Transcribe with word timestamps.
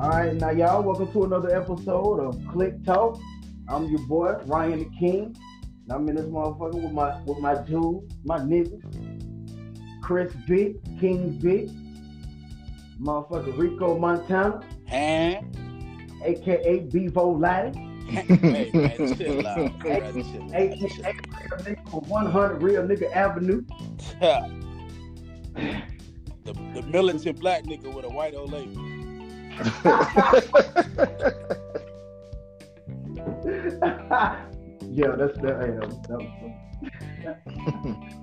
All 0.00 0.10
right, 0.10 0.32
now 0.32 0.50
y'all, 0.50 0.80
welcome 0.84 1.10
to 1.10 1.24
another 1.24 1.50
episode 1.50 2.20
of 2.20 2.40
Click 2.52 2.84
Talk. 2.84 3.18
I'm 3.66 3.86
your 3.86 3.98
boy 4.06 4.36
Ryan 4.44 4.78
the 4.78 4.84
King. 4.96 5.36
And 5.82 5.92
I'm 5.92 6.08
in 6.08 6.14
this 6.14 6.26
motherfucker 6.26 6.80
with 6.80 6.92
my 6.92 7.20
with 7.24 7.38
my 7.38 7.56
dude, 7.64 8.08
my 8.24 8.38
niggas, 8.38 8.80
Chris 10.00 10.32
Big, 10.46 10.76
King 11.00 11.36
Big, 11.40 11.70
motherfucker 13.00 13.58
Rico 13.58 13.98
Montana, 13.98 14.60
And 14.86 15.56
aka 16.24 16.78
Bevo 16.78 17.36
Laddie, 17.36 17.80
hey 18.08 18.70
man, 18.72 19.16
chill 19.16 19.44
out. 19.48 19.78
bro, 19.80 20.12
chill 20.12 20.42
out, 20.44 20.54
aka 20.54 20.78
chill 20.78 21.02
Real 21.02 21.58
Nigga 21.58 21.90
for 21.90 22.00
100 22.02 22.62
Real 22.62 22.82
Nigga 22.84 23.10
Avenue. 23.16 23.64
the, 26.44 26.52
the 26.72 26.82
militant 26.82 27.40
black 27.40 27.64
nigga 27.64 27.92
with 27.92 28.04
a 28.04 28.08
white 28.08 28.36
old 28.36 28.52
lady. 28.52 28.87
yeah, 34.90 35.14
that's 35.16 35.36
that. 35.38 35.56
Hey, 35.60 35.70
that, 35.72 35.86
was- 35.86 36.00
that 36.02 36.18
was 36.18 37.96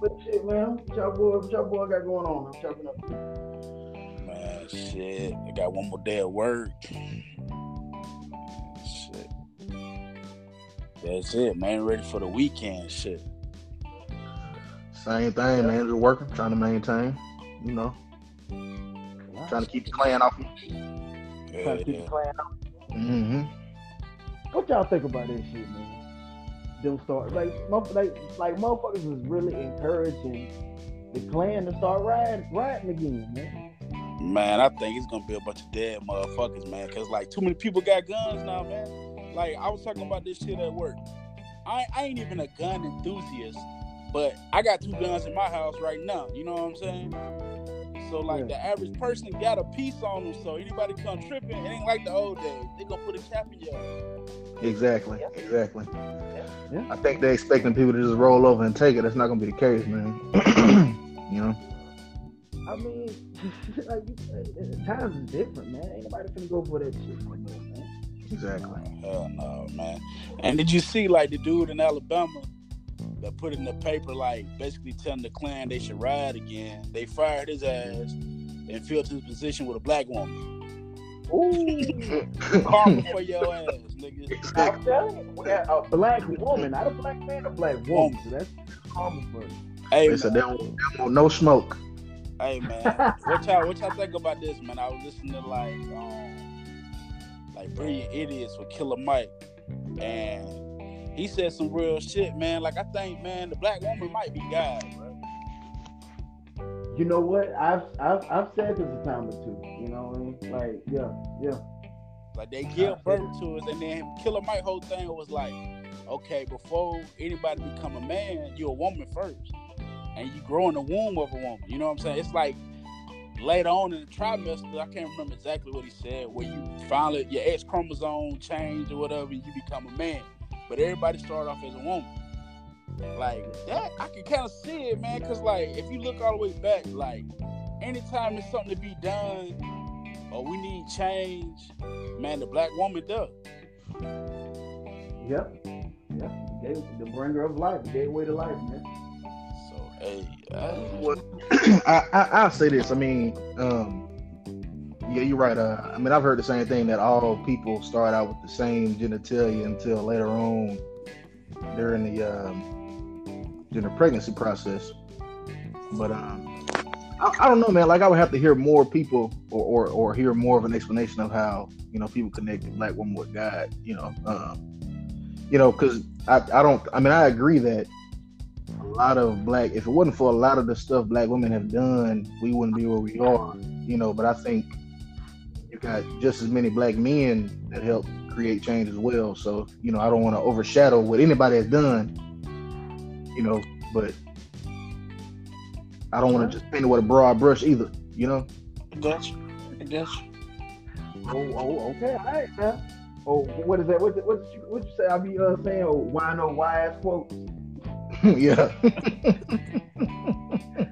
But 0.00 0.12
shit, 0.24 0.44
man, 0.46 0.76
what 0.76 0.96
y'all 0.96 1.10
boy, 1.14 1.38
what 1.38 1.50
y'all 1.50 1.64
boy 1.68 1.86
got 1.86 2.04
going 2.04 2.24
on? 2.26 2.46
I'm 2.46 2.62
chopping 2.62 2.86
up. 2.86 2.96
Man, 4.26 4.68
shit. 4.68 5.34
I 5.34 5.50
got 5.50 5.72
one 5.74 5.90
more 5.90 5.98
day 6.04 6.18
at 6.20 6.30
work. 6.30 6.70
Shit. 8.86 9.28
That's 11.04 11.34
it, 11.34 11.56
man. 11.56 11.84
Ready 11.84 12.02
for 12.04 12.18
the 12.20 12.26
weekend. 12.26 12.90
Shit. 12.90 13.20
Same 15.04 15.32
thing, 15.32 15.66
man. 15.66 15.86
Just 15.86 15.96
working, 15.96 16.28
trying 16.34 16.50
to 16.50 16.56
maintain. 16.56 17.18
You 17.64 17.72
know, 17.72 17.94
trying 19.50 19.64
to 19.64 19.70
keep 19.70 19.84
the 19.84 19.90
Klan 19.90 20.22
off. 20.22 20.34
Yeah, 20.38 21.62
Trying 21.62 21.78
to 21.78 21.84
keep 21.84 21.94
yeah. 21.96 22.00
the 22.02 22.08
Klan 22.08 22.32
out. 22.40 22.60
Mm-hmm. 22.90 23.42
What 24.52 24.68
y'all 24.68 24.84
think 24.84 25.04
about 25.04 25.26
this 25.26 25.40
shit, 25.52 25.68
man? 25.70 25.86
Them 26.82 26.98
start 27.04 27.32
like, 27.32 27.52
like, 27.68 28.16
like 28.38 28.56
motherfuckers 28.56 28.96
is 28.96 29.26
really 29.26 29.54
encouraging 29.54 30.50
the 31.12 31.20
Klan 31.30 31.66
to 31.66 31.76
start 31.76 32.02
riding, 32.02 32.48
riding 32.52 32.90
again, 32.90 33.28
man. 33.34 33.70
Man, 34.20 34.60
I 34.60 34.68
think 34.68 34.96
it's 34.96 35.06
gonna 35.06 35.26
be 35.26 35.34
a 35.34 35.40
bunch 35.40 35.60
of 35.60 35.70
dead 35.72 36.00
motherfuckers, 36.08 36.68
man. 36.68 36.88
Cause 36.90 37.08
like 37.08 37.30
too 37.30 37.40
many 37.40 37.54
people 37.54 37.80
got 37.80 38.06
guns 38.06 38.42
now, 38.44 38.62
man. 38.62 39.34
Like 39.34 39.56
I 39.56 39.68
was 39.68 39.82
talking 39.84 40.06
about 40.06 40.24
this 40.24 40.38
shit 40.38 40.58
at 40.58 40.72
work. 40.72 40.96
I, 41.66 41.84
I 41.94 42.04
ain't 42.04 42.18
even 42.18 42.40
a 42.40 42.46
gun 42.58 42.84
enthusiast, 42.84 43.58
but 44.12 44.34
I 44.52 44.62
got 44.62 44.80
two 44.80 44.92
guns 44.92 45.26
in 45.26 45.34
my 45.34 45.48
house 45.48 45.74
right 45.80 46.00
now. 46.00 46.28
You 46.34 46.44
know 46.44 46.54
what 46.54 46.64
I'm 46.64 46.76
saying? 46.76 47.10
So 48.10 48.20
like 48.20 48.40
Yeah. 48.40 48.46
the 48.46 48.64
average 48.64 48.98
person 48.98 49.30
got 49.40 49.58
a 49.58 49.64
piece 49.64 50.02
on 50.02 50.24
them. 50.24 50.34
So 50.42 50.56
anybody 50.56 50.94
come 50.94 51.22
tripping, 51.22 51.64
it 51.64 51.68
ain't 51.68 51.86
like 51.86 52.04
the 52.04 52.12
old 52.12 52.38
days. 52.38 52.64
They 52.78 52.84
gonna 52.84 53.02
put 53.02 53.16
a 53.16 53.22
cap 53.30 53.46
in 53.52 53.60
your 53.60 53.76
ass. 53.76 54.62
Exactly. 54.62 55.20
Exactly. 55.36 55.86
Yeah. 55.92 56.84
I 56.90 56.96
think 56.96 57.20
they're 57.20 57.32
expecting 57.32 57.74
people 57.74 57.92
to 57.92 58.02
just 58.02 58.14
roll 58.16 58.46
over 58.46 58.64
and 58.64 58.74
take 58.74 58.96
it. 58.96 59.02
That's 59.02 59.14
not 59.16 59.28
gonna 59.28 59.40
be 59.40 59.46
the 59.46 59.52
case, 59.52 59.86
man. 59.86 60.18
you 61.32 61.40
know. 61.40 61.56
I 62.68 62.76
mean, 62.76 63.32
like 63.86 64.02
you 64.08 64.16
said, 64.26 64.86
times 64.86 65.16
is 65.16 65.30
different, 65.30 65.70
man. 65.70 65.90
Ain't 65.94 66.04
nobody 66.04 66.28
finna 66.28 66.50
go 66.50 66.64
for 66.64 66.78
that 66.80 66.92
shit 66.92 67.22
no 67.22 67.30
more, 67.30 67.36
man. 67.36 67.88
Exactly. 68.30 68.80
Hell 69.00 69.28
no, 69.34 69.66
man. 69.72 70.00
And 70.40 70.58
did 70.58 70.70
you 70.70 70.80
see 70.80 71.08
like 71.08 71.30
the 71.30 71.38
dude 71.38 71.70
in 71.70 71.80
Alabama 71.80 72.42
that 73.20 73.36
put 73.36 73.52
in 73.52 73.64
the 73.64 73.74
paper 73.74 74.14
like 74.14 74.46
basically 74.58 74.92
telling 74.92 75.22
the 75.22 75.30
Klan 75.30 75.68
they 75.68 75.78
should 75.78 76.00
ride 76.00 76.36
again? 76.36 76.82
They 76.92 77.06
fired 77.06 77.48
his 77.48 77.62
ass 77.62 78.12
and 78.12 78.86
filled 78.86 79.08
his 79.08 79.22
position 79.22 79.66
with 79.66 79.76
a 79.76 79.80
black 79.80 80.06
woman. 80.08 80.46
Ooh, 81.32 82.26
Karma 82.64 83.02
for 83.12 83.20
your 83.20 83.54
ass, 83.54 83.94
nigga. 83.96 84.32
I'm 84.56 84.82
telling 84.82 85.36
you, 85.36 85.44
a 85.46 85.82
black 85.88 86.26
woman, 86.26 86.72
not 86.72 86.86
a 86.88 86.90
black 86.90 87.20
man, 87.20 87.46
a 87.46 87.50
black 87.50 87.76
woman. 87.86 88.18
So 88.24 88.30
that's 88.30 88.50
karma 88.92 89.22
for 89.32 89.42
you. 89.42 89.48
Hey 89.92 90.08
They 90.08 90.16
said 90.16 90.32
man, 90.32 90.34
they 90.34 90.40
don't, 90.40 90.58
they 90.60 90.96
don't 90.98 91.14
no 91.14 91.28
smoke. 91.28 91.76
hey 92.40 92.60
man, 92.60 93.14
what 93.24 93.44
y'all 93.46 93.66
what 93.66 93.78
y'all 93.78 93.90
think 93.92 94.14
about 94.14 94.40
this, 94.40 94.60
man? 94.60 94.78
I 94.78 94.88
was 94.88 95.04
listening 95.04 95.32
to 95.34 95.40
like 95.48 95.74
um 95.74 96.36
like 97.54 97.74
Brilliant 97.74 98.12
Idiots 98.12 98.56
with 98.58 98.70
Killer 98.70 98.96
Mike, 98.96 99.30
and 100.00 100.48
he 101.20 101.28
said 101.28 101.52
some 101.52 101.70
real 101.70 102.00
shit, 102.00 102.34
man. 102.36 102.62
Like 102.62 102.78
I 102.78 102.84
think, 102.84 103.22
man, 103.22 103.50
the 103.50 103.56
black 103.56 103.82
woman 103.82 104.10
might 104.10 104.32
be 104.32 104.40
God, 104.50 104.84
bro. 104.96 105.20
You 106.96 107.04
know 107.04 107.20
what? 107.20 107.52
I've 107.54 107.82
I've 107.98 108.24
I've 108.30 108.48
said 108.56 108.76
this 108.76 108.86
a 108.86 109.04
time 109.04 109.28
or 109.28 109.32
two. 109.32 109.56
You 109.80 109.88
know 109.88 110.12
what 110.12 110.16
I 110.16 110.20
mean? 110.20 110.38
Like, 110.50 110.82
yeah, 110.90 111.12
yeah. 111.42 111.58
Like 112.36 112.50
they 112.50 112.64
give 112.64 113.02
birth 113.04 113.20
to 113.40 113.56
us, 113.56 113.62
and 113.68 113.82
then 113.82 114.14
Killer 114.22 114.40
Mike 114.40 114.62
whole 114.62 114.80
thing 114.80 115.08
was 115.08 115.28
like, 115.28 115.52
okay, 116.08 116.46
before 116.48 117.02
anybody 117.18 117.62
become 117.74 117.96
a 117.96 118.00
man, 118.00 118.54
you're 118.56 118.70
a 118.70 118.72
woman 118.72 119.06
first, 119.12 119.52
and 120.16 120.30
you 120.32 120.40
grow 120.42 120.68
in 120.68 120.74
the 120.74 120.80
womb 120.80 121.18
of 121.18 121.32
a 121.32 121.36
woman. 121.36 121.64
You 121.68 121.78
know 121.78 121.86
what 121.86 121.92
I'm 121.92 121.98
saying? 121.98 122.18
It's 122.18 122.32
like 122.32 122.56
later 123.42 123.68
on 123.68 123.92
in 123.92 124.00
the 124.00 124.06
trimester, 124.06 124.80
I 124.80 124.86
can't 124.86 125.10
remember 125.10 125.34
exactly 125.34 125.72
what 125.72 125.84
he 125.84 125.90
said, 125.90 126.28
where 126.28 126.46
you 126.46 126.64
finally 126.88 127.26
your 127.28 127.42
X 127.44 127.62
chromosome 127.62 128.38
change 128.38 128.90
or 128.90 128.96
whatever, 128.96 129.30
and 129.30 129.44
you 129.44 129.52
become 129.54 129.86
a 129.86 129.92
man. 129.98 130.22
But 130.70 130.78
everybody 130.78 131.18
start 131.18 131.48
off 131.48 131.58
as 131.64 131.74
a 131.74 131.78
woman. 131.78 132.06
Like 133.18 133.44
that, 133.66 133.90
I 133.98 134.08
can 134.08 134.22
kind 134.22 134.42
of 134.42 134.52
see 134.52 134.90
it, 134.90 135.00
man. 135.00 135.20
Cause 135.22 135.40
like 135.40 135.68
if 135.70 135.90
you 135.90 135.98
look 136.00 136.20
all 136.20 136.32
the 136.32 136.36
way 136.38 136.52
back, 136.52 136.86
like 136.86 137.24
anytime 137.82 138.34
there's 138.36 138.50
something 138.52 138.70
to 138.70 138.80
be 138.80 138.94
done 139.02 139.56
or 140.30 140.44
we 140.44 140.56
need 140.58 140.86
change, 140.96 141.58
man, 142.20 142.38
the 142.38 142.46
black 142.46 142.70
woman 142.76 143.04
does. 143.06 143.30
Yep. 145.28 145.60
Yep. 145.64 145.90
The, 146.14 146.60
gave, 146.62 146.98
the 147.00 147.06
bringer 147.14 147.44
of 147.44 147.56
life, 147.56 147.82
the 147.82 147.90
gateway 147.90 148.24
to 148.26 148.32
life, 148.32 148.56
man. 148.68 148.84
So 149.70 149.90
hey, 149.98 150.28
uh, 150.52 150.74
What? 150.98 151.18
I, 151.86 152.04
I 152.12 152.28
I'll 152.32 152.50
say 152.50 152.68
this. 152.68 152.92
I 152.92 152.94
mean, 152.94 153.36
um, 153.58 154.08
yeah, 155.10 155.22
you're 155.22 155.36
right. 155.36 155.58
Uh, 155.58 155.90
I 155.92 155.98
mean, 155.98 156.12
I've 156.12 156.22
heard 156.22 156.38
the 156.38 156.42
same 156.42 156.64
thing 156.66 156.86
that 156.86 157.00
all 157.00 157.36
people 157.44 157.82
start 157.82 158.14
out 158.14 158.28
with 158.28 158.42
the 158.42 158.48
same 158.48 158.94
genitalia 158.94 159.64
until 159.64 160.02
later 160.04 160.28
on 160.28 160.78
during 161.76 162.14
the 162.14 162.22
um, 162.22 163.66
during 163.72 163.88
the 163.88 163.94
pregnancy 163.96 164.32
process. 164.32 164.92
But 165.92 166.12
um, 166.12 166.66
I, 167.20 167.34
I 167.40 167.48
don't 167.48 167.58
know, 167.58 167.68
man. 167.68 167.88
Like 167.88 168.02
I 168.02 168.08
would 168.08 168.18
have 168.18 168.30
to 168.30 168.38
hear 168.38 168.54
more 168.54 168.86
people 168.86 169.32
or, 169.50 169.64
or 169.64 169.88
or 169.88 170.14
hear 170.14 170.32
more 170.32 170.58
of 170.58 170.64
an 170.64 170.74
explanation 170.74 171.20
of 171.20 171.32
how 171.32 171.68
you 171.92 171.98
know 171.98 172.06
people 172.06 172.30
connect 172.30 172.62
the 172.62 172.70
black 172.70 172.94
woman 172.94 173.14
with 173.14 173.34
God. 173.34 173.74
You 173.82 173.96
know, 173.96 174.14
um, 174.26 174.78
you 175.50 175.58
know, 175.58 175.72
because 175.72 176.04
I 176.28 176.36
I 176.52 176.62
don't. 176.62 176.86
I 176.92 177.00
mean, 177.00 177.12
I 177.12 177.26
agree 177.26 177.58
that 177.58 177.88
a 178.80 178.84
lot 178.84 179.18
of 179.18 179.44
black 179.44 179.72
if 179.72 179.88
it 179.88 179.90
wasn't 179.90 180.16
for 180.16 180.30
a 180.30 180.36
lot 180.36 180.56
of 180.56 180.68
the 180.68 180.76
stuff 180.76 181.06
black 181.06 181.28
women 181.28 181.50
have 181.50 181.68
done 181.68 182.26
we 182.40 182.52
wouldn't 182.52 182.76
be 182.76 182.86
where 182.86 183.00
we 183.00 183.18
are 183.18 183.54
you 183.84 183.96
know 183.96 184.12
but 184.12 184.24
i 184.24 184.32
think 184.32 184.64
got 185.80 186.04
just 186.20 186.42
as 186.42 186.48
many 186.48 186.68
black 186.68 186.96
men 186.96 187.66
that 187.70 187.82
help 187.82 188.06
create 188.30 188.62
change 188.62 188.88
as 188.88 188.96
well 188.96 189.34
so 189.34 189.66
you 189.82 189.90
know 189.90 190.00
i 190.00 190.08
don't 190.08 190.22
want 190.22 190.36
to 190.36 190.40
overshadow 190.40 191.00
what 191.00 191.20
anybody 191.20 191.56
has 191.56 191.66
done 191.66 192.16
you 193.36 193.42
know 193.42 193.60
but 193.92 194.12
i 196.12 196.20
don't 196.20 196.32
want 196.32 196.50
to 196.50 196.58
just 196.58 196.70
paint 196.70 196.84
it 196.84 196.88
with 196.88 197.00
a 197.00 197.02
broad 197.02 197.38
brush 197.38 197.62
either 197.62 197.90
you 198.14 198.26
know 198.26 198.46
I 198.92 198.96
got 198.96 199.30
you. 199.30 199.38
I 199.80 199.84
got 199.84 199.92
you. 199.92 200.06
Oh, 201.28 201.52
oh, 201.54 201.90
okay, 201.90 202.14
all 202.14 202.24
right, 202.24 202.58
man. 202.58 202.82
Oh, 203.26 203.44
what 203.64 203.80
is 203.80 203.86
that? 203.86 204.00
What 204.00 204.14
did, 204.14 204.24
what 204.24 204.44
did 204.44 204.52
you 204.52 204.60
what 204.66 204.84
you 204.84 204.90
say? 204.96 205.06
I 205.06 205.18
be 205.18 205.38
uh, 205.38 205.56
saying 205.62 205.84
oh, 205.84 205.92
why 205.92 206.34
no 206.34 206.48
wise 206.48 206.96
quotes. 207.00 207.34
yeah 208.24 208.70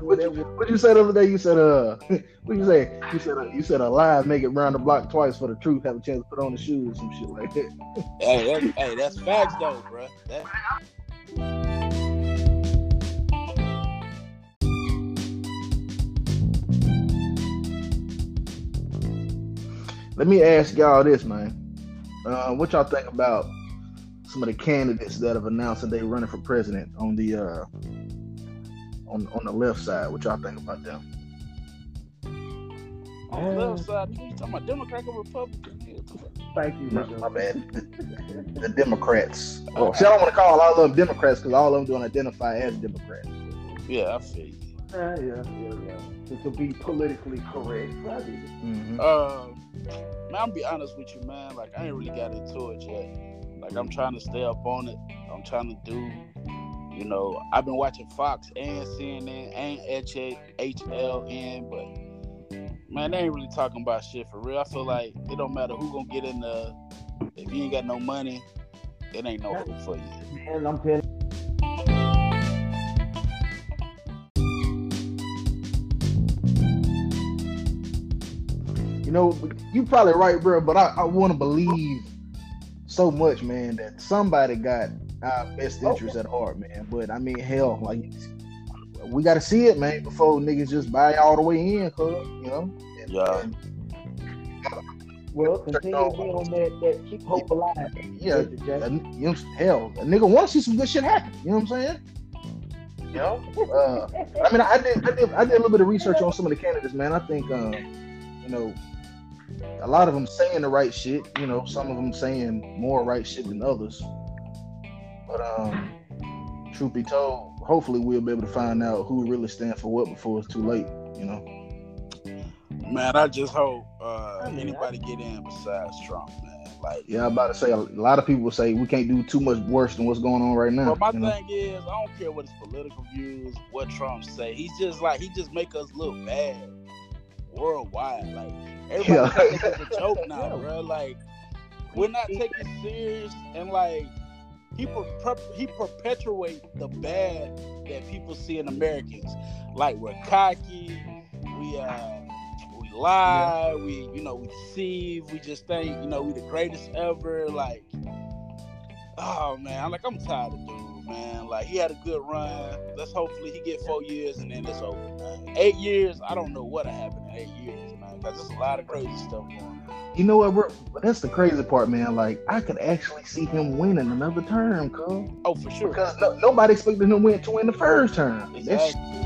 Whatever. 0.00 0.42
what 0.56 0.68
you 0.70 0.76
said 0.76 0.94
the 0.94 1.00
other 1.00 1.12
day 1.12 1.30
you 1.30 1.38
said 1.38 1.58
uh 1.58 1.96
what 2.44 2.56
you 2.56 2.66
say 2.66 3.00
you 3.12 3.18
said 3.18 3.38
uh, 3.38 3.46
you 3.48 3.62
said 3.62 3.80
a 3.80 3.88
lie 3.88 4.22
make 4.22 4.42
it 4.42 4.48
round 4.48 4.74
the 4.74 4.78
block 4.78 5.10
twice 5.10 5.38
for 5.38 5.48
the 5.48 5.56
truth 5.56 5.84
have 5.84 5.96
a 5.96 6.00
chance 6.00 6.18
to 6.18 6.24
put 6.24 6.38
on 6.38 6.52
the 6.52 6.58
shoes 6.58 6.96
some 6.96 7.12
shit 7.18 7.28
like 7.28 7.52
that 7.54 7.70
Hey, 8.20 8.52
that's, 8.52 8.76
hey, 8.76 8.94
that's 8.94 9.20
facts 9.20 9.54
though, 9.60 9.82
bro. 9.90 10.06
That, 10.28 10.46
Let 20.20 20.28
me 20.28 20.42
ask 20.42 20.76
y'all 20.76 21.02
this, 21.02 21.24
man. 21.24 21.56
Uh, 22.26 22.52
what 22.52 22.72
y'all 22.72 22.84
think 22.84 23.08
about 23.08 23.46
some 24.24 24.42
of 24.42 24.48
the 24.48 24.54
candidates 24.54 25.16
that 25.16 25.34
have 25.34 25.46
announced 25.46 25.80
that 25.80 25.88
they're 25.88 26.04
running 26.04 26.28
for 26.28 26.36
president 26.36 26.92
on 26.98 27.16
the 27.16 27.36
uh, 27.36 27.64
on 29.10 29.26
on 29.28 29.44
the 29.44 29.52
left 29.52 29.80
side? 29.80 30.10
What 30.10 30.24
y'all 30.24 30.36
think 30.38 30.58
about 30.58 30.82
them? 30.82 31.02
on 33.30 33.44
the 33.56 33.66
left 33.66 33.84
side, 33.84 34.08
you 34.10 34.30
talking 34.36 34.54
about 34.54 34.66
Democrat 34.66 35.04
or 35.06 35.18
Republican? 35.22 35.76
Thank 36.54 36.80
you, 36.80 36.90
My, 36.90 37.02
Rico. 37.02 37.18
my 37.18 37.28
bad. 37.28 37.72
The, 37.72 38.60
the 38.60 38.68
Democrats. 38.70 39.62
Oh, 39.76 39.92
see, 39.92 40.04
I 40.04 40.08
don't 40.10 40.20
want 40.20 40.34
to 40.34 40.36
call 40.36 40.60
all 40.60 40.74
of 40.74 40.88
them 40.96 40.96
Democrats 41.06 41.38
because 41.40 41.52
all 41.52 41.72
of 41.74 41.86
them 41.86 41.94
don't 41.94 42.02
identify 42.04 42.56
as 42.58 42.76
Democrats. 42.78 43.28
Yeah, 43.88 44.16
I 44.16 44.20
see. 44.20 44.40
you. 44.40 44.54
Yeah, 44.92 45.16
yeah, 45.20 45.42
yeah, 45.60 45.74
yeah. 45.86 46.36
To, 46.36 46.42
to 46.42 46.50
be 46.50 46.72
politically 46.72 47.38
correct. 47.52 47.92
I 48.08 48.18
get 48.20 48.28
it. 48.30 48.64
Mhm. 48.64 48.98
Uh, 48.98 49.46
man, 49.84 50.34
I'm 50.36 50.50
be 50.50 50.64
honest 50.64 50.98
with 50.98 51.14
you, 51.14 51.20
man. 51.22 51.54
Like 51.54 51.70
I 51.78 51.86
ain't 51.86 51.94
really 51.94 52.10
got 52.10 52.32
into 52.32 52.70
it 52.70 52.82
yet. 52.82 53.44
Like 53.60 53.76
I'm 53.76 53.88
trying 53.88 54.14
to 54.14 54.20
stay 54.20 54.42
up 54.42 54.64
on 54.66 54.88
it. 54.88 54.96
I'm 55.32 55.44
trying 55.44 55.68
to 55.68 55.90
do. 55.90 56.10
You 57.00 57.06
know, 57.06 57.42
I've 57.50 57.64
been 57.64 57.78
watching 57.78 58.06
Fox 58.10 58.50
and 58.56 58.86
CNN 58.86 59.56
and 59.56 59.78
HLN, 60.06 61.70
but 61.70 62.90
man, 62.90 63.12
they 63.12 63.20
ain't 63.20 63.34
really 63.34 63.48
talking 63.54 63.80
about 63.80 64.04
shit 64.04 64.28
for 64.28 64.38
real. 64.42 64.58
I 64.58 64.64
feel 64.64 64.84
like 64.84 65.14
it 65.16 65.38
don't 65.38 65.54
matter 65.54 65.74
who 65.74 65.90
gonna 65.90 66.04
get 66.08 66.24
in 66.24 66.40
the. 66.40 66.76
If 67.36 67.50
you 67.54 67.62
ain't 67.62 67.72
got 67.72 67.86
no 67.86 67.98
money, 67.98 68.42
it 69.14 69.24
ain't 69.24 69.42
no 69.42 69.54
hope 69.54 69.80
for 69.80 69.96
you. 69.96 70.02
And 70.46 70.68
I'm 70.68 70.76
telling 70.76 71.00
You 79.06 79.10
know, 79.10 79.38
you 79.72 79.84
probably 79.86 80.12
right, 80.12 80.38
bro. 80.38 80.60
But 80.60 80.76
I, 80.76 80.92
I 80.98 81.04
want 81.04 81.32
to 81.32 81.38
believe 81.38 82.02
so 82.84 83.10
much, 83.10 83.42
man, 83.42 83.76
that 83.76 84.02
somebody 84.02 84.56
got 84.56 84.90
our 85.22 85.46
best 85.56 85.82
interest 85.82 86.16
at 86.16 86.26
heart, 86.26 86.58
man. 86.58 86.86
But 86.90 87.10
I 87.10 87.18
mean, 87.18 87.38
hell, 87.38 87.78
like 87.82 88.04
we 89.06 89.22
got 89.22 89.34
to 89.34 89.40
see 89.40 89.66
it, 89.66 89.78
man, 89.78 90.02
before 90.02 90.38
niggas 90.40 90.70
just 90.70 90.90
buy 90.92 91.16
all 91.16 91.36
the 91.36 91.42
way 91.42 91.76
in, 91.76 91.90
cuz 91.90 92.26
you 92.42 92.46
know. 92.48 92.62
And- 93.00 93.10
Yeah. 93.10 93.40
and, 93.40 93.56
well, 95.32 95.58
continue 95.58 95.96
to 95.96 96.10
be 96.10 96.22
on 96.22 96.44
that, 96.50 96.80
that 96.82 97.06
keep 97.08 97.22
hope 97.22 97.50
alive. 97.50 97.76
yeah, 98.18 98.42
Mr. 98.42 98.82
A- 98.82 99.16
you 99.16 99.28
know, 99.28 99.34
hell, 99.56 99.92
a 99.98 100.04
nigga 100.04 100.28
want 100.28 100.48
to 100.48 100.52
see 100.52 100.60
some 100.60 100.76
good 100.76 100.88
shit 100.88 101.04
happen. 101.04 101.32
You 101.44 101.50
know 101.52 101.58
what 101.58 101.72
I'm 101.72 101.82
saying? 101.82 101.98
You 103.12 103.16
know, 103.16 103.42
uh, 103.74 104.08
I 104.44 104.52
mean, 104.52 104.60
I 104.60 104.78
did, 104.78 105.08
I 105.08 105.10
did, 105.14 105.32
I 105.32 105.44
did 105.44 105.52
a 105.54 105.56
little 105.56 105.70
bit 105.70 105.80
of 105.80 105.88
research 105.88 106.20
on 106.20 106.32
some 106.32 106.46
of 106.46 106.50
the 106.50 106.56
candidates, 106.56 106.94
man. 106.94 107.12
I 107.12 107.18
think, 107.20 107.50
um, 107.50 107.72
you 108.42 108.48
know, 108.48 108.74
a 109.82 109.86
lot 109.88 110.06
of 110.08 110.14
them 110.14 110.26
saying 110.26 110.62
the 110.62 110.68
right 110.68 110.92
shit. 110.94 111.22
You 111.38 111.46
know, 111.46 111.64
some 111.64 111.90
of 111.90 111.96
them 111.96 112.12
saying 112.12 112.78
more 112.80 113.02
right 113.04 113.26
shit 113.26 113.46
than 113.48 113.62
others. 113.62 114.00
But 115.30 115.40
um, 115.60 116.72
truth 116.74 116.92
be 116.92 117.02
told, 117.02 117.58
hopefully 117.60 118.00
we'll 118.00 118.20
be 118.20 118.32
able 118.32 118.42
to 118.42 118.48
find 118.48 118.82
out 118.82 119.04
who 119.06 119.26
really 119.30 119.48
stand 119.48 119.78
for 119.78 119.92
what 119.92 120.06
before 120.06 120.38
it's 120.38 120.48
too 120.48 120.66
late. 120.66 120.86
You 121.18 121.24
know. 121.26 121.56
Man, 122.90 123.14
I 123.14 123.28
just 123.28 123.52
hope 123.52 123.84
uh, 124.00 124.40
I 124.44 124.50
mean, 124.50 124.60
anybody 124.60 124.98
get 124.98 125.20
in 125.20 125.44
besides 125.44 125.94
Trump, 126.06 126.30
man. 126.42 126.56
Like, 126.82 127.04
Yeah, 127.06 127.26
I'm 127.26 127.32
about 127.32 127.48
to 127.48 127.54
say 127.54 127.70
a 127.70 127.76
lot 127.76 128.18
of 128.18 128.26
people 128.26 128.50
say 128.50 128.72
we 128.72 128.86
can't 128.86 129.06
do 129.06 129.22
too 129.22 129.38
much 129.38 129.58
worse 129.58 129.94
than 129.96 130.06
what's 130.06 130.18
going 130.18 130.42
on 130.42 130.54
right 130.54 130.72
now. 130.72 130.94
But 130.94 130.98
my 130.98 131.10
you 131.12 131.18
know? 131.20 131.30
thing 131.30 131.46
is, 131.50 131.82
I 131.82 131.86
don't 132.06 132.18
care 132.18 132.32
what 132.32 132.48
his 132.48 132.54
political 132.62 133.04
views, 133.14 133.54
what 133.70 133.88
Trump 133.90 134.24
say. 134.24 134.54
He's 134.54 134.72
just 134.78 135.00
like 135.02 135.20
he 135.20 135.28
just 135.36 135.52
make 135.52 135.74
us 135.74 135.92
look 135.94 136.14
bad 136.26 136.70
worldwide. 137.52 138.26
Like 138.32 138.52
everybody 138.90 139.12
Yeah. 139.12 139.28
think 139.28 139.60
this 139.60 139.74
is 139.80 139.86
a 139.86 139.98
joke 139.98 140.18
now, 140.26 140.56
Yeah. 140.56 140.56
bro. 140.56 140.80
Like 140.80 141.18
we're 141.94 142.08
not 142.08 142.26
taking 142.28 142.82
serious, 142.82 143.32
and 143.54 143.70
like 143.70 144.06
he 144.76 144.86
per- 144.86 145.36
he 145.54 145.66
perpetuate 145.66 146.62
the 146.76 146.88
bad 146.88 147.56
that 147.88 148.08
people 148.08 148.34
see 148.34 148.58
in 148.58 148.68
Americans. 148.68 149.30
Like 149.74 149.96
we're 149.96 150.18
cocky, 150.26 151.00
we 151.58 151.78
uh 151.78 152.20
we 152.80 152.90
lie, 152.94 153.74
we 153.74 154.08
you 154.14 154.22
know 154.22 154.34
we 154.34 154.48
deceive, 154.48 155.30
we 155.32 155.38
just 155.38 155.66
think 155.66 155.86
you 156.02 156.06
know 156.08 156.22
we 156.22 156.32
the 156.32 156.46
greatest 156.48 156.90
ever. 156.94 157.48
Like 157.48 157.84
oh 159.18 159.56
man, 159.58 159.84
I'm 159.84 159.90
like 159.90 160.02
I'm 160.04 160.18
tired 160.18 160.52
of 160.54 160.66
dude, 160.66 161.06
man. 161.06 161.46
Like 161.46 161.66
he 161.66 161.76
had 161.76 161.90
a 161.90 161.98
good 162.04 162.22
run. 162.26 162.78
Let's 162.96 163.12
hopefully 163.12 163.50
he 163.50 163.60
get 163.60 163.80
four 163.82 164.02
years 164.02 164.38
and 164.38 164.50
then 164.50 164.66
it's 164.66 164.80
over, 164.80 164.96
man. 165.18 165.56
Eight 165.56 165.76
years, 165.76 166.20
I 166.26 166.34
don't 166.34 166.52
know 166.52 166.62
what'll 166.64 166.92
happen 166.92 167.28
in 167.30 167.36
eight 167.36 167.48
years, 167.62 167.92
man. 167.98 168.20
Cause 168.22 168.36
there's 168.36 168.50
a 168.56 168.60
lot 168.60 168.80
of 168.80 168.86
crazy 168.86 169.14
stuff 169.18 169.48
going 169.48 169.60
on. 169.62 169.79
You 170.16 170.24
know 170.24 170.38
what, 170.38 170.54
bro? 170.54 170.68
That's 171.02 171.20
the 171.20 171.28
crazy 171.28 171.62
part, 171.62 171.88
man. 171.88 172.16
Like 172.16 172.42
I 172.48 172.60
could 172.60 172.78
actually 172.78 173.24
see 173.24 173.44
him 173.44 173.78
winning 173.78 174.10
another 174.10 174.42
term, 174.42 174.90
cuz. 174.90 175.30
Oh, 175.44 175.54
for 175.54 175.70
sure. 175.70 175.88
Because 175.88 176.18
no, 176.20 176.34
nobody 176.34 176.72
expected 176.72 177.02
him 177.04 177.10
to 177.10 177.16
win 177.16 177.40
to 177.42 177.50
win 177.50 177.66
the 177.66 177.72
first 177.72 178.14
term. 178.14 178.52
That's 178.52 178.94
Exactly. 178.94 179.20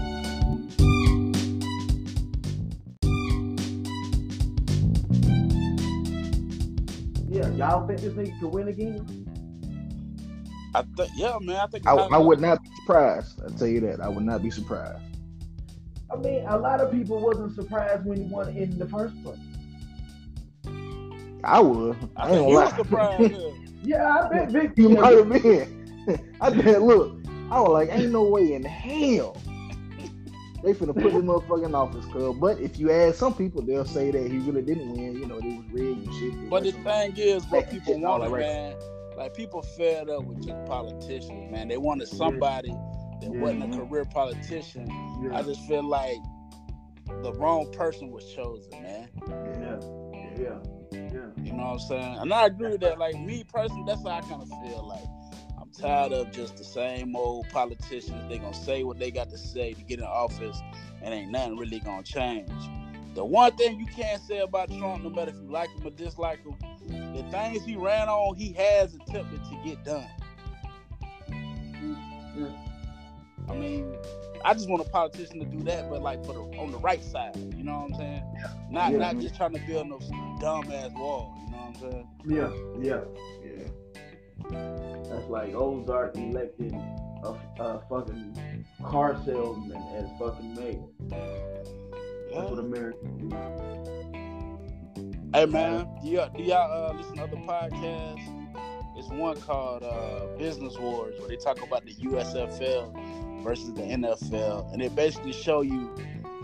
Yeah, 7.34 7.48
y'all 7.50 7.84
think 7.88 8.00
this 8.00 8.12
nigga 8.12 8.38
could 8.38 8.52
win 8.52 8.68
again? 8.68 9.26
I 10.72 10.82
think, 10.96 11.10
yeah, 11.16 11.36
man. 11.40 11.56
I 11.56 11.66
think 11.66 11.86
I, 11.86 11.94
I 11.94 12.18
would 12.18 12.40
not 12.40 12.62
be 12.62 12.68
surprised. 12.76 13.40
I'll 13.42 13.50
tell 13.50 13.66
you 13.66 13.80
that. 13.80 14.00
I 14.00 14.08
would 14.08 14.24
not 14.24 14.42
be 14.42 14.50
surprised. 14.50 15.02
I 16.12 16.16
mean, 16.16 16.44
a 16.46 16.56
lot 16.56 16.80
of 16.80 16.92
people 16.92 17.18
wasn't 17.18 17.54
surprised 17.56 18.04
when 18.04 18.18
he 18.18 18.24
won 18.24 18.50
in 18.50 18.78
the 18.78 18.86
first 18.86 19.20
place. 19.24 19.38
I 21.46 21.60
would. 21.60 21.96
I 22.16 22.28
I, 22.28 22.30
ain't 22.30 22.32
think 22.32 22.40
gonna 22.40 22.48
you 22.48 22.56
lie. 22.56 22.64
was 22.64 22.74
surprised. 22.74 23.32
yeah. 23.32 23.50
Yeah, 23.86 24.20
I 24.24 24.28
bet 24.30 24.50
Vic. 24.50 24.72
you 24.76 24.88
might 24.88 25.12
have 25.14 25.28
been. 25.28 26.26
I 26.40 26.48
bet. 26.48 26.80
Look, 26.82 27.18
I 27.50 27.60
was 27.60 27.70
like, 27.70 27.90
ain't 27.92 28.12
no 28.12 28.22
way 28.24 28.54
in 28.54 28.64
hell 28.64 29.36
they 30.64 30.72
finna 30.72 30.94
put 30.94 31.12
him 31.12 31.24
motherfucking 31.26 31.66
in 31.66 31.74
office, 31.74 32.06
cuz. 32.06 32.34
But 32.38 32.58
if 32.58 32.78
you 32.78 32.90
ask 32.90 33.16
some 33.16 33.34
people, 33.34 33.60
they'll 33.60 33.84
say 33.84 34.10
that 34.10 34.30
he 34.30 34.38
really 34.38 34.62
didn't 34.62 34.90
win. 34.92 35.14
You 35.20 35.26
know, 35.26 35.36
it 35.36 35.44
was 35.44 35.66
rigged 35.70 36.06
and 36.06 36.14
shit. 36.14 36.48
But 36.48 36.62
the 36.62 36.72
thing 36.72 37.12
is, 37.18 37.42
what 37.44 37.52
Like, 37.64 37.70
people 37.70 37.92
shit, 37.92 38.02
all 38.04 38.20
wanted, 38.20 38.32
that 38.32 38.38
man, 38.40 38.76
like 39.18 39.34
people 39.34 39.60
fed 39.76 40.08
up 40.08 40.24
with 40.24 40.46
just 40.46 40.64
politicians, 40.64 41.52
man. 41.52 41.68
They 41.68 41.76
wanted 41.76 42.08
somebody 42.08 42.70
that 43.20 43.30
Yeah. 43.34 43.38
wasn't 43.38 43.64
a 43.74 43.76
career 43.76 44.06
politician. 44.06 44.86
Yeah, 45.22 45.36
I 45.36 45.42
just 45.42 45.60
feel 45.68 45.84
like 45.86 46.16
the 47.22 47.34
wrong 47.34 47.70
person 47.72 48.10
was 48.10 48.24
chosen, 48.32 48.70
man. 48.80 49.08
yeah, 49.28 49.80
yeah, 50.42 50.58
yeah. 50.94 51.44
You 51.44 51.52
know 51.52 51.64
what 51.64 51.72
I'm 51.72 51.78
saying? 51.80 52.18
And 52.20 52.32
I 52.32 52.46
agree 52.46 52.70
with 52.70 52.80
that. 52.80 52.98
Like 52.98 53.18
me 53.18 53.44
personally, 53.44 53.84
that's 53.86 54.02
how 54.02 54.10
I 54.10 54.20
kind 54.22 54.42
of 54.42 54.48
feel. 54.48 54.86
Like 54.86 55.04
I'm 55.60 55.70
tired 55.70 56.12
of 56.12 56.32
just 56.32 56.56
the 56.56 56.64
same 56.64 57.16
old 57.16 57.48
politicians. 57.50 58.28
They 58.28 58.38
gonna 58.38 58.54
say 58.54 58.84
what 58.84 58.98
they 58.98 59.10
got 59.10 59.30
to 59.30 59.38
say 59.38 59.72
to 59.74 59.82
get 59.82 59.98
in 59.98 60.04
office, 60.04 60.60
and 61.02 61.12
ain't 61.12 61.30
nothing 61.30 61.56
really 61.56 61.80
gonna 61.80 62.02
change. 62.02 62.50
The 63.14 63.24
one 63.24 63.52
thing 63.56 63.78
you 63.78 63.86
can't 63.86 64.20
say 64.22 64.38
about 64.38 64.68
Trump, 64.76 65.04
no 65.04 65.10
matter 65.10 65.30
if 65.30 65.36
you 65.36 65.50
like 65.50 65.70
him 65.70 65.86
or 65.86 65.90
dislike 65.90 66.44
him, 66.44 66.56
the 67.14 67.22
things 67.30 67.64
he 67.64 67.76
ran 67.76 68.08
on, 68.08 68.34
he 68.34 68.52
has 68.54 68.94
attempted 68.94 69.44
to 69.44 69.60
get 69.64 69.84
done. 69.84 70.06
I 73.48 73.54
mean, 73.54 73.96
I 74.44 74.54
just 74.54 74.68
want 74.68 74.86
a 74.86 74.88
politician 74.88 75.38
to 75.40 75.46
do 75.46 75.62
that, 75.64 75.88
but 75.90 76.02
like 76.02 76.24
for 76.24 76.32
the 76.34 76.40
on 76.58 76.70
the 76.70 76.78
right 76.78 77.02
side. 77.02 77.36
You 77.56 77.64
know 77.64 77.72
what 77.80 77.92
I'm 77.92 77.94
saying? 77.94 78.22
Not 78.70 78.92
Yeah. 78.92 78.98
not 78.98 79.18
just 79.18 79.34
trying 79.36 79.54
to 79.54 79.60
build 79.66 79.88
no 79.88 79.98
dumb 80.40 80.70
ass 80.70 80.90
wall. 80.92 81.34
You 81.44 81.50
know 81.50 81.58
what 81.58 81.68
I'm 81.68 81.74
saying? 81.90 82.08
Yeah, 82.26 82.50
yeah. 82.82 83.04
Yeah. 83.44 83.68
That's 85.10 85.28
like 85.28 85.54
Ozark 85.54 86.16
electing 86.16 86.74
a, 87.22 87.34
a 87.62 87.82
fucking 87.88 88.66
car 88.84 89.16
salesman 89.24 89.82
as 89.94 90.08
fucking 90.18 90.54
mayor. 90.54 90.82
That's 92.32 92.50
what 92.50 92.58
Americans 92.58 93.30
do. 93.30 93.36
Hey 95.32 95.46
man, 95.46 95.88
do 96.02 96.08
y'all, 96.10 96.28
do 96.36 96.42
y'all 96.42 96.90
uh, 96.90 96.96
listen 96.96 97.16
to 97.16 97.22
other 97.24 97.36
podcasts? 97.36 98.40
It's 98.96 99.08
one 99.08 99.40
called 99.40 99.82
uh, 99.82 100.26
Business 100.38 100.78
Wars 100.78 101.18
where 101.18 101.28
they 101.28 101.36
talk 101.36 101.60
about 101.62 101.84
the 101.84 101.94
USFL 101.94 102.94
versus 103.44 103.72
the 103.74 103.82
NFL, 103.82 104.72
and 104.72 104.82
it 104.82 104.96
basically 104.96 105.32
show 105.32 105.60
you 105.60 105.94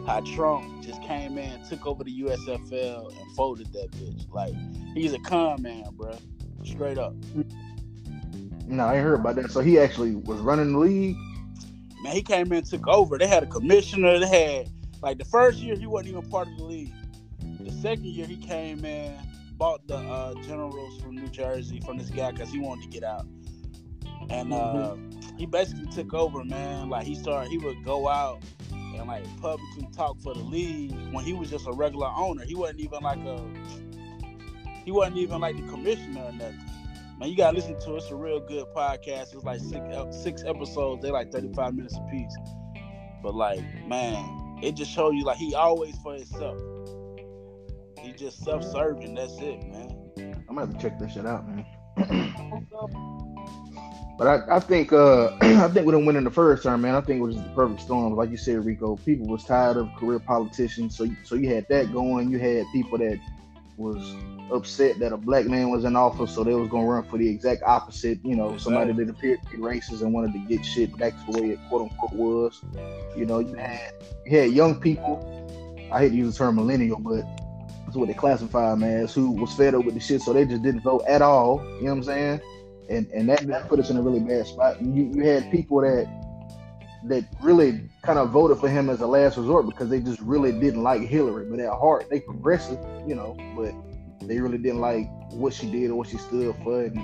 how 0.06 0.20
Trump 0.20 0.82
just 0.82 1.02
came 1.02 1.36
in, 1.38 1.62
took 1.64 1.86
over 1.86 2.04
the 2.04 2.20
USFL, 2.22 3.08
and 3.20 3.36
folded 3.36 3.72
that 3.72 3.90
bitch. 3.92 4.32
Like 4.32 4.54
he's 4.94 5.12
a 5.12 5.18
con 5.18 5.62
man, 5.62 5.84
bro. 5.92 6.16
Straight 6.64 6.98
up, 6.98 7.14
No, 8.66 8.84
I 8.84 8.96
ain't 8.96 9.02
heard 9.02 9.18
about 9.18 9.36
that. 9.36 9.50
So 9.50 9.60
he 9.60 9.78
actually 9.78 10.14
was 10.14 10.38
running 10.40 10.72
the 10.72 10.78
league. 10.78 11.16
man. 12.02 12.14
He 12.14 12.22
came 12.22 12.52
in, 12.52 12.62
took 12.64 12.86
over. 12.86 13.16
They 13.18 13.26
had 13.26 13.42
a 13.42 13.46
commissioner. 13.46 14.18
They 14.18 14.28
had 14.28 14.68
like 15.02 15.16
the 15.18 15.24
first 15.24 15.58
year 15.58 15.74
he 15.76 15.86
wasn't 15.86 16.10
even 16.16 16.28
part 16.30 16.48
of 16.48 16.56
the 16.58 16.64
league. 16.64 16.92
The 17.60 17.72
second 17.72 18.04
year 18.04 18.26
he 18.26 18.36
came 18.36 18.84
in, 18.84 19.16
bought 19.56 19.86
the 19.86 19.96
uh, 19.96 20.34
Generals 20.42 21.00
from 21.00 21.14
New 21.16 21.28
Jersey 21.28 21.80
from 21.80 21.96
this 21.98 22.10
guy 22.10 22.30
because 22.32 22.50
he 22.50 22.58
wanted 22.58 22.82
to 22.84 22.88
get 22.88 23.02
out, 23.04 23.26
and 24.30 24.52
uh, 24.52 24.94
he 25.36 25.46
basically 25.46 25.86
took 25.86 26.14
over, 26.14 26.44
man. 26.44 26.88
Like 26.88 27.06
he 27.06 27.14
started, 27.14 27.50
he 27.50 27.58
would 27.58 27.84
go 27.84 28.08
out 28.08 28.42
and 28.70 29.06
like 29.06 29.24
publicly 29.40 29.88
talk 29.94 30.20
for 30.20 30.34
the 30.34 30.40
league 30.40 30.92
when 31.12 31.24
he 31.24 31.32
was 31.32 31.50
just 31.50 31.66
a 31.66 31.72
regular 31.72 32.08
owner. 32.16 32.44
He 32.44 32.54
wasn't 32.54 32.80
even 32.80 33.02
like 33.02 33.18
a, 33.18 33.40
he 34.84 34.92
wasn't 34.92 35.18
even 35.18 35.40
like 35.40 35.56
the 35.56 35.62
commissioner 35.68 36.22
or 36.22 36.32
nothing. 36.32 36.60
Man, 37.18 37.28
you 37.28 37.36
gotta 37.36 37.56
listen 37.56 37.78
to 37.80 37.94
it. 37.94 37.98
It's 37.98 38.10
a 38.10 38.14
real 38.14 38.40
good 38.40 38.64
podcast. 38.74 39.34
It's 39.34 39.44
like 39.44 39.60
six 39.60 39.84
six 40.22 40.42
episodes. 40.44 41.02
They're 41.02 41.12
like 41.12 41.30
thirty 41.30 41.52
five 41.52 41.74
minutes 41.74 41.96
apiece. 41.96 42.34
But 43.22 43.34
like, 43.34 43.60
man, 43.86 44.58
it 44.62 44.74
just 44.74 44.90
shows 44.90 45.14
you 45.14 45.24
like 45.24 45.36
he 45.36 45.54
always 45.54 45.96
for 45.98 46.14
himself. 46.14 46.58
He 48.00 48.12
just 48.12 48.42
self 48.42 48.64
serving. 48.64 49.14
That's 49.14 49.38
it, 49.38 49.62
man. 49.68 49.96
I'm 50.48 50.56
gonna 50.56 50.60
have 50.66 50.74
to 50.74 50.80
check 50.80 50.98
that 50.98 51.10
shit 51.10 51.26
out, 51.26 51.46
man. 51.46 51.66
But 54.20 54.50
I, 54.50 54.56
I 54.56 54.60
think 54.60 54.92
uh 54.92 55.30
I 55.40 55.68
think 55.68 55.86
we 55.86 55.92
didn't 55.92 56.04
win 56.04 56.16
in 56.16 56.24
the 56.24 56.30
first 56.30 56.62
term, 56.62 56.82
man. 56.82 56.94
I 56.94 57.00
think 57.00 57.20
it 57.20 57.22
was 57.22 57.36
just 57.36 57.48
the 57.48 57.54
perfect 57.54 57.80
storm. 57.80 58.14
Like 58.14 58.28
you 58.28 58.36
said, 58.36 58.62
Rico, 58.66 58.96
people 58.96 59.26
was 59.26 59.44
tired 59.44 59.78
of 59.78 59.88
career 59.96 60.18
politicians. 60.18 60.94
So 60.94 61.06
so 61.24 61.36
you 61.36 61.48
had 61.48 61.66
that 61.70 61.90
going. 61.90 62.30
You 62.30 62.38
had 62.38 62.66
people 62.70 62.98
that 62.98 63.18
was 63.78 64.14
upset 64.52 64.98
that 64.98 65.14
a 65.14 65.16
black 65.16 65.46
man 65.46 65.70
was 65.70 65.84
in 65.84 65.96
office, 65.96 66.34
so 66.34 66.44
they 66.44 66.54
was 66.54 66.68
gonna 66.68 66.86
run 66.86 67.04
for 67.04 67.16
the 67.16 67.26
exact 67.26 67.62
opposite. 67.62 68.18
You 68.22 68.36
know, 68.36 68.58
somebody 68.58 68.92
that 68.92 69.08
appeared 69.08 69.42
to 69.42 69.50
be 69.52 69.56
racist 69.56 70.02
and 70.02 70.12
wanted 70.12 70.34
to 70.34 70.38
get 70.40 70.66
shit 70.66 70.94
back 70.98 71.14
to 71.24 71.32
the 71.32 71.40
way 71.40 71.50
it 71.52 71.58
quote 71.70 71.90
unquote 71.90 72.12
was. 72.12 72.60
You 73.16 73.24
know, 73.24 73.38
you 73.38 73.54
had 73.54 73.94
you 74.26 74.38
had 74.38 74.50
young 74.50 74.78
people. 74.82 75.26
I 75.90 76.00
hate 76.00 76.10
to 76.10 76.16
use 76.16 76.34
the 76.34 76.44
term 76.44 76.56
millennial, 76.56 76.98
but 76.98 77.22
that's 77.86 77.96
what 77.96 78.08
they 78.08 78.14
classify 78.14 78.68
them 78.72 78.82
as, 78.82 79.14
who 79.14 79.30
was 79.30 79.54
fed 79.54 79.74
up 79.74 79.86
with 79.86 79.94
the 79.94 80.00
shit, 80.00 80.20
so 80.20 80.34
they 80.34 80.44
just 80.44 80.62
didn't 80.62 80.82
vote 80.82 81.04
at 81.08 81.22
all. 81.22 81.64
You 81.64 81.84
know 81.84 81.84
what 81.84 81.92
I'm 81.92 82.02
saying? 82.04 82.40
And 82.90 83.06
and 83.12 83.28
that, 83.28 83.68
put 83.68 83.78
us 83.78 83.88
in 83.88 83.96
a 83.96 84.02
really 84.02 84.20
bad 84.20 84.46
spot. 84.46 84.82
You 84.82 85.10
you 85.14 85.22
had 85.24 85.50
people 85.50 85.80
that 85.80 86.08
that 87.04 87.24
really 87.40 87.88
kind 88.02 88.18
of 88.18 88.30
voted 88.30 88.58
for 88.58 88.68
him 88.68 88.90
as 88.90 89.00
a 89.00 89.06
last 89.06 89.38
resort 89.38 89.66
because 89.66 89.88
they 89.88 90.00
just 90.00 90.20
really 90.20 90.52
didn't 90.52 90.82
like 90.82 91.02
Hillary, 91.02 91.46
but 91.48 91.58
at 91.60 91.70
heart 91.70 92.06
they 92.10 92.20
progressive, 92.20 92.78
you 93.06 93.14
know, 93.14 93.36
but 93.56 93.72
they 94.26 94.38
really 94.38 94.58
didn't 94.58 94.80
like 94.80 95.08
what 95.32 95.54
she 95.54 95.70
did 95.70 95.90
or 95.90 95.94
what 95.94 96.08
she 96.08 96.18
stood 96.18 96.54
for 96.62 96.84
and, 96.84 96.96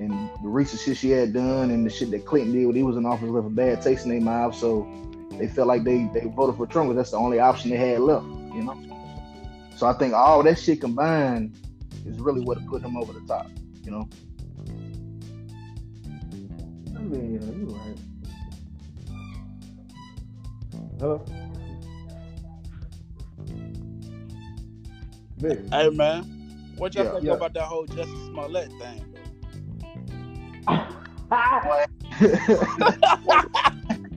and 0.00 0.30
the 0.42 0.48
recent 0.48 0.80
shit 0.80 0.96
she 0.96 1.10
had 1.10 1.32
done 1.32 1.70
and 1.70 1.86
the 1.86 1.90
shit 1.90 2.10
that 2.10 2.26
Clinton 2.26 2.52
did 2.52 2.66
when 2.66 2.74
he 2.74 2.82
was 2.82 2.96
in 2.96 3.06
office 3.06 3.28
left 3.28 3.46
a 3.46 3.50
bad 3.50 3.80
taste 3.82 4.04
in 4.04 4.10
their 4.10 4.20
mouth. 4.20 4.54
So 4.54 4.88
they 5.32 5.46
felt 5.46 5.68
like 5.68 5.84
they, 5.84 6.10
they 6.12 6.26
voted 6.26 6.56
for 6.56 6.66
Trump 6.66 6.88
because 6.88 6.96
that's 6.96 7.10
the 7.12 7.18
only 7.18 7.38
option 7.38 7.70
they 7.70 7.76
had 7.76 8.00
left, 8.00 8.26
you 8.26 8.64
know. 8.64 8.76
So 9.76 9.86
I 9.86 9.92
think 9.92 10.12
all 10.12 10.42
that 10.42 10.58
shit 10.58 10.80
combined 10.80 11.56
is 12.04 12.18
really 12.18 12.40
what 12.40 12.64
put 12.66 12.82
him 12.82 12.96
over 12.96 13.12
the 13.12 13.20
top, 13.20 13.48
you 13.82 13.90
know. 13.90 14.08
I 17.10 17.12
mean, 17.12 17.32
you're 17.32 17.76
right. 17.76 17.98
Hello? 20.98 21.24
Big. 25.40 25.68
Hey 25.72 25.90
man, 25.90 26.24
what 26.76 26.94
y'all 26.94 27.04
Yeah, 27.04 27.12
think 27.12 27.24
yeah. 27.24 27.32
about 27.32 27.54
that 27.54 27.64
whole 27.64 27.86
Jussie 27.86 28.26
Smollett 28.30 28.70
thing? 28.78 29.06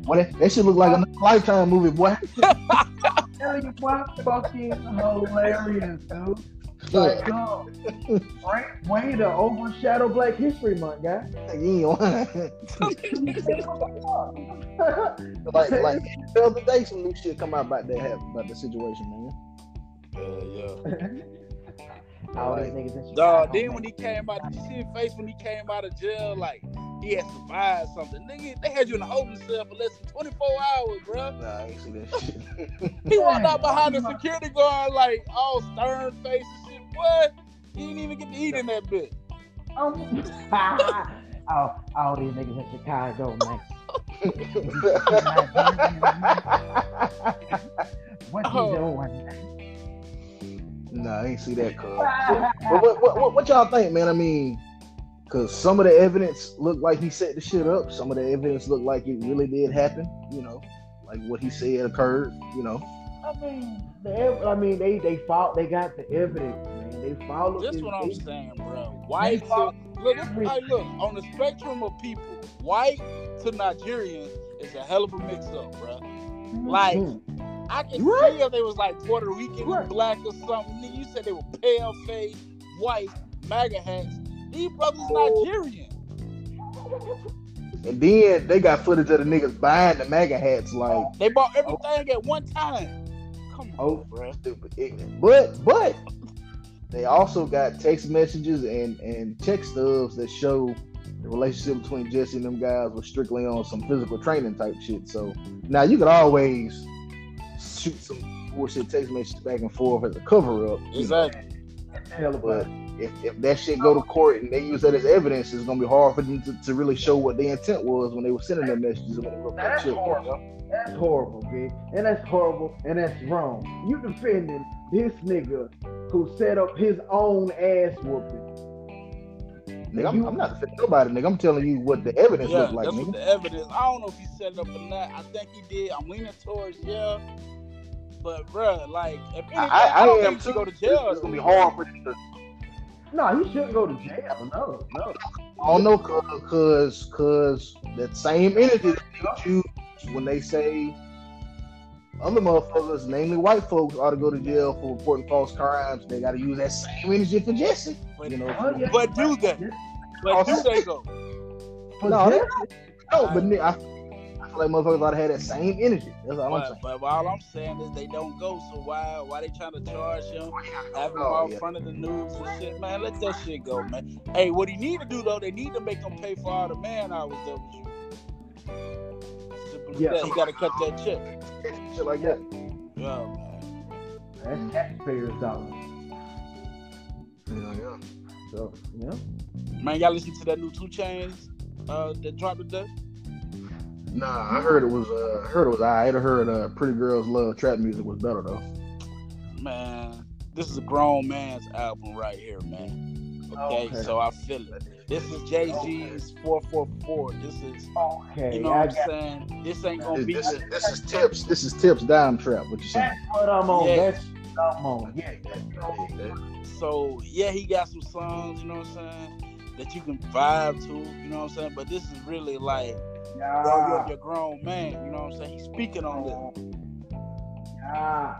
Boy, 0.03 0.17
that, 0.17 0.37
that 0.37 0.51
shit 0.51 0.65
look 0.65 0.75
like 0.75 0.97
a 0.97 1.05
lifetime 1.21 1.69
movie, 1.69 1.89
boy. 1.89 2.15
Tell 3.39 3.63
you 3.63 3.73
fucking 4.23 4.71
hilarious, 4.97 6.01
dude. 6.03 6.39
Like, 6.93 7.25
dog, 7.25 7.75
Frank 8.43 8.67
way 8.87 9.15
to 9.15 9.33
overshadow 9.33 10.07
Black 10.09 10.35
History 10.35 10.75
Month, 10.75 11.01
guy. 11.03 11.25
You 11.55 11.91
ain't 11.91 11.99
like 15.53 15.71
like 15.71 15.99
the 16.33 16.43
other 16.43 16.61
day 16.61 16.83
some 16.83 17.03
new 17.03 17.13
shit 17.15 17.39
come 17.39 17.53
out 17.53 17.65
about 17.65 17.87
that 17.87 17.99
happen 17.99 18.29
about 18.31 18.47
the 18.47 18.55
situation, 18.55 19.09
man. 19.09 19.31
Yeah, 20.13 20.43
yeah. 20.55 22.39
All 22.39 22.55
these 22.55 22.71
niggas 22.73 23.09
in 23.09 23.15
Dog, 23.15 23.53
then 23.53 23.73
when 23.73 23.83
he 23.83 23.91
came 23.91 24.29
out, 24.29 24.41
did 24.43 24.59
you 24.59 24.67
see 24.67 24.75
his 24.75 24.85
face 24.93 25.13
when 25.15 25.27
he 25.27 25.35
came 25.35 25.69
out 25.69 25.85
of 25.85 25.99
jail? 25.99 26.35
Like 26.35 26.63
he 27.03 27.15
had 27.15 27.25
survived 27.25 27.89
something. 27.95 28.27
Nigga, 28.27 28.61
they 28.61 28.69
had 28.71 28.87
you 28.87 28.95
in 28.95 29.01
a 29.01 29.05
holding 29.05 29.35
cell 29.47 29.65
for 29.65 29.75
less 29.75 29.95
than 29.97 30.07
24 30.09 30.47
hours, 30.61 31.01
bro. 31.05 31.31
Nah, 31.31 31.47
I 31.47 31.67
ain't 31.67 31.81
see 31.81 31.91
that 31.91 32.21
shit. 32.21 32.93
He 33.09 33.17
walked 33.17 33.45
out 33.45 33.61
behind 33.61 33.95
the 33.95 34.01
security 34.01 34.49
guard 34.49 34.93
like 34.93 35.25
all 35.35 35.61
stern 35.73 36.13
face 36.23 36.43
and 36.43 36.59
shit. 36.59 36.62
What? 36.95 37.33
He 37.75 37.87
didn't 37.87 37.99
even 37.99 38.19
get 38.19 38.31
to 38.31 38.37
eat 38.37 38.55
in 38.55 38.65
that 38.67 38.89
bit. 38.89 39.13
Oh, 39.75 39.93
all, 41.49 41.83
all 41.95 42.15
these 42.15 42.31
niggas 42.33 42.57
in 42.57 42.65
Chicago, 42.79 43.35
man. 43.37 43.59
What 48.31 48.45
you 48.53 48.59
Oh. 48.59 48.95
doing? 48.97 49.29
nah, 50.91 51.21
I 51.21 51.25
ain't 51.27 51.39
see 51.39 51.53
that 51.55 51.77
cuz. 51.77 51.89
But 52.69 52.81
what, 52.81 53.01
what, 53.01 53.19
what, 53.19 53.33
what 53.35 53.49
y'all 53.49 53.65
think, 53.65 53.91
man? 53.93 54.07
I 54.07 54.13
mean, 54.13 54.59
cause 55.29 55.53
some 55.55 55.79
of 55.79 55.85
the 55.85 55.97
evidence 55.97 56.53
looked 56.57 56.81
like 56.81 56.99
he 56.99 57.09
set 57.09 57.35
the 57.35 57.41
shit 57.41 57.67
up. 57.67 57.91
Some 57.91 58.11
of 58.11 58.17
the 58.17 58.31
evidence 58.31 58.67
looked 58.67 58.85
like 58.85 59.07
it 59.07 59.17
really 59.23 59.47
did 59.47 59.71
happen. 59.71 60.05
You 60.31 60.41
know, 60.41 60.61
like 61.05 61.19
what 61.27 61.41
he 61.41 61.49
said 61.49 61.85
occurred. 61.85 62.31
You 62.55 62.63
know, 62.63 62.81
I 63.23 63.33
mean, 63.39 63.81
the, 64.03 64.45
I 64.45 64.55
mean, 64.55 64.77
they 64.79 64.99
they 64.99 65.17
fought. 65.27 65.55
They 65.55 65.65
got 65.67 65.95
the 65.95 66.09
evidence, 66.11 66.67
man. 66.67 67.01
They 67.01 67.27
followed. 67.27 67.61
This 67.63 67.77
it. 67.77 67.83
what 67.83 67.93
I'm 67.93 68.13
saying, 68.13 68.53
bro. 68.57 69.03
White 69.07 69.45
to 69.47 69.73
look, 70.01 70.17
this, 70.17 70.27
look 70.67 70.81
on 70.99 71.15
the 71.15 71.21
spectrum 71.33 71.83
of 71.83 71.93
people, 72.01 72.23
white 72.61 72.97
to 73.43 73.51
Nigerian 73.51 74.29
is 74.59 74.75
a 74.75 74.83
hell 74.83 75.03
of 75.05 75.13
a 75.13 75.17
mix 75.19 75.45
up, 75.47 75.71
bro. 75.79 75.99
Like 76.65 76.97
Mhm. 76.97 77.21
I 77.69 77.83
can 77.83 77.99
You 78.01 78.13
right. 78.13 78.33
see 78.33 78.41
if 78.41 78.51
they 78.51 78.61
was 78.61 78.75
like 78.75 78.99
Puerto 79.05 79.29
Rican, 79.31 79.65
Right. 79.65 79.87
black 79.87 80.17
or 80.25 80.33
something. 80.47 80.83
You 80.93 81.05
said 81.05 81.23
they 81.23 81.31
were 81.31 81.41
pale 81.61 81.93
face, 82.05 82.35
white, 82.79 83.09
MAGA 83.47 83.79
hats. 83.81 84.15
These 84.51 84.71
brothers 84.73 85.01
Nigerian. 85.09 85.89
and 87.85 87.99
then 87.99 88.47
they 88.47 88.59
got 88.59 88.83
footage 88.85 89.09
of 89.09 89.19
the 89.19 89.25
niggas 89.25 89.59
buying 89.59 89.97
the 89.97 90.05
MAGA 90.05 90.37
hats, 90.37 90.73
like. 90.73 91.05
They 91.17 91.29
bought 91.29 91.55
everything 91.55 92.09
at 92.11 92.23
one 92.23 92.45
time. 92.45 93.02
Come 93.75 93.85
on, 93.85 93.91
Oh. 93.91 94.05
bro. 94.09 94.31
stupid 94.33 94.73
ignorant. 94.77 95.19
But 95.21 95.63
but 95.63 95.95
they 96.89 97.05
also 97.05 97.45
got 97.45 97.79
text 97.79 98.09
messages 98.09 98.63
and 98.63 98.99
and 98.99 99.39
text 99.39 99.71
stubs 99.71 100.15
that 100.17 100.29
show 100.29 100.73
the 101.21 101.29
relationship 101.29 101.81
between 101.83 102.11
Jesse 102.11 102.37
and 102.37 102.45
them 102.45 102.59
guys 102.59 102.91
was 102.91 103.07
strictly 103.07 103.45
on 103.45 103.63
some 103.65 103.81
physical 103.87 104.21
training 104.21 104.55
type 104.55 104.75
shit. 104.81 105.07
So 105.07 105.33
now 105.63 105.83
you 105.83 105.97
could 105.97 106.07
always 106.07 106.85
shoot 107.59 107.99
some 108.01 108.51
bullshit 108.55 108.89
text 108.89 109.09
messages 109.11 109.41
back 109.41 109.59
and 109.61 109.71
forth 109.73 110.03
as 110.03 110.15
a 110.15 110.19
cover 110.21 110.67
up. 110.67 110.79
Exactly. 110.93 111.41
Hell 112.11 112.35
of 112.35 112.41
But 112.41 112.67
if, 112.99 113.11
if 113.23 113.39
that 113.41 113.57
shit 113.57 113.79
go 113.79 113.93
to 113.93 114.01
court 114.01 114.41
and 114.41 114.51
they 114.51 114.59
use 114.59 114.81
that 114.81 114.93
as 114.93 115.05
evidence, 115.05 115.53
it's 115.53 115.63
gonna 115.63 115.79
be 115.79 115.87
hard 115.87 116.13
for 116.15 116.21
them 116.21 116.41
to, 116.43 116.53
to 116.63 116.73
really 116.75 116.95
show 116.95 117.17
what 117.17 117.37
the 117.37 117.47
intent 117.47 117.83
was 117.83 118.13
when 118.13 118.23
they 118.23 118.31
were 118.31 118.41
sending 118.41 118.67
their 118.67 118.75
messages 118.75 119.17
and 119.17 119.25
when 119.25 119.33
they 119.33 119.39
wrote 119.39 119.55
that 119.55 119.63
That's 119.63 119.83
shit. 119.83 119.93
Horrible. 120.73 120.91
That's 120.91 120.97
horrible, 120.99 121.41
big. 121.51 121.71
And 121.93 122.05
that's 122.05 122.27
horrible 122.27 122.75
and 122.85 122.97
that's 122.99 123.23
wrong. 123.23 123.87
You 123.89 124.01
defending 124.01 124.65
this 124.91 125.13
nigga 125.23 125.69
who 126.11 126.35
set 126.37 126.57
up 126.57 126.77
his 126.77 126.99
own 127.09 127.51
ass 127.51 127.95
whooping. 128.03 128.49
Nigga, 129.93 130.09
I'm, 130.09 130.25
I'm 130.25 130.37
not 130.37 130.55
defending 130.55 130.77
nobody, 130.79 131.11
nigga. 131.11 131.25
I'm 131.27 131.37
telling 131.37 131.67
you 131.67 131.79
what 131.79 132.03
the 132.03 132.15
evidence 132.17 132.49
Yeah, 132.51 132.59
look 132.61 132.71
like, 132.71 132.85
that's 132.85 132.97
nigga. 132.97 133.05
what 133.05 133.15
the 133.15 133.27
evidence. 133.27 133.67
I 133.71 133.81
don't 133.83 134.01
know 134.01 134.07
if 134.07 134.17
he 134.17 134.25
set 134.37 134.53
it 134.53 134.59
up 134.59 134.67
or 134.67 134.79
not. 134.79 135.11
I 135.13 135.21
think 135.31 135.49
he 135.53 135.61
did. 135.69 135.91
I'm 135.91 136.09
leaning 136.09 136.33
towards 136.43 136.77
yeah. 136.83 137.19
But 138.23 138.47
bruh, 138.47 138.87
like 138.89 139.19
if 139.35 139.45
anything, 139.45 139.57
I, 139.57 139.67
I, 139.67 139.87
I, 139.87 140.03
I 140.03 140.05
don't 140.05 140.19
am 140.25 140.25
think 140.25 140.37
he 140.37 140.43
should 140.43 140.53
too. 140.53 140.59
go 140.59 140.65
to 140.65 140.71
jail. 140.71 141.09
It's 141.11 141.19
gonna 141.21 141.33
be 141.33 141.39
hard 141.39 141.75
for 141.75 141.85
them 141.85 142.03
to. 142.05 142.13
No, 143.13 143.43
he 143.43 143.51
shouldn't 143.51 143.73
go 143.73 143.85
to 143.85 143.93
jail. 144.03 144.49
No, 144.53 144.79
no. 144.93 145.13
I 145.61 145.67
don't 145.67 145.83
know, 145.83 145.97
cause, 145.97 146.41
cause 146.49 147.09
cause 147.13 147.75
that 147.97 148.15
same 148.17 148.57
energy 148.57 148.91
that 148.93 149.01
they 149.45 149.61
when 150.11 150.25
they 150.25 150.39
say 150.39 150.95
other 152.21 152.41
motherfuckers, 152.41 153.05
namely 153.07 153.37
white 153.37 153.63
folks, 153.69 153.95
ought 153.95 154.11
to 154.11 154.17
go 154.17 154.29
to 154.29 154.39
jail 154.39 154.73
for 154.73 154.95
reporting 154.97 155.27
false 155.27 155.51
crimes. 155.53 156.05
They 156.07 156.21
got 156.21 156.31
to 156.31 156.39
use 156.39 156.57
that 156.57 156.71
same 156.71 157.11
energy 157.13 157.39
for 157.39 157.53
Jesse. 157.53 157.97
But, 158.17 158.31
You 158.31 158.37
know, 158.37 158.55
Oh, 158.59 158.77
yeah. 158.77 158.89
but 158.91 159.13
do 159.15 159.35
they? 159.35 159.57
But 160.21 160.45
do 160.45 160.63
they 160.63 160.81
go? 160.83 161.03
No, 162.03 162.29
Jesse? 162.29 162.47
no, 163.11 163.27
but 163.27 163.43
I, 163.59 163.69
I 163.69 163.73
feel 163.73 164.57
like 164.57 164.69
motherfuckers 164.69 165.01
ought 165.01 165.11
to 165.11 165.17
have 165.17 165.29
that 165.31 165.41
same 165.41 165.77
energy. 165.81 166.13
That's 166.27 166.37
all 166.39 166.53
I'm 166.53 166.61
But, 166.61 166.67
saying. 166.69 166.79
but 166.83 167.03
all 167.03 167.27
I'm 167.27 167.41
saying 167.41 167.79
is 167.81 167.91
they 167.95 168.07
don't 168.07 168.37
go. 168.39 168.59
So 168.71 168.81
why 168.81 169.19
why 169.25 169.41
they 169.41 169.47
trying 169.49 169.73
to 169.73 169.81
charge 169.81 170.23
him? 170.25 170.51
Have 170.95 171.11
him 171.11 171.17
Oh, 171.17 171.35
out 171.35 171.51
yeah. 171.51 171.59
front 171.59 171.77
of 171.77 171.83
the 171.85 171.93
news 171.93 172.33
and 172.35 172.61
shit, 172.61 172.79
man. 172.79 173.01
Let 173.01 173.19
that 173.21 173.35
shit 173.43 173.63
go, 173.63 173.83
man. 173.83 174.19
Hey, 174.35 174.51
what 174.51 174.69
he 174.69 174.77
need 174.77 174.99
to 175.01 175.05
do 175.05 175.23
though, 175.23 175.39
they 175.39 175.51
need 175.51 175.73
to 175.73 175.81
make 175.81 175.97
him 175.99 176.17
pay 176.21 176.35
for 176.35 176.51
all 176.51 176.67
the 176.67 176.75
man 176.75 177.11
hours 177.11 177.37
that 177.45 177.57
was 177.57 177.73
you. 177.73 179.02
Simple 179.85 179.95
as 179.95 180.01
Yeah. 180.01 180.25
you 180.25 180.35
got 180.35 180.45
to 180.45 180.53
cut 180.53 180.71
that 180.79 180.97
check. 181.03 181.73
Shit 181.95 182.05
like 182.05 182.21
that. 182.21 182.39
Yeah, 182.95 183.25
man. 183.25 184.09
That's 184.43 184.73
taxpayers' 184.73 185.39
dollars. 185.41 185.73
Yeah, 187.51 187.73
yeah. 187.73 187.97
So, 188.51 188.73
yeah. 188.95 189.13
Man, 189.81 189.99
y'all 189.99 190.11
listen 190.13 190.33
to 190.39 190.45
that 190.45 190.59
new 190.59 190.71
2 190.71 190.85
Chainz 190.85 191.49
uh, 191.89 192.13
that 192.21 192.37
dropped 192.37 192.59
today? 192.59 192.85
Nah, 194.11 194.57
I 194.57 194.61
heard 194.61 194.83
it 194.83 194.87
was. 194.87 195.07
Uh, 195.09 195.41
I 195.43 195.47
heard 195.47 195.67
it 195.67 195.71
was. 195.71 195.81
I 195.81 196.05
had 196.05 196.13
heard 196.13 196.47
uh, 196.47 196.69
"Pretty 196.69 196.93
Girls 196.93 197.25
Love" 197.25 197.57
trap 197.57 197.79
music 197.79 198.05
was 198.05 198.19
better 198.19 198.43
though. 198.43 198.61
Man, 199.59 200.23
this 200.53 200.69
is 200.69 200.77
a 200.77 200.81
grown 200.81 201.27
man's 201.27 201.67
album 201.73 202.15
right 202.15 202.37
here, 202.37 202.61
man. 202.61 203.22
Oh, 203.57 203.65
okay, 203.65 203.85
Okay. 203.87 204.03
so 204.03 204.19
I 204.19 204.31
feel 204.31 204.61
it. 204.73 204.83
This 205.07 205.23
is 205.31 205.49
Jay 205.49 205.73
Z's 205.83 206.33
444. 206.43 207.33
This 207.33 207.55
is, 207.55 207.87
Okay, 208.31 208.55
you 208.55 208.61
know 208.61 208.71
I 208.71 208.85
what 208.85 208.89
I'm 208.89 208.95
got 208.95 209.05
saying? 209.07 209.61
This 209.63 209.85
ain't 209.85 210.01
gonna 210.01 210.23
be. 210.25 210.33
This, 210.33 210.51
this 210.51 210.61
is 210.61 210.69
this 210.69 210.89
is 210.89 211.01
tips. 211.01 211.43
This 211.43 211.63
is 211.63 211.73
tips 211.73 212.03
dime 212.03 212.37
trap. 212.37 212.65
What 212.69 212.79
you 212.81 212.87
saying? 212.87 213.09
that's 213.09 213.35
what 213.35 213.49
I'm 213.49 213.69
on. 213.69 213.87
Yeah. 213.87 213.95
That's 214.11 214.25
what 214.55 214.77
I'm 214.77 214.85
on. 214.85 215.13
Yeah. 215.15 215.31
yeah. 216.17 216.63
So 216.79 217.19
yeah, 217.23 217.51
he 217.51 217.65
got 217.65 217.87
some 217.89 218.01
songs. 218.01 218.61
You 218.61 218.67
know 218.67 218.75
what 218.79 218.87
I'm 218.87 218.93
saying? 218.93 219.53
that 219.77 219.95
you 219.95 220.01
can 220.01 220.17
vibe 220.19 220.79
to. 220.85 220.93
You 220.93 221.29
know 221.29 221.39
what 221.39 221.49
I'm 221.51 221.55
saying? 221.55 221.73
But 221.75 221.89
this 221.89 222.03
is 222.03 222.19
really 222.27 222.57
like, 222.57 222.93
bro, 222.93 223.37
Yeah. 223.37 223.63
you're, 223.87 224.05
you're 224.07 224.13
a 224.13 224.17
grown 224.17 224.63
man. 224.63 224.91
You 225.05 225.11
know 225.11 225.23
what 225.23 225.33
I'm 225.33 225.37
saying? 225.37 225.53
He's 225.53 225.63
speaking 225.65 226.05
on 226.05 226.23
this. 226.23 226.73
Yeah. 227.81 228.35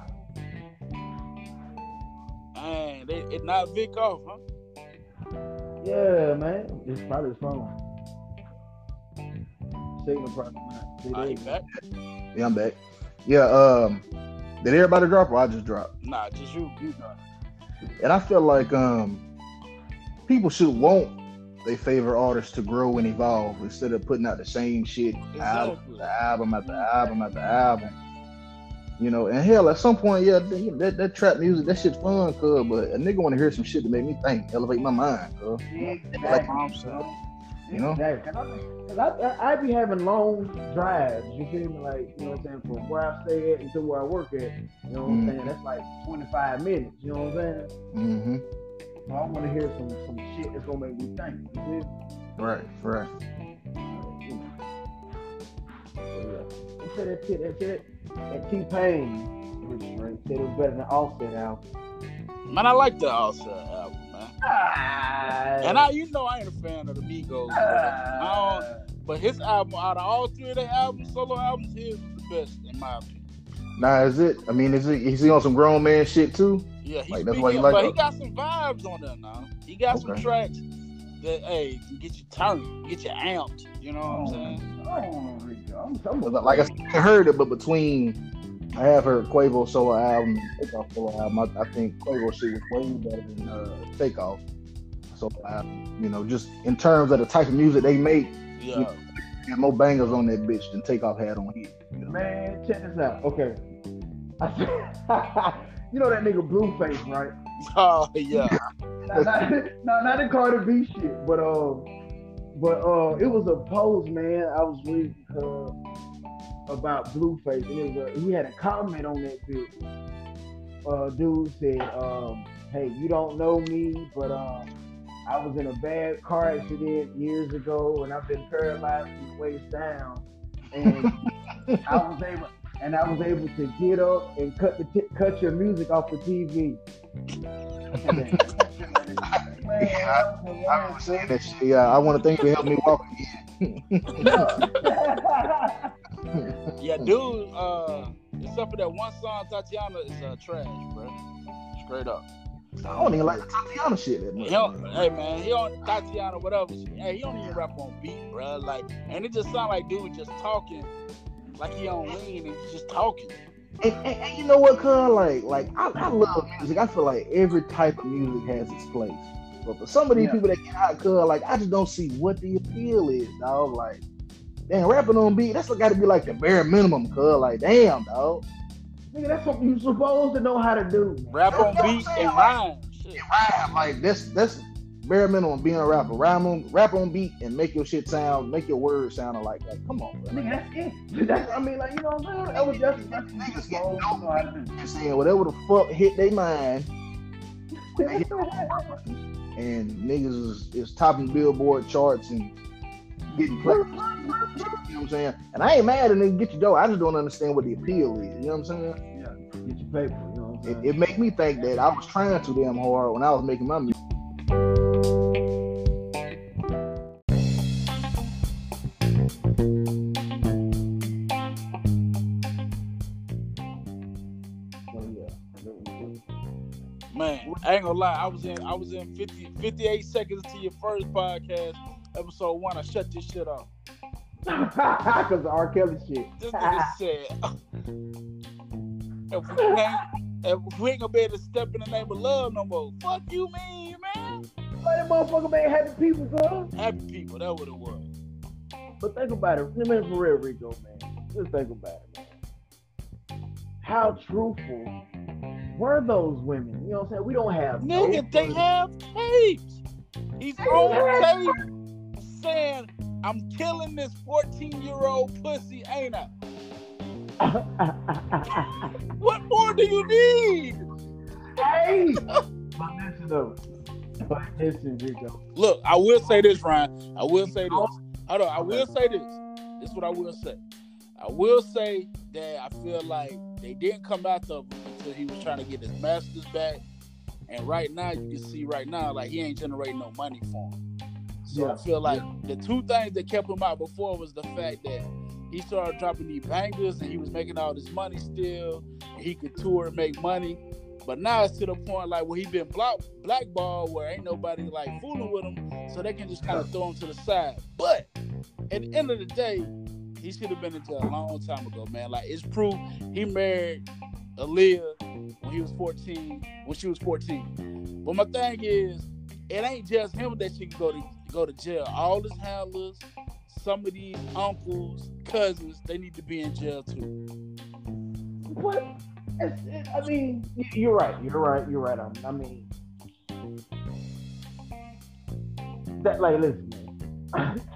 Man, 2.55 3.05
they, 3.07 3.19
it 3.35 3.43
not 3.43 3.73
Vic 3.75 3.97
off, 3.97 4.21
huh? 4.27 4.37
Yeah, 5.83 6.33
man. 6.35 6.81
It's 6.87 7.01
probably 7.01 7.29
his 7.31 7.39
phone. 7.39 7.79
Signal 10.05 10.29
probably 10.31 10.53
not. 10.53 11.01
See, 11.01 11.09
Nah, 11.09 11.21
there 11.21 11.29
you 11.31 11.37
back. 11.37 11.63
Yeah, 12.35 12.45
I'm 12.45 12.53
back. 12.53 12.73
Yeah, 13.25 13.45
um, 13.49 14.01
did 14.63 14.73
everybody 14.73 15.07
drop 15.07 15.29
or 15.31 15.37
I 15.37 15.47
just 15.47 15.65
dropped? 15.65 16.03
Nah, 16.03 16.29
just 16.29 16.53
you. 16.53 16.69
You 16.81 16.93
know. 16.99 17.13
And 18.01 18.11
I 18.11 18.19
feel 18.19 18.41
like 18.41 18.71
um 18.73 19.37
people 20.27 20.49
should 20.49 20.69
want 20.75 21.19
their 21.65 21.77
favorite 21.77 22.19
artists 22.19 22.51
to 22.53 22.61
grow 22.61 22.97
and 22.97 23.07
evolve 23.07 23.61
instead 23.61 23.93
of 23.93 24.05
putting 24.05 24.25
out 24.25 24.37
the 24.37 24.45
same 24.45 24.83
shit 24.83 25.15
album 25.15 25.29
Exactly. 25.35 26.01
after 26.01 26.23
album 26.25 26.53
after 26.53 26.73
album 26.73 27.21
after 27.21 27.39
album. 27.39 27.89
You 28.99 29.09
know, 29.09 29.27
and 29.27 29.39
hell, 29.39 29.69
at 29.69 29.77
some 29.77 29.97
point, 29.97 30.23
yeah, 30.25 30.39
that, 30.39 30.75
that, 30.79 30.97
that 30.97 31.15
trap 31.15 31.37
music, 31.37 31.65
that 31.65 31.79
shit's 31.79 31.97
fun, 31.97 32.33
cuz, 32.35 32.65
but 32.67 32.85
a 32.91 32.97
nigga 32.97 33.17
want 33.17 33.33
to 33.33 33.37
hear 33.39 33.51
some 33.51 33.63
shit 33.63 33.83
to 33.83 33.89
make 33.89 34.05
me 34.05 34.15
think, 34.23 34.53
elevate 34.53 34.79
my 34.81 34.91
mind, 34.91 35.33
cuz. 35.39 35.59
Exactly. 36.13 36.55
I'm. 36.55 36.71
You 37.71 37.79
know? 37.79 37.91
Exactly. 37.91 38.31
'Cause 38.87 38.97
I, 38.99 39.07
I, 39.07 39.53
I, 39.53 39.55
be 39.55 39.71
having 39.71 40.05
long 40.05 40.43
drives, 40.73 41.25
you 41.37 41.47
feel 41.51 41.71
me? 41.71 41.79
Like, 41.79 42.13
you 42.19 42.25
know 42.25 42.31
what 42.31 42.39
I'm 42.39 42.43
saying? 42.45 42.61
From 42.61 42.87
where 42.89 43.01
I 43.11 43.23
stay 43.25 43.53
at 43.53 43.61
until 43.61 43.81
where 43.83 44.01
I 44.01 44.03
work 44.03 44.27
at, 44.33 44.41
you 44.41 44.89
know 44.91 45.03
what 45.03 45.09
I'm 45.11 45.21
Mhm. 45.21 45.27
saying? 45.35 45.45
That's 45.47 45.63
like 45.63 45.81
25 46.05 46.63
minutes, 46.63 46.91
you 47.01 47.13
know 47.13 47.23
what 47.23 47.27
I'm 47.29 47.67
saying? 47.67 47.67
Mm-hmm. 47.95 48.37
So 49.07 49.13
I 49.15 49.25
want 49.25 49.45
to 49.45 49.51
hear 49.51 49.71
some, 49.77 49.89
some 50.05 50.17
shit 50.35 50.53
that's 50.53 50.65
going 50.65 50.79
to 50.81 50.87
make 50.87 50.97
me 50.97 51.15
think, 51.17 51.35
you 51.55 51.61
feel 51.61 51.73
me? 51.79 51.81
Right, 52.37 52.61
right. 52.83 53.07
They 55.95 56.95
said 56.95 57.07
that 57.07 57.23
shit, 57.27 57.41
that 57.41 57.55
shit, 57.59 58.15
that 58.15 58.51
T 58.51 58.63
Pain, 58.69 59.59
Rich 59.63 59.99
Ray 59.99 60.17
said 60.27 60.37
it 60.37 60.39
was 60.39 60.57
better 60.57 60.71
than 60.71 60.81
Offset 60.81 61.33
album. 61.33 61.69
Man, 62.45 62.65
I 62.65 62.71
like 62.71 62.99
the 62.99 63.11
Offset 63.11 63.47
album, 63.47 63.99
man. 64.11 64.29
Ah, 64.43 65.61
And 65.63 65.77
I, 65.77 65.89
you 65.89 66.09
know, 66.11 66.25
I 66.25 66.39
ain't 66.39 66.47
a 66.47 66.51
fan 66.51 66.89
of 66.89 66.95
the 66.95 67.01
Migos. 67.01 67.49
But, 67.49 68.89
but 69.05 69.19
his 69.19 69.39
album, 69.39 69.75
out 69.75 69.97
of 69.97 70.03
all 70.03 70.27
three 70.27 70.49
of 70.49 70.55
their 70.55 70.69
albums, 70.69 71.13
solo 71.13 71.39
albums, 71.39 71.73
his 71.73 71.95
was 71.95 72.23
the 72.23 72.29
best 72.29 72.59
in 72.69 72.79
my 72.79 72.97
opinion. 72.97 73.23
Nah, 73.79 74.03
is 74.03 74.19
it, 74.19 74.37
I 74.47 74.51
mean, 74.51 74.73
is 74.73 74.87
it, 74.87 75.01
is 75.01 75.21
he 75.21 75.29
on 75.29 75.41
some 75.41 75.55
grown 75.55 75.81
man 75.83 76.05
shit 76.05 76.35
too? 76.35 76.63
Yeah, 76.83 77.01
he's 77.01 77.11
Like, 77.11 77.25
that's 77.25 77.39
why 77.39 77.49
you 77.51 77.57
speaking, 77.57 77.61
like 77.63 77.73
but 77.73 77.85
he 77.85 77.91
got 77.93 78.13
some 78.13 78.35
vibes 78.35 78.85
on 78.85 79.01
there 79.01 79.15
now. 79.17 79.47
He 79.65 79.75
got 79.75 79.99
some 79.99 80.15
tracks 80.17 80.59
that, 81.23 81.41
hey, 81.43 81.79
can 81.87 81.97
get 81.97 82.15
you 82.17 82.25
turned, 82.29 82.87
get 82.89 83.03
you 83.03 83.09
amped. 83.09 83.65
You 83.81 83.93
know 83.93 83.99
what 83.99 84.35
I'm 84.35 84.57
saying? 84.57 85.62
I'm, 85.77 85.99
I'm 86.09 86.21
like 86.21 86.59
I 86.59 86.65
said, 86.65 86.75
I 86.93 86.99
heard 87.01 87.27
it, 87.27 87.37
but 87.37 87.49
between 87.49 88.31
I 88.77 88.87
have 88.87 89.03
heard 89.05 89.25
Quavo 89.25 89.67
solo 89.67 89.95
album, 89.97 90.39
Takeoff 90.61 90.91
solo 90.93 91.21
album. 91.21 91.39
I, 91.39 91.61
I 91.61 91.65
think 91.71 91.97
Quavo 91.99 92.33
shit 92.33 92.53
was 92.53 92.61
way 92.71 92.93
better 93.09 93.21
than 93.21 93.49
uh, 93.49 93.85
Takeoff 93.97 94.39
solo 95.15 95.47
album. 95.47 95.97
You 96.01 96.09
know, 96.09 96.23
just 96.23 96.49
in 96.65 96.75
terms 96.75 97.11
of 97.11 97.19
the 97.19 97.25
type 97.25 97.47
of 97.47 97.53
music 97.53 97.83
they 97.83 97.97
make, 97.97 98.27
Yeah. 98.59 98.91
there's 99.45 99.57
more 99.59 99.73
bangers 99.75 100.11
on 100.11 100.25
that 100.27 100.41
bitch 100.41 100.71
than 100.71 100.81
Takeoff 100.81 101.19
had 101.19 101.37
on 101.37 101.53
here. 101.55 101.69
You 101.91 101.99
know? 101.99 102.11
Man, 102.11 102.65
check 102.67 102.81
this 102.81 102.97
out. 102.99 103.23
Okay. 103.23 103.53
You 105.93 105.99
know 105.99 106.09
that 106.09 106.23
nigga 106.23 106.41
Blueface, 106.49 107.07
right? 107.07 107.31
Oh, 107.77 108.09
yeah. 108.15 108.47
Not, 109.05 109.23
not, 109.25 109.51
not, 109.85 110.03
not 110.03 110.17
the 110.17 110.27
Cardi 110.29 110.65
B 110.65 110.85
shit, 110.91 111.23
but 111.27 111.39
um, 111.39 111.85
but 112.55 112.81
uh, 112.83 113.15
it 113.15 113.27
was 113.27 113.47
a 113.47 113.55
post, 113.69 114.09
man. 114.09 114.43
I 114.43 114.63
was 114.63 114.79
reading 114.85 115.15
uh, 115.35 116.71
about 116.71 117.13
Blueface, 117.13 117.65
and 117.65 117.79
it 117.79 117.93
was 117.95 118.15
a, 118.15 118.19
he 118.19 118.31
had 118.31 118.45
a 118.45 118.51
comment 118.51 119.05
on 119.05 119.21
that 119.23 119.45
bit. 119.47 119.67
Uh, 120.85 121.09
dude 121.09 121.51
said, 121.59 121.81
um, 121.95 122.45
"Hey, 122.71 122.91
you 122.99 123.07
don't 123.07 123.37
know 123.37 123.59
me, 123.61 124.09
but 124.15 124.31
um, 124.31 124.69
I 125.27 125.43
was 125.45 125.57
in 125.57 125.67
a 125.67 125.73
bad 125.73 126.21
car 126.21 126.51
accident 126.51 127.15
years 127.15 127.53
ago, 127.53 128.03
and 128.03 128.13
I've 128.13 128.27
been 128.27 128.45
paralyzed 128.49 129.07
from 129.07 129.29
the 129.29 129.35
waist 129.35 129.69
down, 129.71 130.23
and 130.73 131.05
I 131.87 131.97
was 131.97 132.21
able." 132.23 132.49
And 132.81 132.97
I 132.97 133.09
was 133.09 133.21
able 133.25 133.47
to 133.47 133.73
get 133.79 133.99
up 133.99 134.37
and 134.37 134.57
cut 134.57 134.77
the 134.77 134.83
t- 134.93 135.07
cut 135.17 135.41
your 135.41 135.53
music 135.53 135.89
off 135.89 136.11
the 136.11 136.17
TV. 136.17 136.77
Man, 139.65 139.81
Yeah, 139.81 140.05
that 140.05 140.43
was 140.43 140.65
I 140.67 140.77
remember 140.77 140.99
saying 140.99 141.27
that 141.27 141.43
shit. 141.43 141.63
Yeah, 141.63 141.89
I 141.89 141.97
want 141.97 142.21
to 142.21 142.23
thank 142.23 142.41
you 142.43 142.49
for 142.49 142.55
helping 142.55 142.71
me 142.71 142.77
walk 142.85 143.05
again. 143.11 143.83
Yeah, 146.81 146.97
dude, 146.97 147.49
uh, 147.53 148.07
except 148.41 148.71
for 148.71 148.77
that 148.77 148.91
one 148.91 149.13
song, 149.21 149.45
Thotiana 149.51 150.05
is 150.05 150.21
uh, 150.21 150.35
trash, 150.43 150.67
bro. 150.93 151.13
Straight 151.85 152.07
up. 152.07 152.25
I 152.79 153.01
don't 153.01 153.13
even 153.13 153.25
like 153.25 153.39
the 153.39 153.45
Thotiana 153.45 153.97
shit 153.97 154.21
that 154.21 154.35
much. 154.35 154.47
He 154.47 154.53
don't, 154.53 154.91
hey 154.91 155.09
man, 155.09 155.41
he 155.41 155.53
on 155.53 155.71
Thotiana, 155.85 156.41
whatever. 156.41 156.73
She, 156.73 156.87
hey, 156.97 157.15
he 157.15 157.21
don't 157.21 157.37
even 157.37 157.53
rap 157.53 157.71
on 157.77 157.93
beat, 158.01 158.31
bro. 158.31 158.57
Like, 158.57 158.83
and 159.09 159.25
it 159.25 159.31
just 159.31 159.51
sound 159.51 159.69
like 159.69 159.87
dude 159.87 160.13
just 160.13 160.31
talking, 160.39 160.85
like 161.57 161.73
he 161.73 161.87
on 161.87 162.07
lean 162.09 162.47
and 162.47 162.55
just 162.71 162.89
talking. 162.89 163.29
And, 163.83 163.93
and, 163.93 164.05
and 164.05 164.37
you 164.37 164.43
know 164.43 164.57
what, 164.57 164.79
cuz? 164.79 165.09
Like, 165.09 165.43
like 165.43 165.69
I, 165.77 165.91
I 165.95 166.09
love 166.09 166.47
music. 166.59 166.77
I 166.77 166.87
feel 166.87 167.05
like 167.05 167.27
every 167.31 167.61
type 167.63 167.97
of 167.99 168.05
music 168.05 168.47
has 168.49 168.71
its 168.71 168.85
place. 168.87 169.11
But 169.65 169.79
for 169.79 169.87
some 169.87 170.09
of 170.11 170.17
these 170.17 170.25
Yeah. 170.25 170.31
people 170.33 170.49
that 170.49 170.63
get 170.63 170.73
hot, 170.73 170.99
cuz, 170.99 171.07
like, 171.25 171.43
I 171.47 171.57
just 171.57 171.69
don't 171.69 171.89
see 171.89 172.09
what 172.17 172.39
the 172.41 172.55
appeal 172.57 173.09
is, 173.09 173.27
dog. 173.39 173.73
Like, 173.73 174.01
damn, 174.69 174.87
rapping 174.87 175.17
on 175.17 175.35
beat, 175.35 175.53
that's 175.53 175.69
got 175.69 175.89
to 175.89 175.95
be 175.95 176.05
like 176.05 176.25
the 176.25 176.33
bare 176.33 176.63
minimum, 176.63 177.07
cuz. 177.13 177.39
Like, 177.39 177.59
damn, 177.59 178.03
dog. 178.03 178.45
Nigga, 179.15 179.27
that's 179.27 179.45
what 179.45 179.61
you 179.61 179.77
supposed 179.79 180.35
to 180.35 180.41
know 180.41 180.57
how 180.57 180.73
to 180.73 180.83
do. 180.83 181.15
Rap 181.31 181.53
on 181.53 181.75
That's 181.75 181.77
what 181.77 181.85
I'm 181.85 181.97
beat 181.97 182.05
saying, 182.05 182.27
and 182.27 182.35
like- 182.35 182.57
rhyme. 182.57 182.77
Shit. 182.91 183.19
Rap, 183.31 183.73
like, 183.73 184.01
that's 184.01 184.25
that's 184.29 184.59
bare 185.05 185.27
minimum 185.27 185.61
being 185.61 185.75
a 185.75 185.85
rapper. 185.85 186.13
Rap 186.13 186.41
on, 186.41 186.65
rap 186.71 186.93
on 186.93 187.11
beat 187.11 187.33
and 187.41 187.55
make 187.55 187.75
your 187.75 187.83
shit 187.85 188.07
sound, 188.07 188.49
make 188.49 188.67
your 188.69 188.77
words 188.77 189.15
sound 189.17 189.35
alike. 189.37 189.61
Like, 189.67 189.85
come 189.85 190.01
on, 190.01 190.21
bro. 190.21 190.31
Nigga, 190.31 190.49
that's 190.49 190.75
it. 191.13 191.27
That's, 191.27 191.51
I 191.51 191.59
mean, 191.59 191.77
like, 191.77 191.91
you 191.91 191.97
know 192.01 192.09
what 192.09 192.25
I'm 192.27 192.33
saying? 192.45 192.53
That 192.55 192.65
was 192.67 192.77
just 192.79 193.09
that's 193.11 193.31
Niggas 193.33 193.63
supposed 193.63 193.69
get 193.69 193.81
to 193.83 194.19
know 194.21 194.31
how 194.31 194.41
to 194.41 194.61
do. 194.61 194.75
Just 194.77 194.95
saying 194.95 195.15
whatever 195.15 195.43
the 195.43 195.51
fuck 195.67 195.87
hit 195.89 196.15
their 196.17 196.31
mind. 196.31 196.85
And 199.57 199.91
niggas 199.91 200.51
is, 200.51 200.69
is 200.73 200.91
topping 200.93 201.27
billboard 201.27 201.87
charts 201.87 202.29
and 202.29 202.51
getting 203.37 203.61
played. 203.61 203.85
You 203.87 203.93
know 203.93 205.01
what 205.01 205.01
I'm 205.01 205.09
saying? 205.09 205.33
And 205.53 205.63
I 205.63 205.75
ain't 205.75 205.85
mad 205.85 206.11
at 206.11 206.17
nigga 206.17 206.37
get 206.39 206.51
your 206.51 206.61
dough. 206.61 206.75
I 206.75 206.87
just 206.87 206.99
don't 206.99 207.15
understand 207.15 207.55
what 207.55 207.65
the 207.65 207.73
appeal 207.73 208.19
is. 208.19 208.35
You 208.43 208.49
know 208.49 208.57
what 208.57 208.57
I'm 208.57 208.65
saying? 208.65 209.19
yeah, 209.21 209.67
get 209.67 209.77
your 209.77 209.87
paper. 209.87 210.21
You 210.33 210.41
know 210.41 210.47
what 210.47 210.65
I'm 210.65 210.71
It, 210.71 210.73
saying? 210.73 210.85
it 210.85 210.97
make 210.97 211.17
me 211.19 211.29
think 211.29 211.61
that 211.61 211.79
I 211.79 211.89
was 211.89 212.05
trying 212.07 212.41
too 212.43 212.55
damn 212.55 212.77
hard 212.77 213.13
when 213.13 213.23
I 213.23 213.31
was 213.31 213.43
making 213.43 213.67
my 213.67 213.79
music. 213.79 213.92
Lie. 228.03 228.15
I 228.15 228.27
was 228.27 228.45
in 228.45 228.61
I 228.63 228.73
was 228.73 228.93
in 228.93 229.15
50, 229.15 229.49
58 229.61 230.05
seconds 230.05 230.43
to 230.51 230.57
your 230.59 230.71
first 230.81 231.11
podcast, 231.13 231.75
episode 232.17 232.53
one. 232.53 232.77
I 232.77 232.81
shut 232.81 233.11
this 233.11 233.25
shit 233.25 233.47
off. 233.47 233.67
Because 234.45 235.39
of 235.39 235.47
R. 235.47 235.69
Kelly 235.69 235.97
shit. 236.05 236.27
This 236.41 236.51
nigga 236.51 236.83
said, 236.97 237.27
if 239.31 239.47
we, 239.57 239.63
ain't, 239.63 239.99
if 240.43 240.79
we 240.79 240.91
ain't 240.91 240.99
gonna 240.99 241.13
be 241.13 241.19
able 241.19 241.37
to 241.37 241.43
step 241.43 241.69
in 241.73 241.79
the 241.79 241.89
name 241.89 242.11
of 242.11 242.19
love 242.19 242.53
no 242.53 242.65
more, 242.65 242.91
fuck 243.01 243.21
you, 243.31 243.47
mean 243.69 243.95
man. 244.15 244.43
But 244.83 244.97
that 244.97 245.09
motherfucker 245.09 245.49
made 245.49 245.69
happy 245.69 245.91
people, 245.97 246.25
girl. 246.25 246.69
Happy 246.75 247.05
people, 247.09 247.39
that 247.39 247.53
what 247.53 247.69
it 247.69 247.73
was. 247.73 248.03
But 248.99 249.15
think 249.15 249.31
about 249.31 249.59
it. 249.59 249.67
I 249.73 249.89
mean, 249.89 250.03
for 250.03 250.19
real, 250.19 250.33
Rico, 250.33 250.75
man. 250.83 251.27
Just 251.33 251.51
think 251.51 251.69
about 251.69 252.01
it, 252.13 252.17
man. 252.17 253.55
How 253.81 254.11
truthful 254.11 255.05
were 255.77 256.01
those 256.01 256.39
women? 256.41 256.83
You 256.85 256.91
know 256.91 256.99
what 256.99 257.05
I'm 257.05 257.09
saying? 257.09 257.23
We 257.25 257.33
don't 257.33 257.53
have 257.53 257.81
Nigga, 257.81 258.31
they 258.31 258.51
have 258.53 258.91
tapes. 258.99 259.81
He's 260.39 260.59
on 260.59 261.23
tape 261.23 261.49
saying, 262.41 262.89
I'm 263.23 263.49
killing 263.51 263.95
this 263.95 264.11
14 264.25 264.81
year 264.81 264.95
old 264.95 265.41
pussy, 265.43 265.83
ain't 265.89 266.15
I? 266.15 266.27
What 269.19 269.41
more 269.45 269.73
do 269.73 269.85
you 269.85 270.05
need? 270.05 270.75
hey! 271.57 272.13
But 272.77 272.89
listen 272.97 273.27
though. 273.27 273.55
But 274.27 274.41
listen, 274.57 274.97
Rico. 274.97 275.39
Look, 275.53 275.79
I 275.85 275.95
will 275.95 276.19
say 276.21 276.41
this, 276.41 276.61
Ryan. 276.63 277.15
I 277.17 277.23
will 277.23 277.45
say 277.45 277.63
this. 277.63 277.71
Oh. 277.71 277.87
Hold 278.27 278.41
on, 278.41 278.49
I 278.49 278.61
will 278.61 278.87
say 278.87 279.07
this. 279.07 279.21
This 279.79 279.91
is 279.91 279.95
what 279.95 280.03
I 280.03 280.09
will 280.09 280.33
say. 280.33 280.55
I 281.21 281.31
will 281.31 281.61
say 281.61 282.07
that 282.33 282.59
I 282.63 282.69
feel 282.83 283.03
like 283.03 283.37
they 283.61 283.75
didn't 283.75 284.03
come 284.03 284.25
after 284.25 284.61
he 285.11 285.25
was 285.25 285.43
trying 285.43 285.57
to 285.57 285.63
get 285.63 285.81
his 285.81 285.91
masters 286.01 286.45
back. 286.53 286.77
And 287.49 287.67
right 287.67 287.91
now, 287.91 288.11
you 288.11 288.37
can 288.37 288.39
see 288.39 288.65
right 288.65 288.87
now, 288.87 289.13
like 289.13 289.29
he 289.29 289.41
ain't 289.41 289.59
generating 289.59 289.99
no 289.99 290.11
money 290.17 290.39
for 290.51 290.69
him. 290.71 290.97
So 291.45 291.67
Yeah, 291.67 291.73
I 291.73 291.77
feel 291.77 292.01
like 292.01 292.21
the 292.43 292.55
two 292.55 292.81
things 292.83 293.13
that 293.13 293.29
kept 293.29 293.49
him 293.49 293.61
out 293.61 293.77
before 293.77 294.17
was 294.17 294.33
the 294.33 294.43
fact 294.43 294.83
that 294.85 295.05
he 295.51 295.61
started 295.61 295.99
dropping 295.99 296.27
these 296.27 296.45
bangers 296.45 296.99
and 296.99 297.11
he 297.11 297.17
was 297.17 297.29
making 297.29 297.59
all 297.59 297.73
this 297.73 297.91
money 297.91 298.17
still. 298.17 298.83
And 299.15 299.21
he 299.21 299.35
could 299.35 299.55
tour 299.55 299.87
and 299.87 299.95
make 299.95 300.19
money. 300.21 300.57
But 301.05 301.19
now 301.19 301.43
it's 301.43 301.57
to 301.59 301.65
the 301.65 301.75
point 301.75 302.09
like 302.09 302.25
where 302.25 302.39
he 302.39 302.45
been 302.45 302.67
block, 302.69 303.01
blackballed 303.23 303.93
where 303.93 304.09
ain't 304.09 304.23
nobody 304.23 304.63
like 304.63 304.89
fooling 305.01 305.31
with 305.31 305.43
him, 305.43 305.89
so 305.93 306.01
they 306.01 306.13
can 306.13 306.29
just 306.29 306.45
kind 306.45 306.57
of 306.57 306.71
throw 306.71 306.89
him 306.89 306.95
to 306.95 307.07
the 307.07 307.13
side. 307.13 307.59
But 307.77 308.07
at 308.71 308.81
the 308.81 308.93
end 308.95 309.11
of 309.11 309.19
the 309.19 309.25
day, 309.25 309.65
he 310.21 310.31
should 310.31 310.49
have 310.49 310.61
been 310.61 310.73
in 310.75 310.83
jail 310.85 311.01
a 311.03 311.07
long 311.07 311.39
time 311.45 311.67
ago, 311.67 311.85
man. 311.91 312.09
Like 312.09 312.23
it's 312.25 312.41
proof 312.41 312.75
he 313.13 313.25
married 313.25 313.89
Aaliyah 314.37 315.35
when 315.41 315.53
he 315.53 315.61
was 315.61 315.71
14, 315.77 316.45
when 316.65 316.77
she 316.77 316.87
was 316.87 316.97
14. 316.99 318.03
But 318.05 318.15
my 318.15 318.25
thing 318.25 318.59
is, 318.63 319.05
it 319.49 319.63
ain't 319.63 319.87
just 319.87 320.15
him 320.15 320.35
that 320.37 320.51
she 320.57 320.67
can 320.67 320.79
go 320.79 320.91
to 320.91 321.03
go 321.31 321.45
to 321.45 321.53
jail. 321.53 321.85
All 321.89 322.21
his 322.21 322.35
handlers, 322.37 322.99
some 323.61 323.85
of 323.85 323.93
these 323.93 324.17
uncles, 324.35 325.09
cousins, 325.25 325.79
they 325.85 325.97
need 325.97 326.13
to 326.15 326.21
be 326.21 326.41
in 326.41 326.53
jail 326.55 326.83
too. 326.83 327.25
What? 328.53 328.83
I 329.41 330.01
mean, 330.05 330.45
you're 330.73 330.95
right. 330.95 331.15
You're 331.23 331.39
right. 331.39 331.69
You're 331.69 331.81
right. 331.81 331.99
I, 332.23 332.31
mean, 332.31 332.69
that 336.03 336.21
like, 336.21 336.39
listen, 336.39 336.69
man. 337.35 337.61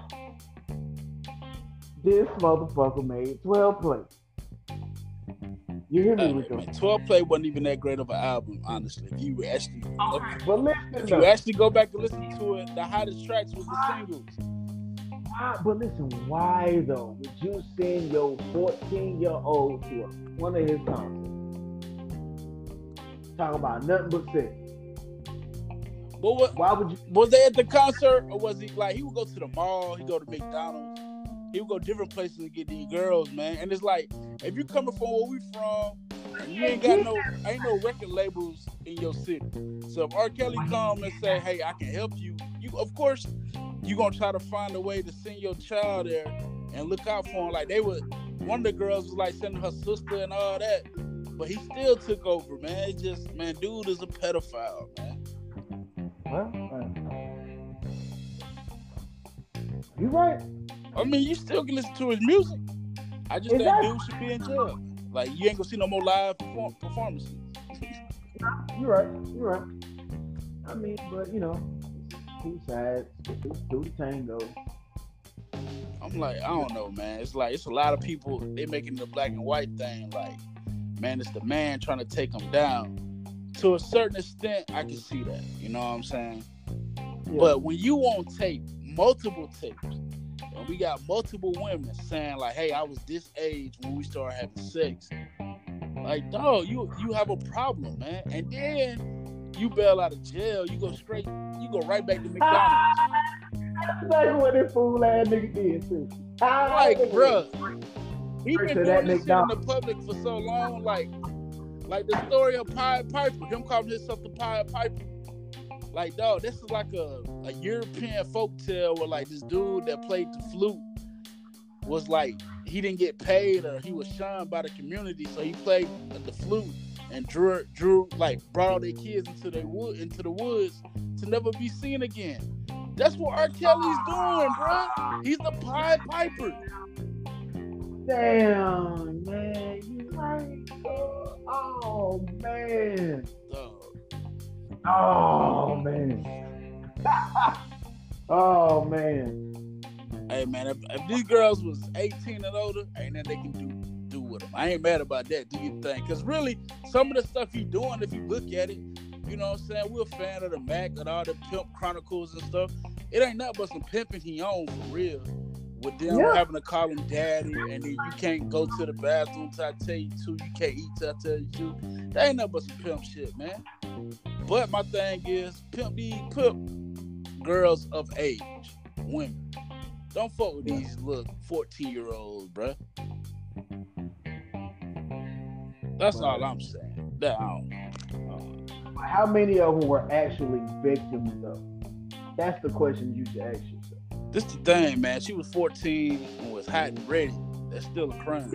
this 2.04 2.28
motherfucker 2.38 3.04
made 3.04 3.42
12 3.42 3.80
plays. 3.80 4.17
You 5.90 6.02
hear 6.02 6.16
me, 6.16 6.26
Hey, 6.26 6.32
Rico? 6.34 6.56
man, 6.56 6.74
12 6.74 7.04
play 7.06 7.22
wasn't 7.22 7.46
even 7.46 7.62
that 7.62 7.80
great 7.80 7.98
of 7.98 8.10
an 8.10 8.16
album, 8.16 8.60
honestly. 8.66 9.08
If 9.10 9.20
you 9.20 9.44
actually 9.44 9.82
oh, 9.98 10.10
look, 10.12 10.22
But 10.46 10.60
listen, 10.60 10.94
if 10.94 11.10
you 11.10 11.24
actually 11.24 11.52
go 11.54 11.70
back 11.70 11.90
and 11.94 12.02
listen 12.02 12.38
to 12.38 12.54
it, 12.56 12.74
the 12.74 12.84
hottest 12.84 13.24
tracks 13.24 13.52
was 13.54 13.64
the 13.66 13.76
singles. 13.86 14.26
why, 15.28 15.56
but 15.64 15.78
listen, 15.78 16.10
why 16.28 16.84
though 16.86 17.16
would 17.18 17.30
you 17.40 17.62
send 17.80 18.12
your 18.12 18.36
14 18.52 19.20
year 19.20 19.30
old 19.30 19.82
to 19.84 20.02
a, 20.02 20.06
one 20.36 20.54
of 20.56 20.68
his 20.68 20.78
concerts? 20.86 21.24
Talk 23.38 23.54
about 23.54 23.84
nothing 23.84 24.08
but 24.10 24.24
sex. 24.34 24.52
But 26.20 26.34
what 26.34 26.56
Why 26.58 26.72
would 26.72 26.90
you? 26.90 26.98
was 27.10 27.30
they 27.30 27.44
at 27.46 27.54
the 27.54 27.62
concert 27.64 28.24
or 28.28 28.38
was 28.38 28.60
he 28.60 28.66
like 28.70 28.96
he 28.96 29.02
would 29.04 29.14
go 29.14 29.24
to 29.24 29.32
the 29.40 29.46
mall, 29.54 29.94
he 29.94 30.04
go 30.04 30.18
to 30.18 30.28
McDonald's, 30.28 31.00
he 31.52 31.60
would 31.60 31.68
go 31.68 31.78
different 31.78 32.12
places 32.12 32.38
to 32.38 32.48
get 32.48 32.68
these 32.68 32.86
girls, 32.90 33.30
man. 33.32 33.58
And 33.58 33.72
it's 33.72 33.82
like 33.82 34.10
if 34.42 34.56
you 34.56 34.64
coming 34.64 34.94
from 34.94 35.08
where 35.08 35.28
we 35.28 35.40
from, 35.52 35.92
you 36.48 36.64
ain't 36.64 36.82
got 36.82 37.04
no 37.04 37.20
ain't 37.46 37.62
no 37.62 37.78
record 37.80 38.08
labels 38.08 38.66
in 38.84 38.96
your 38.98 39.14
city. 39.14 39.46
So 39.90 40.04
if 40.04 40.14
R. 40.14 40.28
Kelly 40.28 40.58
come 40.68 41.02
and 41.02 41.12
say, 41.22 41.38
Hey, 41.40 41.62
I 41.62 41.72
can 41.72 41.88
help 41.88 42.12
you, 42.16 42.36
you 42.60 42.70
of 42.78 42.94
course 42.94 43.26
you 43.82 43.96
gonna 43.96 44.16
try 44.16 44.32
to 44.32 44.38
find 44.38 44.74
a 44.74 44.80
way 44.80 45.02
to 45.02 45.12
send 45.12 45.38
your 45.38 45.54
child 45.54 46.08
there 46.08 46.26
and 46.74 46.88
look 46.88 47.06
out 47.06 47.26
for 47.26 47.46
him. 47.46 47.50
Like 47.50 47.68
they 47.68 47.80
would 47.80 48.02
one 48.40 48.60
of 48.60 48.64
the 48.64 48.72
girls 48.72 49.04
was 49.04 49.14
like 49.14 49.34
sending 49.34 49.60
her 49.62 49.70
sister 49.70 50.16
and 50.16 50.32
all 50.32 50.58
that. 50.58 50.82
But 51.36 51.48
he 51.48 51.54
still 51.54 51.96
took 51.96 52.26
over, 52.26 52.58
man. 52.58 52.90
It's 52.90 53.02
just 53.02 53.32
man, 53.34 53.54
dude 53.56 53.88
is 53.88 54.02
a 54.02 54.06
pedophile, 54.06 54.88
man. 54.98 55.24
Well, 56.26 56.52
uh, 56.72 57.08
you 59.98 60.08
right. 60.08 60.40
I 60.96 61.04
mean, 61.04 61.22
you 61.22 61.34
still 61.34 61.64
can 61.64 61.74
listen 61.76 61.94
to 61.96 62.10
his 62.10 62.20
music. 62.20 62.58
I 63.30 63.38
just 63.38 63.54
Exactly. 63.54 63.88
think 63.88 64.00
dude 64.00 64.10
should 64.10 64.20
be 64.20 64.32
in 64.32 64.44
jail. 64.44 64.80
Like 65.12 65.30
you 65.38 65.48
ain't 65.48 65.58
gonna 65.58 65.68
see 65.68 65.76
no 65.76 65.86
more 65.86 66.02
live 66.02 66.38
perform- 66.38 66.74
performances. 66.74 67.34
You're 68.78 68.90
right. 68.90 69.08
You're 69.34 69.50
right. 69.50 69.62
I 70.66 70.74
mean, 70.74 70.96
but 71.10 71.32
you 71.32 71.40
know, 71.40 71.60
two 72.42 72.60
sides, 72.68 73.08
two 73.24 73.34
the 73.82 73.90
tango. 73.96 74.38
I'm 76.00 76.18
like, 76.18 76.36
I 76.36 76.48
don't 76.48 76.72
know, 76.72 76.90
man. 76.90 77.20
It's 77.20 77.34
like 77.34 77.54
it's 77.54 77.66
a 77.66 77.70
lot 77.70 77.92
of 77.92 78.00
people 78.00 78.38
they 78.38 78.66
making 78.66 78.96
the 78.96 79.06
black 79.06 79.30
and 79.30 79.42
white 79.42 79.70
thing. 79.76 80.10
Like, 80.10 80.38
man, 81.00 81.20
it's 81.20 81.30
the 81.30 81.44
man 81.44 81.80
trying 81.80 81.98
to 81.98 82.04
take 82.04 82.32
them 82.32 82.50
down. 82.50 83.04
To 83.58 83.74
a 83.74 83.78
certain 83.78 84.16
extent, 84.16 84.70
I 84.72 84.84
can 84.84 84.96
see 84.96 85.22
that. 85.24 85.42
You 85.58 85.68
know 85.70 85.80
what 85.80 85.86
I'm 85.86 86.02
saying? 86.02 86.44
Yeah. 86.96 87.38
But 87.38 87.62
when 87.62 87.76
you 87.76 87.98
on 87.98 88.24
tape, 88.26 88.62
multiple 88.82 89.50
tapes, 89.60 89.96
and 90.58 90.68
we 90.68 90.76
got 90.76 91.00
multiple 91.08 91.52
women 91.56 91.94
saying 91.94 92.36
like, 92.36 92.54
"Hey, 92.54 92.72
I 92.72 92.82
was 92.82 92.98
this 93.06 93.30
age 93.36 93.74
when 93.82 93.96
we 93.96 94.04
started 94.04 94.34
having 94.34 94.62
sex," 94.62 95.08
like, 96.02 96.30
dog, 96.30 96.66
you 96.66 96.90
you 97.00 97.12
have 97.12 97.30
a 97.30 97.36
problem, 97.36 97.98
man. 97.98 98.22
And 98.30 98.50
then 98.50 99.50
you 99.56 99.68
bail 99.68 100.00
out 100.00 100.12
of 100.12 100.22
jail, 100.22 100.66
you 100.66 100.78
go 100.78 100.92
straight, 100.92 101.26
you 101.26 101.68
go 101.70 101.80
right 101.80 102.06
back 102.06 102.22
to 102.22 102.28
McDonald's. 102.28 103.00
That's 104.08 104.40
what 104.40 104.54
this 104.54 104.72
fool 104.72 105.04
ass 105.04 105.28
nigga 105.28 105.54
did 105.54 105.88
too. 105.88 106.08
Ah, 106.40 106.72
like, 106.74 106.98
bruh, 107.10 107.46
he 108.44 108.56
been 108.56 108.66
doing 108.68 108.84
that 108.84 109.06
this 109.06 109.20
shit 109.20 109.30
in 109.30 109.48
the 109.48 109.56
public 109.66 109.96
for 110.02 110.14
so 110.22 110.38
long, 110.38 110.82
like, 110.82 111.08
like 111.86 112.06
the 112.06 112.26
story 112.26 112.56
of 112.56 112.66
Pied 112.74 113.10
Piper, 113.12 113.46
him 113.46 113.62
calling 113.62 113.88
himself 113.88 114.22
the 114.22 114.30
Pied 114.30 114.72
Piper. 114.72 115.04
Like, 115.92 116.16
dog, 116.16 116.42
this 116.42 116.56
is 116.56 116.70
like 116.70 116.92
a, 116.92 117.22
a 117.48 117.52
European 117.54 118.24
folk 118.26 118.52
tale 118.66 118.94
where 118.96 119.08
like 119.08 119.28
this 119.28 119.40
dude 119.40 119.86
that 119.86 120.02
played 120.02 120.30
the 120.32 120.42
flute 120.50 120.78
was 121.86 122.06
like 122.06 122.38
he 122.66 122.82
didn't 122.82 122.98
get 122.98 123.18
paid 123.18 123.64
or 123.64 123.80
he 123.80 123.90
was 123.90 124.06
shunned 124.06 124.50
by 124.50 124.60
the 124.60 124.68
community, 124.70 125.24
so 125.34 125.40
he 125.40 125.52
played 125.52 125.88
the 126.10 126.32
flute 126.32 126.66
and 127.10 127.26
drew 127.26 127.64
drew 127.72 128.06
like 128.16 128.40
brought 128.52 128.72
all 128.72 128.80
their 128.80 128.92
kids 128.92 129.26
into 129.28 129.50
the 129.50 129.66
wood 129.66 129.98
into 129.98 130.22
the 130.22 130.30
woods 130.30 130.82
to 131.18 131.26
never 131.26 131.50
be 131.52 131.68
seen 131.68 132.02
again. 132.02 132.38
That's 132.96 133.16
what 133.16 133.38
R. 133.38 133.48
Kelly's 133.48 133.96
doing, 134.06 134.48
bro. 134.58 134.86
He's 135.24 135.38
the 135.38 135.52
Pied 135.62 136.00
Piper. 136.10 136.54
Damn, 138.06 139.24
man, 139.24 139.80
you 139.86 140.10
right. 140.12 140.70
Oh 141.50 142.26
man. 142.42 143.24
Dog. 143.50 143.96
Oh 144.86 145.76
man. 145.76 146.57
oh 148.28 148.84
man. 148.84 149.54
Hey 150.30 150.44
man, 150.44 150.66
if, 150.66 150.76
if 150.90 151.08
these 151.08 151.22
girls 151.24 151.62
was 151.62 151.78
18 151.94 152.44
and 152.44 152.54
older, 152.54 152.84
ain't 152.98 153.14
nothing 153.14 153.28
they 153.28 153.50
can 153.50 153.52
do 153.52 153.88
do 154.08 154.20
with 154.20 154.40
them. 154.40 154.50
I 154.54 154.70
ain't 154.70 154.82
mad 154.82 155.00
about 155.00 155.28
that. 155.28 155.48
Do 155.50 155.60
you 155.60 155.80
think? 155.82 156.06
Cause 156.08 156.22
really, 156.22 156.58
some 156.90 157.10
of 157.10 157.22
the 157.22 157.28
stuff 157.28 157.52
he 157.52 157.64
doing, 157.64 158.02
if 158.02 158.12
you 158.12 158.26
look 158.26 158.52
at 158.52 158.70
it, 158.70 158.78
you 159.28 159.36
know 159.36 159.50
what 159.50 159.60
I'm 159.60 159.66
saying? 159.66 159.86
We're 159.90 160.02
a 160.02 160.06
fan 160.06 160.42
of 160.42 160.50
the 160.52 160.60
Mack 160.60 160.92
and 160.96 161.08
all 161.08 161.24
the 161.24 161.34
Pimp 161.50 161.66
Chronicles 161.74 162.34
and 162.34 162.42
stuff. 162.44 162.72
It 163.10 163.22
ain't 163.22 163.36
nothing 163.36 163.54
but 163.58 163.68
some 163.68 163.82
pimping 163.82 164.20
he 164.20 164.40
on 164.40 164.66
for 164.66 164.94
real. 164.94 165.22
With 165.82 165.98
them 165.98 166.18
Yeah. 166.18 166.34
having 166.34 166.54
to 166.54 166.60
call 166.60 166.88
him 166.88 167.06
daddy, 167.06 167.52
and 167.52 167.82
then 167.82 167.92
you 167.92 168.10
can't 168.16 168.48
go 168.48 168.66
to 168.66 168.86
the 168.86 168.92
bathroom 168.92 169.50
till 169.50 169.64
I 169.64 169.72
tell 169.72 169.94
you 169.94 170.10
to. 170.24 170.32
You 170.32 170.50
can't 170.56 170.74
eat 170.74 170.88
till 170.98 171.10
I 171.10 171.12
tell 171.22 171.38
you 171.38 171.46
to. 171.52 171.76
That 172.12 172.26
ain't 172.28 172.36
nothing 172.36 172.52
but 172.52 172.62
some 172.64 172.76
pimp 172.78 173.04
shit, 173.04 173.36
man. 173.38 173.62
But 174.46 174.70
my 174.70 174.82
thing 174.82 175.22
is, 175.26 175.62
pimp 175.70 175.94
these 175.96 176.14
pimp 176.30 177.42
girls 177.44 177.86
of 177.92 178.10
age, 178.18 178.40
women. 179.04 179.50
Don't 180.14 180.32
fuck 180.32 180.54
with 180.54 180.64
these 180.64 180.98
little 180.98 181.26
14 181.42 181.88
year 181.88 182.08
olds, 182.12 182.48
bruh. 182.48 182.74
That's 185.98 186.16
all 186.20 186.42
I'm 186.42 186.60
saying. 186.60 187.12
That 187.18 187.38
I 187.38 187.44
don't 187.44 188.26
know. 188.26 189.02
How 189.02 189.26
many 189.26 189.60
of 189.60 189.78
them 189.80 189.88
were 189.88 190.10
actually 190.10 190.60
victims 190.82 191.30
though? 191.42 191.62
That's 192.36 192.60
the 192.62 192.68
question 192.70 193.14
you 193.14 193.24
should 193.26 193.38
ask 193.42 193.60
yourself. 193.64 193.77
This 194.30 194.44
the 194.44 194.58
thing, 194.58 195.00
man. 195.00 195.20
She 195.20 195.32
was 195.32 195.48
14 195.48 196.26
and 196.40 196.52
was 196.52 196.66
hot 196.66 196.88
and 196.88 197.08
ready. 197.08 197.34
That's 197.70 197.86
still 197.86 198.10
a 198.12 198.18
crime. 198.24 198.52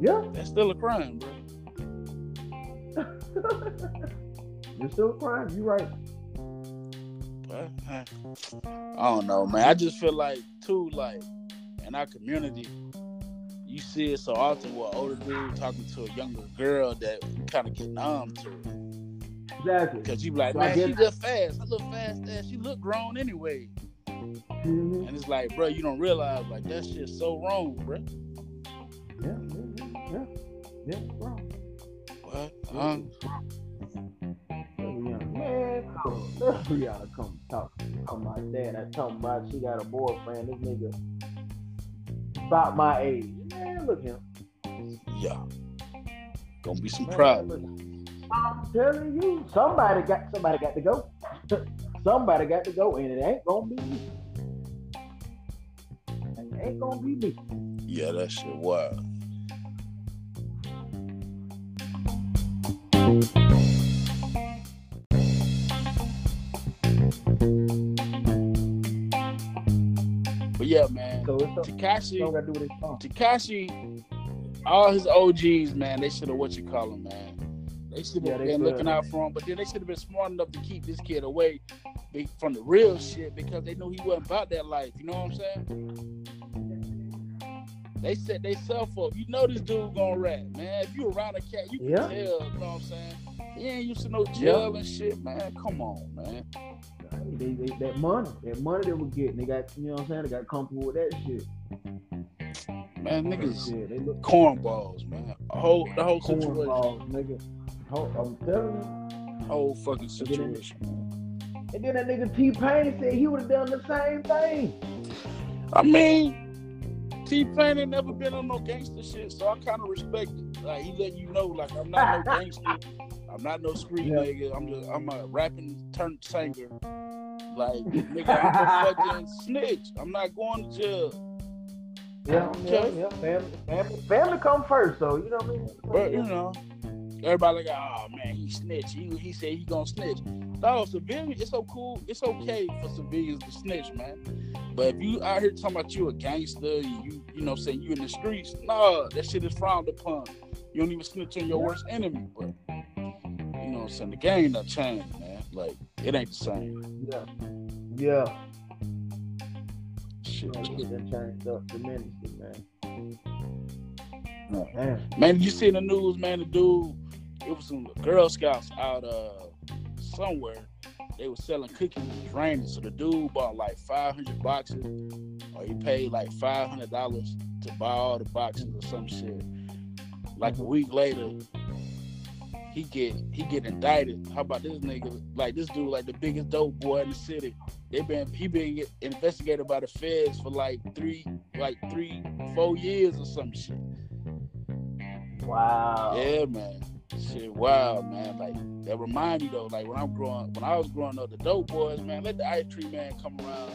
Yeah. 0.00 0.22
That's 0.32 0.48
still 0.48 0.70
a 0.70 0.74
crime, 0.74 1.18
bro. 1.18 1.30
You're 4.78 4.90
still 4.90 5.10
a 5.10 5.14
crime. 5.14 5.48
You 5.50 5.62
right. 5.62 5.88
But, 7.48 7.70
I 7.88 9.08
don't 9.08 9.26
know, 9.26 9.46
man. 9.46 9.68
I 9.68 9.74
just 9.74 9.98
feel 9.98 10.12
like 10.12 10.38
too, 10.64 10.88
like 10.92 11.22
in 11.86 11.94
our 11.94 12.06
community, 12.06 12.66
you 13.66 13.78
see 13.78 14.12
it 14.12 14.20
so 14.20 14.34
often 14.34 14.74
where 14.74 14.88
older 14.94 15.16
dude 15.16 15.56
talking 15.56 15.84
to 15.94 16.04
a 16.04 16.12
younger 16.14 16.42
girl 16.56 16.94
that 16.94 17.20
kind 17.50 17.68
of 17.68 17.74
get 17.74 17.88
numb 17.88 18.30
to 18.30 18.48
it. 18.48 19.58
Exactly. 19.58 20.02
Cause 20.02 20.24
you 20.24 20.32
be 20.32 20.38
like, 20.38 20.54
man, 20.54 20.74
she 20.74 20.94
just 20.94 21.22
fast. 21.22 21.60
I 21.60 21.64
look 21.64 21.80
fast 21.92 22.28
ass. 22.28 22.46
She 22.48 22.56
look 22.56 22.80
grown 22.80 23.16
anyway. 23.16 23.68
Mhm. 24.08 25.08
And 25.08 25.16
it's 25.16 25.28
like, 25.28 25.54
bro, 25.56 25.66
you 25.66 25.82
don't 25.82 25.98
realize 25.98 26.44
like 26.50 26.64
that 26.64 26.84
shit's 26.84 27.18
so 27.18 27.40
wrong, 27.42 27.74
bro. 27.84 27.98
Yeah, 29.20 29.36
yeah, 29.76 29.86
yeah, 30.12 30.24
yeah, 30.86 30.98
bro. 31.18 31.36
What? 32.22 32.52
Um, 32.74 33.10
man, 35.32 35.84
come, 36.02 36.32
Rihanna 36.38 37.08
come 37.16 37.38
talk, 37.50 37.72
talk 38.06 38.16
about 38.20 38.52
that. 38.52 38.76
I 38.76 38.90
talking 38.90 39.16
about 39.16 39.50
she 39.50 39.58
got 39.58 39.80
a 39.80 39.84
boyfriend. 39.84 40.48
This 40.48 40.56
nigga 40.56 40.94
about 42.46 42.76
my 42.76 43.00
age. 43.00 43.30
Man, 43.50 43.86
look 43.86 44.02
him. 44.02 44.18
yeah. 45.18 45.38
Gonna 46.62 46.80
be 46.80 46.88
some 46.88 47.06
problems. 47.06 47.80
I'm 48.32 48.72
telling 48.72 49.22
you, 49.22 49.44
somebody 49.52 50.02
got 50.02 50.24
somebody 50.32 50.58
got 50.58 50.74
to 50.74 50.80
go. 50.80 51.10
somebody 52.04 52.44
got 52.44 52.64
to 52.64 52.70
go, 52.70 52.96
and 52.96 53.10
it 53.10 53.22
ain't 53.22 53.44
gonna 53.46 53.66
be 53.66 53.76
me. 53.76 54.10
And 56.08 56.52
it 56.52 56.60
ain't 56.62 56.80
gonna 56.80 57.00
be 57.00 57.16
me. 57.16 57.36
Yeah, 57.86 58.12
that 58.12 58.30
shit 58.30 58.54
wild. 58.56 59.00
But 70.58 70.66
yeah, 70.66 70.86
man. 70.90 71.24
So 71.24 71.38
Tekashi, 71.38 72.20
gotta 72.20 72.46
do 72.46 72.52
with 72.52 72.68
this 72.68 72.80
song. 72.80 72.98
Tekashi, 73.00 74.04
all 74.66 74.92
his 74.92 75.06
OGs, 75.06 75.74
man, 75.74 76.00
they 76.00 76.10
should 76.10 76.28
have 76.28 76.36
what 76.36 76.52
you 76.52 76.64
call 76.64 76.92
him, 76.92 77.04
man. 77.04 77.34
They 77.90 78.02
should 78.02 78.26
have 78.26 78.40
they 78.40 78.46
been 78.46 78.62
looking 78.64 78.88
out 78.88 79.06
for 79.06 79.26
him, 79.26 79.32
but 79.32 79.46
then 79.46 79.56
they 79.56 79.64
should 79.64 79.74
have 79.74 79.86
been 79.86 79.96
smart 79.96 80.32
enough 80.32 80.50
to 80.52 80.60
keep 80.60 80.84
this 80.84 81.00
kid 81.00 81.22
away 81.22 81.60
from 82.38 82.52
the 82.54 82.62
real 82.62 82.96
mm-hmm. 82.96 83.20
shit 83.22 83.34
because 83.34 83.64
they 83.64 83.74
knew 83.74 83.90
he 83.90 84.00
wasn't 84.04 84.26
about 84.26 84.50
that 84.50 84.66
life. 84.66 84.92
You 84.98 85.06
know 85.06 85.12
what 85.14 85.32
I'm 85.32 85.34
saying? 85.34 86.26
They 88.00 88.14
set 88.14 88.42
themselves 88.42 88.92
up. 88.98 89.16
You 89.16 89.24
know 89.28 89.46
this 89.46 89.62
dude 89.62 89.94
gonna 89.94 90.18
rap, 90.18 90.40
man. 90.56 90.84
If 90.84 90.94
you 90.94 91.08
around 91.08 91.36
a 91.36 91.40
cat, 91.40 91.72
you 91.72 91.78
can 91.78 91.88
Yeah. 91.88 92.06
tell. 92.06 92.12
You 92.12 92.20
know 92.20 92.38
what 92.58 92.62
I'm 92.66 92.80
saying? 92.82 93.14
He 93.56 93.66
ain't 93.66 93.86
used 93.86 94.02
to 94.02 94.08
no 94.10 94.24
jail 94.26 94.76
and 94.76 94.86
shit, 94.86 95.22
man. 95.24 95.54
Come 95.54 95.80
on, 95.80 96.14
man. 96.14 96.44
They, 97.38 97.54
they, 97.54 97.74
that 97.78 97.96
money, 97.96 98.30
that 98.42 98.60
money 98.60 98.84
they 98.84 98.92
were 98.92 99.06
getting, 99.06 99.36
they 99.36 99.44
got, 99.44 99.72
you 99.76 99.86
know 99.86 99.94
what 99.94 100.02
I'm 100.02 100.08
saying? 100.08 100.22
They 100.24 100.28
got 100.28 100.46
comfortable 100.48 100.86
with 100.86 100.96
that 100.96 101.12
shit. 101.24 101.44
Man, 103.02 103.24
niggas 103.24 103.68
Shit, 103.68 103.88
they 103.88 103.98
look 103.98 104.20
cornballs, 104.20 105.06
man. 105.08 105.34
A 105.50 105.58
whole 105.58 105.88
the 105.96 106.04
whole 106.04 106.20
situation, 106.20 106.54
cornballs, 106.54 107.10
nigga. 107.10 107.40
Ho- 107.90 108.12
I'm 108.18 108.36
telling 108.46 109.40
you. 109.40 109.46
whole 109.46 109.74
fucking 109.76 110.08
situation. 110.08 111.23
Man. 111.80 111.84
And 111.86 111.96
then 111.96 112.06
that 112.06 112.08
nigga 112.08 112.36
T 112.36 112.50
Pain 112.52 112.96
said 113.00 113.12
he 113.12 113.26
would 113.26 113.40
have 113.42 113.48
done 113.50 113.70
the 113.70 113.82
same 113.86 114.22
thing. 114.22 114.72
I 115.72 115.82
mean, 115.82 117.24
T 117.26 117.44
Pain 117.44 117.78
ain't 117.78 117.90
never 117.90 118.12
been 118.12 118.34
on 118.34 118.48
no 118.48 118.58
gangster 118.58 119.02
shit, 119.02 119.32
so 119.32 119.48
I 119.48 119.58
kind 119.58 119.80
of 119.82 119.88
respect 119.88 120.30
it. 120.30 120.62
Like 120.62 120.82
he 120.82 120.92
let 120.98 121.16
you 121.16 121.28
know, 121.30 121.46
like 121.46 121.72
I'm 121.72 121.90
not 121.90 122.24
no 122.26 122.32
gangster, 122.38 122.76
I'm 123.32 123.42
not 123.42 123.62
no 123.62 123.74
street 123.74 124.06
Yeah. 124.06 124.16
nigga. 124.18 124.56
I'm 124.56 124.68
just 124.68 124.88
I'm 124.88 125.08
a 125.10 125.26
rapping 125.26 125.90
turned 125.92 126.18
singer. 126.22 126.68
Like 127.56 127.84
nigga, 127.84 128.28
I'm 128.28 128.66
a 128.66 128.94
fucking 128.94 129.26
snitch. 129.42 129.88
I'm 129.98 130.10
not 130.10 130.34
going 130.34 130.70
to 130.72 130.78
jail. 130.78 131.14
Yeah, 132.26 132.50
yeah, 132.64 132.78
Okay. 132.78 133.00
yeah. 133.00 133.08
Family, 133.20 133.50
family, 133.66 134.00
family 134.08 134.38
come 134.38 134.64
first, 134.64 134.98
though. 134.98 135.16
you 135.16 135.28
know 135.28 135.36
what 135.36 135.44
I 135.44 135.48
mean. 135.48 135.68
But 135.84 136.10
you 136.12 136.22
know, 136.22 136.52
everybody 137.24 137.64
like, 137.64 137.76
oh 137.76 138.06
man, 138.10 138.34
he 138.34 138.50
snitch. 138.50 138.92
He 138.92 139.08
he 139.16 139.32
said 139.32 139.50
he 139.50 139.64
gonna 139.64 139.86
snitch. 139.86 140.18
No, 140.60 140.84
civilian, 140.84 141.32
it's 141.32 141.50
so 141.50 141.62
cool. 141.64 142.02
It's 142.06 142.22
okay 142.22 142.66
for 142.80 142.88
civilians 142.88 143.42
to 143.44 143.52
snitch, 143.52 143.92
man. 143.94 144.54
But 144.74 144.94
if 144.94 145.02
you 145.02 145.22
out 145.22 145.40
here 145.40 145.52
talking 145.52 145.76
about 145.76 145.94
you 145.94 146.08
a 146.08 146.12
gangster, 146.12 146.80
you 146.80 147.24
you 147.34 147.42
know 147.42 147.54
saying 147.54 147.82
you 147.82 147.92
in 147.92 148.02
the 148.02 148.08
streets, 148.08 148.54
nah, 148.62 149.08
that 149.08 149.26
shit 149.26 149.44
is 149.44 149.54
frowned 149.54 149.88
upon. 149.88 150.24
You 150.72 150.82
don't 150.82 150.92
even 150.92 151.04
snitch 151.04 151.36
on 151.36 151.48
your 151.48 151.58
worst 151.58 151.84
enemy. 151.88 152.28
But 152.36 152.52
you 152.68 153.70
know 153.70 153.78
what 153.78 153.82
I'm 153.82 153.88
saying? 153.88 154.10
The 154.10 154.16
game 154.16 154.52
done 154.52 154.66
changed, 154.66 155.18
man. 155.20 155.42
Like 155.52 155.76
it 156.02 156.14
ain't 156.14 156.28
the 156.28 156.34
same. 156.34 157.06
Yeah, 157.10 157.24
yeah. 157.96 158.38
Shit. 160.22 160.54
Shit 160.66 160.90
done 160.90 161.10
changed 161.10 161.48
up 161.48 161.68
tremendously, 161.68 162.36
man. 162.38 163.18
Yeah. 164.50 164.64
Man, 164.74 165.04
Man, 165.18 165.40
you 165.40 165.50
see 165.50 165.68
in 165.68 165.74
the 165.74 165.80
news, 165.80 166.18
man, 166.18 166.40
the 166.40 166.44
dude, 166.44 166.94
it 167.46 167.56
was 167.56 167.66
some 167.66 167.84
Girl 168.02 168.28
Scouts 168.28 168.70
out 168.78 169.04
uh 169.04 169.30
somewhere. 170.14 170.66
They 171.18 171.28
were 171.28 171.36
selling 171.36 171.70
cookies, 171.70 172.02
was 172.24 172.32
raining. 172.32 172.66
So 172.66 172.80
the 172.80 172.90
dude 172.90 173.32
bought 173.32 173.56
like 173.56 173.78
500 173.78 174.42
boxes, 174.42 174.84
or 175.54 175.64
he 175.64 175.74
paid 175.74 176.12
like 176.12 176.30
$500 176.30 177.62
to 177.62 177.72
buy 177.74 177.90
all 177.90 178.18
the 178.18 178.24
boxes 178.24 178.74
or 178.74 178.82
some 178.82 179.06
shit. 179.06 179.42
Like 180.36 180.58
a 180.58 180.64
week 180.64 180.92
later, 180.92 181.30
he 182.72 182.82
get 182.84 183.14
he 183.32 183.44
get 183.44 183.64
indicted. 183.64 184.28
How 184.34 184.40
about 184.40 184.62
this 184.62 184.78
nigga? 184.78 185.22
Like 185.36 185.54
this 185.54 185.68
dude, 185.68 185.88
like 185.88 186.06
the 186.06 186.12
biggest 186.14 186.50
dope 186.50 186.74
boy 186.80 187.02
in 187.02 187.10
the 187.10 187.14
city. 187.14 187.54
They 187.90 188.00
been 188.00 188.32
he 188.32 188.48
been 188.48 188.82
investigated 189.00 189.68
by 189.68 189.80
the 189.80 189.86
feds 189.86 190.40
for 190.40 190.50
like 190.50 190.80
three, 190.96 191.24
like 191.56 191.76
three, 191.90 192.22
four 192.54 192.76
years 192.76 193.16
or 193.16 193.26
some 193.26 193.52
shit. 193.52 193.78
wow. 195.42 196.14
Yeah, 196.16 196.46
man. 196.46 196.93
Shit, 197.34 197.52
wow, 197.54 198.00
man. 198.00 198.38
Like 198.38 198.54
that 198.86 198.98
remind 198.98 199.42
me 199.42 199.48
though, 199.52 199.66
like 199.66 199.88
when 199.88 199.98
I'm 199.98 200.14
growing, 200.14 200.52
when 200.52 200.62
I 200.64 200.76
was 200.76 200.88
growing 200.88 201.18
up, 201.18 201.30
the 201.30 201.36
dope 201.38 201.66
boys, 201.66 202.00
man, 202.00 202.22
let 202.22 202.38
the 202.38 202.48
ice 202.48 202.64
tree 202.70 202.86
man 202.86 203.12
come 203.20 203.36
around. 203.40 203.72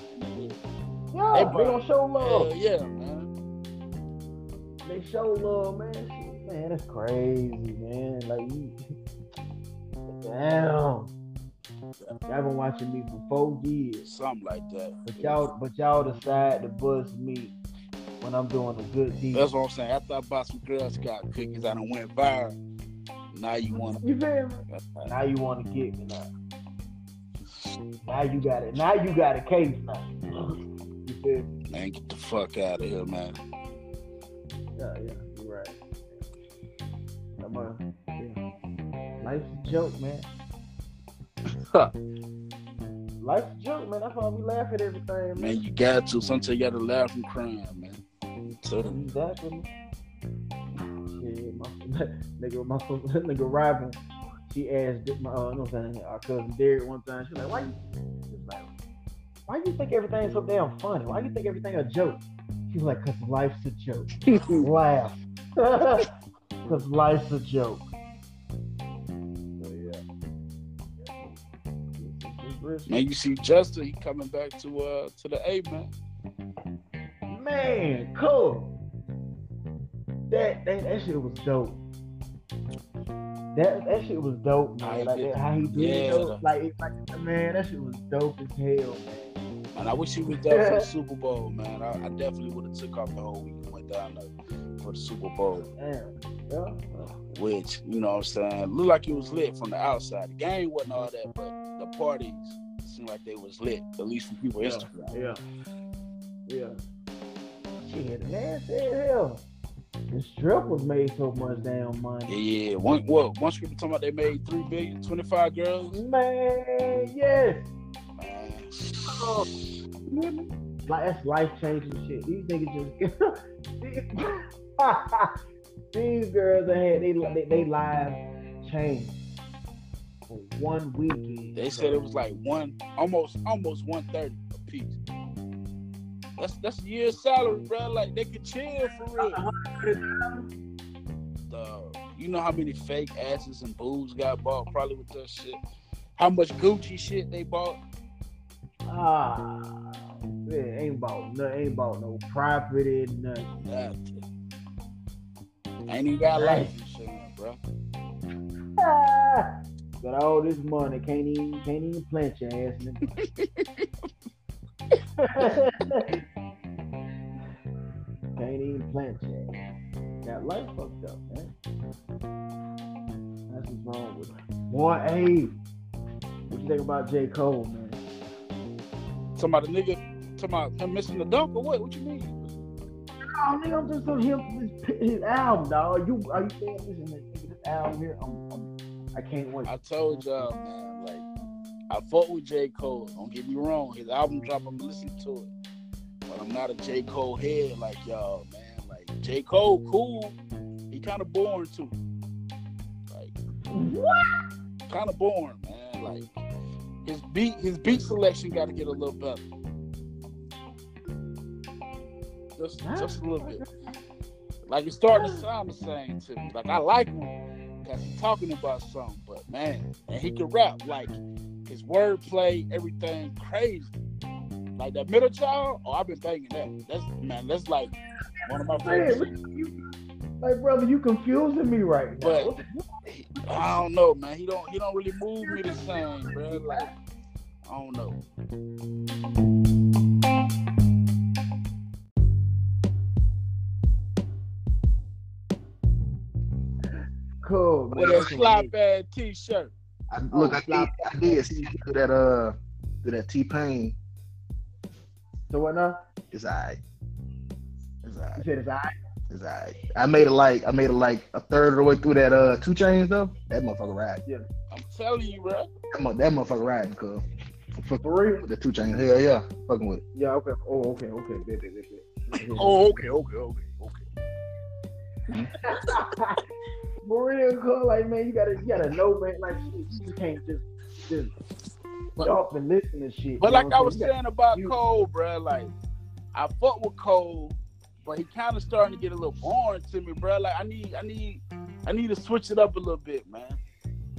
Yeah, 1.13 1.33
They 1.33 1.39
they, 1.39 1.51
brought- 1.51 1.53
gonna 1.53 1.85
show 1.85 2.05
love. 2.05 2.47
Hell 2.53 2.55
yeah, 2.55 2.77
man. 2.77 3.15
They 4.87 5.01
show 5.11 5.33
love, 5.33 5.77
man. 5.77 6.45
Man, 6.47 6.69
that's 6.69 6.85
crazy, 6.85 7.75
man. 7.79 8.19
Like 8.27 8.49
you, 8.53 8.71
damn. 10.21 11.07
Y'all 12.29 12.43
been 12.43 12.55
watching 12.55 12.93
me 12.93 13.03
for 13.09 13.21
four 13.29 13.61
years, 13.63 14.11
Something 14.17 14.45
like 14.45 14.67
that. 14.71 14.93
but 15.05 15.17
y'all, 15.19 15.57
but 15.59 15.77
y'all 15.77 16.03
decide 16.03 16.61
to 16.63 16.67
bust 16.69 17.17
me 17.17 17.53
when 18.21 18.33
I'm 18.35 18.47
doing 18.47 18.79
a 18.79 18.83
good 18.95 19.19
deed. 19.19 19.35
That's 19.35 19.51
what 19.53 19.63
I'm 19.63 19.69
saying. 19.69 19.91
After 19.91 20.13
I 20.15 20.19
bought 20.21 20.47
some 20.47 20.59
Girl 20.59 20.89
Scout 20.89 21.23
cookies, 21.33 21.65
I 21.65 21.73
done 21.73 21.89
went 21.89 22.13
viral. 22.15 22.55
Now 23.39 23.55
you 23.55 23.73
want 23.73 24.01
to. 24.01 24.07
You 24.07 24.19
feel 24.19 24.47
me? 24.47 24.55
to? 24.77 25.07
Now 25.07 25.23
you 25.23 25.35
want 25.35 25.65
to 25.65 25.71
mm-hmm. 25.71 25.83
get 25.83 25.97
me 25.97 26.05
now. 26.05 26.25
Now 28.05 28.23
you 28.23 28.41
got 28.41 28.63
it. 28.63 28.75
Now 28.75 28.93
you 28.95 29.13
got 29.13 29.37
a 29.37 29.41
case 29.41 29.77
now. 29.83 30.05
You 30.23 31.15
feel 31.23 31.43
me? 31.43 31.69
Man, 31.69 31.91
get 31.91 32.09
the 32.09 32.15
fuck 32.15 32.57
out 32.57 32.81
of 32.81 32.89
here, 32.89 33.05
man. 33.05 33.33
Yeah, 34.77 34.93
yeah, 35.05 35.13
you're 35.37 35.55
right. 35.55 35.69
I'm 37.43 37.55
a, 37.55 37.75
yeah. 38.07 38.51
Life's 39.23 39.45
a 39.51 39.71
joke, 39.71 39.99
man. 40.01 40.21
Life's 43.21 43.51
a 43.51 43.63
joke, 43.63 43.89
man. 43.89 44.01
That's 44.01 44.15
why 44.15 44.27
we 44.27 44.43
laugh 44.43 44.73
at 44.73 44.81
everything, 44.81 45.07
man. 45.07 45.41
Man, 45.41 45.61
you 45.61 45.71
got 45.71 46.07
to. 46.07 46.21
Sometimes 46.21 46.49
you 46.49 46.57
got 46.57 46.71
to 46.71 46.79
laugh 46.79 47.11
from 47.11 47.23
crying, 47.23 47.67
man. 47.75 48.57
So, 48.63 48.79
Exactly. 48.79 49.63
Shit, 51.59 51.89
my 51.89 51.99
nigga, 52.41 52.65
my 52.65 52.77
nigga 53.21 53.37
Robin, 53.41 53.91
she 54.53 54.69
asked 54.69 55.09
my, 55.21 55.31
uh, 55.31 55.51
no, 55.51 55.63
I'm 55.63 55.69
saying, 55.71 56.03
our 56.05 56.19
cousin 56.19 56.53
Derek 56.57 56.87
one 56.87 57.01
time. 57.03 57.25
She's 57.27 57.37
like, 57.37 57.49
"Why 57.49 57.61
you?" 57.61 57.73
She's 58.23 58.47
like, 58.47 58.65
"Why 59.45 59.57
you 59.57 59.73
think 59.73 59.91
everything's 59.91 60.33
so 60.33 60.41
damn 60.41 60.77
funny? 60.79 61.05
Why 61.05 61.19
you 61.19 61.31
think 61.31 61.45
everything 61.45 61.75
a 61.75 61.83
joke?" 61.83 62.19
She's 62.71 62.81
like, 62.81 63.05
"Cause 63.05 63.15
life's 63.27 63.65
a 63.65 63.71
joke." 63.71 64.09
Laugh. 64.49 65.13
Cause 65.55 66.87
life's 66.87 67.31
a 67.31 67.39
joke. 67.39 67.81
So 68.79 69.69
yeah. 69.71 70.01
man, 72.87 73.07
you 73.07 73.13
see 73.13 73.35
Justin, 73.35 73.85
he 73.85 73.91
coming 73.93 74.27
back 74.27 74.49
to 74.59 74.79
uh 74.79 75.09
to 75.21 75.27
the 75.27 75.41
A, 75.49 75.61
man. 75.71 75.89
Man, 77.41 78.15
cool. 78.15 78.68
That 80.29 80.65
that, 80.65 80.83
that 80.83 81.01
shit 81.05 81.21
was 81.21 81.37
dope. 81.45 81.75
That 83.55 83.85
that 83.85 84.05
shit 84.07 84.21
was 84.21 84.35
dope, 84.37 84.79
man. 84.79 85.05
Like 85.05 85.21
that, 85.21 85.35
how 85.35 85.53
he 85.53 85.67
did 85.67 85.77
yeah. 85.77 85.95
it, 85.95 86.11
though. 86.11 86.39
Like, 86.41 86.73
like 86.79 87.19
man, 87.19 87.53
that 87.53 87.67
shit 87.67 87.81
was 87.81 87.95
dope 88.09 88.39
as 88.39 88.51
hell, 88.51 88.95
man. 89.05 89.65
And 89.77 89.89
I 89.89 89.93
wish 89.93 90.13
he 90.13 90.21
was 90.21 90.37
there 90.43 90.69
for 90.69 90.79
the 90.79 90.85
Super 90.85 91.15
Bowl, 91.15 91.49
man. 91.49 91.81
I, 91.81 91.91
I 91.91 92.09
definitely 92.09 92.51
would 92.51 92.65
have 92.65 92.75
took 92.75 92.97
off 92.97 93.15
the 93.15 93.21
whole 93.21 93.43
week 93.43 93.53
and 93.53 93.71
went 93.71 93.91
down 93.91 94.15
there 94.15 94.57
for 94.83 94.91
the 94.91 94.97
Super 94.97 95.29
Bowl. 95.29 95.63
Damn. 95.79 96.19
Yeah. 96.51 96.71
Which, 97.39 97.81
you 97.87 98.01
know 98.01 98.09
what 98.09 98.17
I'm 98.17 98.23
saying, 98.23 98.65
looked 98.65 98.89
like 98.89 99.07
it 99.07 99.13
was 99.13 99.31
lit 99.31 99.57
from 99.57 99.69
the 99.69 99.77
outside. 99.77 100.31
The 100.31 100.35
game 100.35 100.71
wasn't 100.71 100.93
all 100.93 101.09
that, 101.09 101.33
but 101.33 101.79
the 101.79 101.85
parties 101.97 102.33
seemed 102.85 103.07
like 103.07 103.23
they 103.23 103.35
was 103.35 103.61
lit, 103.61 103.81
at 103.97 104.07
least 104.07 104.27
from 104.27 104.37
people 104.37 104.61
Yeah. 104.61 104.69
Instagram. 104.69 105.37
Yeah. 106.49 106.55
Yeah. 106.57 106.67
Shit, 107.91 108.29
man, 108.29 108.61
said 108.67 109.07
hell. 109.07 109.39
The 109.93 110.21
strip 110.21 110.65
was 110.65 110.83
made 110.83 111.11
so 111.17 111.31
much 111.33 111.63
damn 111.63 112.01
money. 112.01 112.69
yeah. 112.69 112.75
One 112.75 113.05
well, 113.05 113.33
one 113.39 113.51
script 113.51 113.73
talking 113.73 113.89
about 113.89 114.01
they 114.01 114.11
made 114.11 114.45
three 114.47 114.63
billion, 114.69 115.01
25 115.01 115.55
girls. 115.55 115.99
Man, 115.99 117.11
yes. 117.15 117.57
Man. 118.17 118.69
Oh. 119.21 119.45
Like 120.87 121.05
that's 121.05 121.25
life 121.25 121.49
changing 121.61 122.07
shit. 122.07 122.25
These 122.25 122.45
niggas 122.45 122.99
just 122.99 123.15
these 125.93 126.29
girls 126.31 126.67
that 126.67 126.77
had 126.77 127.01
they 127.01 127.13
they, 127.13 127.45
they 127.47 127.65
lives 127.65 128.71
changed 128.71 129.11
for 130.27 130.39
one 130.59 130.91
weekend. 130.93 131.55
They 131.55 131.69
said 131.69 131.93
it 131.93 132.01
was 132.01 132.13
like 132.13 132.33
one 132.41 132.77
almost 132.97 133.37
almost 133.45 133.85
130 133.85 134.35
a 134.55 134.71
piece. 134.71 135.08
That's 136.39 136.53
that's 136.57 136.79
a 136.79 136.83
year's 136.83 137.21
salary, 137.21 137.59
bro. 137.59 137.91
Like 137.91 138.15
they 138.15 138.25
could 138.25 138.45
chill 138.45 138.87
for 138.97 139.05
real. 139.17 139.51
The, 141.49 141.91
you 142.17 142.27
know 142.27 142.41
how 142.41 142.51
many 142.51 142.73
fake 142.73 143.09
asses 143.17 143.61
and 143.61 143.75
boobs 143.75 144.13
got 144.13 144.43
bought 144.43 144.71
probably 144.71 144.95
with 144.95 145.09
that 145.09 145.29
shit. 145.29 145.55
How 146.15 146.29
much 146.29 146.49
Gucci 146.59 146.97
shit 146.97 147.31
they 147.31 147.43
bought. 147.43 147.77
Ah, 148.87 149.91
it 150.47 150.79
ain't 150.79 150.95
about 150.95 151.35
no, 151.35 151.51
ain't 151.51 151.73
about 151.73 152.01
no 152.01 152.17
property, 152.31 153.05
nothing. 153.17 153.61
Nothing. 153.65 154.51
Ain't 155.89 156.07
even 156.07 156.19
got 156.19 156.41
life 156.41 156.69
insurance, 156.79 157.35
bro. 157.35 157.57
Got 160.01 160.23
all 160.23 160.41
this 160.41 160.57
money, 160.59 160.99
can't 160.99 161.27
even 161.27 161.61
can't 161.63 161.83
even 161.83 162.05
plant 162.05 162.39
your 162.39 162.49
ass. 162.51 162.79
nigga. 162.79 163.89
can't 168.37 168.61
even 168.61 168.89
plant 168.93 169.17
ass. 169.21 170.25
Got 170.25 170.45
life 170.45 170.67
fucked 170.77 171.05
up, 171.05 171.19
man. 171.33 171.53
That's 173.51 173.69
what's 173.69 173.97
wrong 173.97 174.17
with 174.17 174.29
it. 174.29 174.35
One 174.71 175.01
A. 175.01 175.49
What 176.47 176.61
you 176.61 176.67
think 176.67 176.81
about 176.81 177.11
J. 177.11 177.27
Cole, 177.27 177.65
man? 177.65 178.79
Somebody 179.35 179.67
nigga 179.67 179.95
talking 180.37 180.55
about 180.55 180.79
him 180.79 180.93
missing 180.93 181.17
the 181.17 181.25
dunk 181.25 181.53
or 181.53 181.63
what? 181.63 181.81
What 181.81 181.93
you 181.93 182.01
mean? 182.01 182.21
Oh, 183.11 183.61
nigga, 183.61 183.77
I'm 183.77 183.91
just 183.91 184.07
on 184.07 184.21
him 184.21 184.39
his, 184.87 185.11
his 185.11 185.21
album, 185.23 185.69
dog. 185.69 186.07
You 186.07 186.23
are 186.31 186.43
you 186.43 186.49
saying 186.61 186.77
listen, 186.77 187.07
nigga, 187.07 187.49
this 187.49 187.67
album 187.67 187.99
here? 187.99 188.17
I'm, 188.21 188.51
I'm 188.51 188.77
I 189.17 189.21
can't 189.21 189.51
wait. 189.51 189.67
I 189.67 189.75
told 189.77 190.23
y'all, 190.23 190.51
man, 190.51 190.88
I 191.91 192.01
fought 192.01 192.29
with 192.29 192.45
J. 192.45 192.69
Cole. 192.69 193.09
Don't 193.15 193.33
get 193.33 193.47
me 193.47 193.55
wrong. 193.55 193.93
His 193.95 194.09
album 194.09 194.41
drop, 194.41 194.63
I'm 194.67 194.77
listening 194.77 195.17
to 195.23 195.37
it. 195.37 195.69
But 196.21 196.41
I'm 196.41 196.49
not 196.49 196.69
a 196.69 196.75
J. 196.75 197.01
Cole 197.01 197.35
head 197.35 197.77
like 197.79 197.97
y'all, 198.05 198.45
man. 198.51 198.87
Like 198.87 199.21
J. 199.21 199.41
Cole, 199.41 199.83
cool. 199.89 200.33
He 200.91 200.99
kind 200.99 201.21
of 201.21 201.33
boring 201.33 201.69
too. 201.75 201.89
Like 203.13 203.35
What? 203.67 204.91
kind 204.91 205.09
of 205.09 205.17
boring, 205.17 205.57
man. 205.63 206.03
Like 206.03 206.23
his 207.07 207.21
beat, 207.33 207.55
his 207.55 207.77
beat 207.79 208.01
selection 208.01 208.51
got 208.51 208.65
to 208.67 208.73
get 208.73 208.87
a 208.87 208.91
little 208.91 209.13
better. 209.13 209.41
Just, 212.57 212.79
just 212.99 213.21
a 213.21 213.23
little 213.23 213.47
bit. 213.47 213.67
Like 214.67 214.85
it's 214.85 214.95
starting 214.95 215.31
to 215.31 215.37
sound 215.39 215.69
the 215.69 215.73
same 215.73 216.19
to 216.21 216.35
me. 216.35 216.51
Like 216.53 216.67
I 216.67 216.77
like 216.77 217.07
him 217.07 217.81
because 217.81 218.01
he's 218.03 218.19
talking 218.19 218.51
about 218.51 218.81
something, 218.83 219.19
but 219.25 219.49
man, 219.49 219.95
and 220.07 220.21
he 220.21 220.29
can 220.29 220.47
rap. 220.47 220.85
Like 220.85 221.09
his 221.69 221.83
wordplay, 221.83 222.69
everything 222.73 223.35
crazy. 223.49 223.85
Like 224.77 224.93
that 224.93 225.09
middle 225.09 225.29
child, 225.29 225.81
oh, 225.85 225.91
I've 225.91 226.07
been 226.07 226.19
banging 226.19 226.47
that. 226.51 226.87
That's 226.87 227.03
man, 227.21 227.47
that's 227.47 227.67
like 227.67 227.89
one 228.49 228.61
of 228.61 228.67
my 228.67 228.77
favorites. 228.79 229.41
like 230.41 230.61
brother, 230.61 230.85
you 230.85 230.99
confusing 230.99 231.69
me 231.69 231.79
right 231.79 232.11
now. 232.11 232.27
But- 232.27 232.45
What 232.45 232.57
the- 232.57 233.11
He- 233.11 233.27
I 233.47 233.79
don't 233.81 233.93
know, 233.93 234.13
man. 234.15 234.37
He 234.37 234.45
don't, 234.45 234.69
he 234.69 234.77
don't 234.79 234.95
really 234.95 235.13
move 235.19 235.47
me 235.49 235.61
the 235.61 235.73
same, 235.75 236.31
bro. 236.33 236.57
Like 236.65 236.89
I 237.69 237.77
don't 237.77 237.95
know. 237.95 239.29
cool, 247.41 247.89
man. 247.89 248.09
With 248.09 248.11
a 248.11 248.23
slap 248.25 248.65
ass 248.73 249.03
t-shirt. 249.13 249.71
I, 250.11 250.19
look, 250.33 250.53
Oh, 250.53 250.55
I 250.57 250.61
did. 250.61 250.89
I 251.05 251.15
did 251.19 251.45
see 251.45 251.63
to 251.85 251.93
that 251.93 252.09
uh 252.09 252.53
to 253.03 253.11
that 253.11 253.27
T 253.29 253.43
Pain. 253.43 253.95
So 255.51 255.59
what 255.59 255.75
now? 255.75 255.99
It's 256.31 256.45
alright. 256.45 256.77
It's 258.03 258.15
You 258.15 258.21
alright. 258.21 258.45
said 258.45 258.57
it's 258.59 258.67
alright. 258.67 258.93
It's 259.29 259.41
alright. 259.43 259.75
I 259.95 260.05
made 260.05 260.27
it 260.27 260.31
like 260.31 260.65
I 260.67 260.71
made 260.71 260.89
it 260.89 260.93
like 260.93 261.27
a 261.33 261.39
third 261.39 261.73
of 261.73 261.77
the 261.77 261.83
way 261.83 261.95
through 261.95 262.15
that 262.15 262.33
uh 262.33 262.57
2 262.57 262.71
Chainz 262.73 263.09
though. 263.09 263.29
That 263.49 263.63
motherfucker 263.63 263.95
ride. 263.95 264.23
Yeah, 264.27 264.37
I'm 264.71 264.83
telling 264.97 265.21
you, 265.21 265.41
bro. 265.41 265.67
That, 265.93 266.01
mo- 266.01 266.13
that 266.13 266.31
motherfucker 266.33 266.63
riding, 266.65 266.95
cuz. 266.95 267.21
For, 267.85 267.97
For 267.99 268.23
real? 268.31 268.41
with 268.41 268.49
the 268.49 268.57
2 268.57 268.71
Chainz. 268.71 268.97
Hell 268.99 269.19
yeah. 269.19 269.41
Fucking 269.67 269.87
with 269.87 269.99
it. 269.99 270.05
Yeah. 270.15 270.29
Okay. 270.31 270.51
Oh, 270.67 270.91
okay. 270.91 271.07
Okay. 271.07 271.39
Oh, 272.59 272.89
okay, 272.89 273.09
okay, 273.09 273.35
okay, 273.35 273.63
okay. 273.81 274.05
For 277.09 277.29
real, 277.35 277.57
cuz 277.57 277.83
like 277.85 278.07
man, 278.07 278.27
you 278.27 278.31
gotta, 278.33 278.51
you 278.51 278.67
gotta 278.67 278.89
know, 278.91 279.19
man. 279.19 279.35
Like 279.41 279.55
you 279.73 279.87
you 280.05 280.13
can't 280.13 280.39
just, 280.45 280.61
just 281.09 281.29
But- 282.15 282.25
stop 282.25 282.55
and 282.55 282.69
listen 282.69 282.99
to 283.01 283.09
shit. 283.11 283.39
But 283.39 283.51
like 283.51 283.73
I 283.73 283.81
was 283.81 283.95
You 283.95 284.01
gotta- 284.01 284.13
saying 284.13 284.25
about 284.27 284.59
you- 284.59 284.69
Cole, 284.69 285.07
bro, 285.07 285.39
like 285.39 285.67
I 286.35 286.47
fuck 286.61 286.85
with 286.85 286.95
Cole, 286.97 287.51
but 288.05 288.19
he 288.19 288.23
kind 288.25 288.55
of 288.55 288.61
starting 288.61 288.93
to 288.95 289.01
get 289.01 289.11
a 289.11 289.15
little 289.15 289.31
boring 289.41 289.81
to 289.91 290.01
me, 290.01 290.13
bro. 290.13 290.37
Like 290.37 290.53
I 290.59 290.63
need, 290.63 290.93
I 290.93 291.01
need, 291.01 291.41
I 291.87 291.91
need 291.93 292.09
to 292.09 292.15
switch 292.15 292.51
it 292.51 292.59
up 292.59 292.75
a 292.75 292.79
little 292.79 292.97
bit, 292.97 293.27
man. 293.27 293.57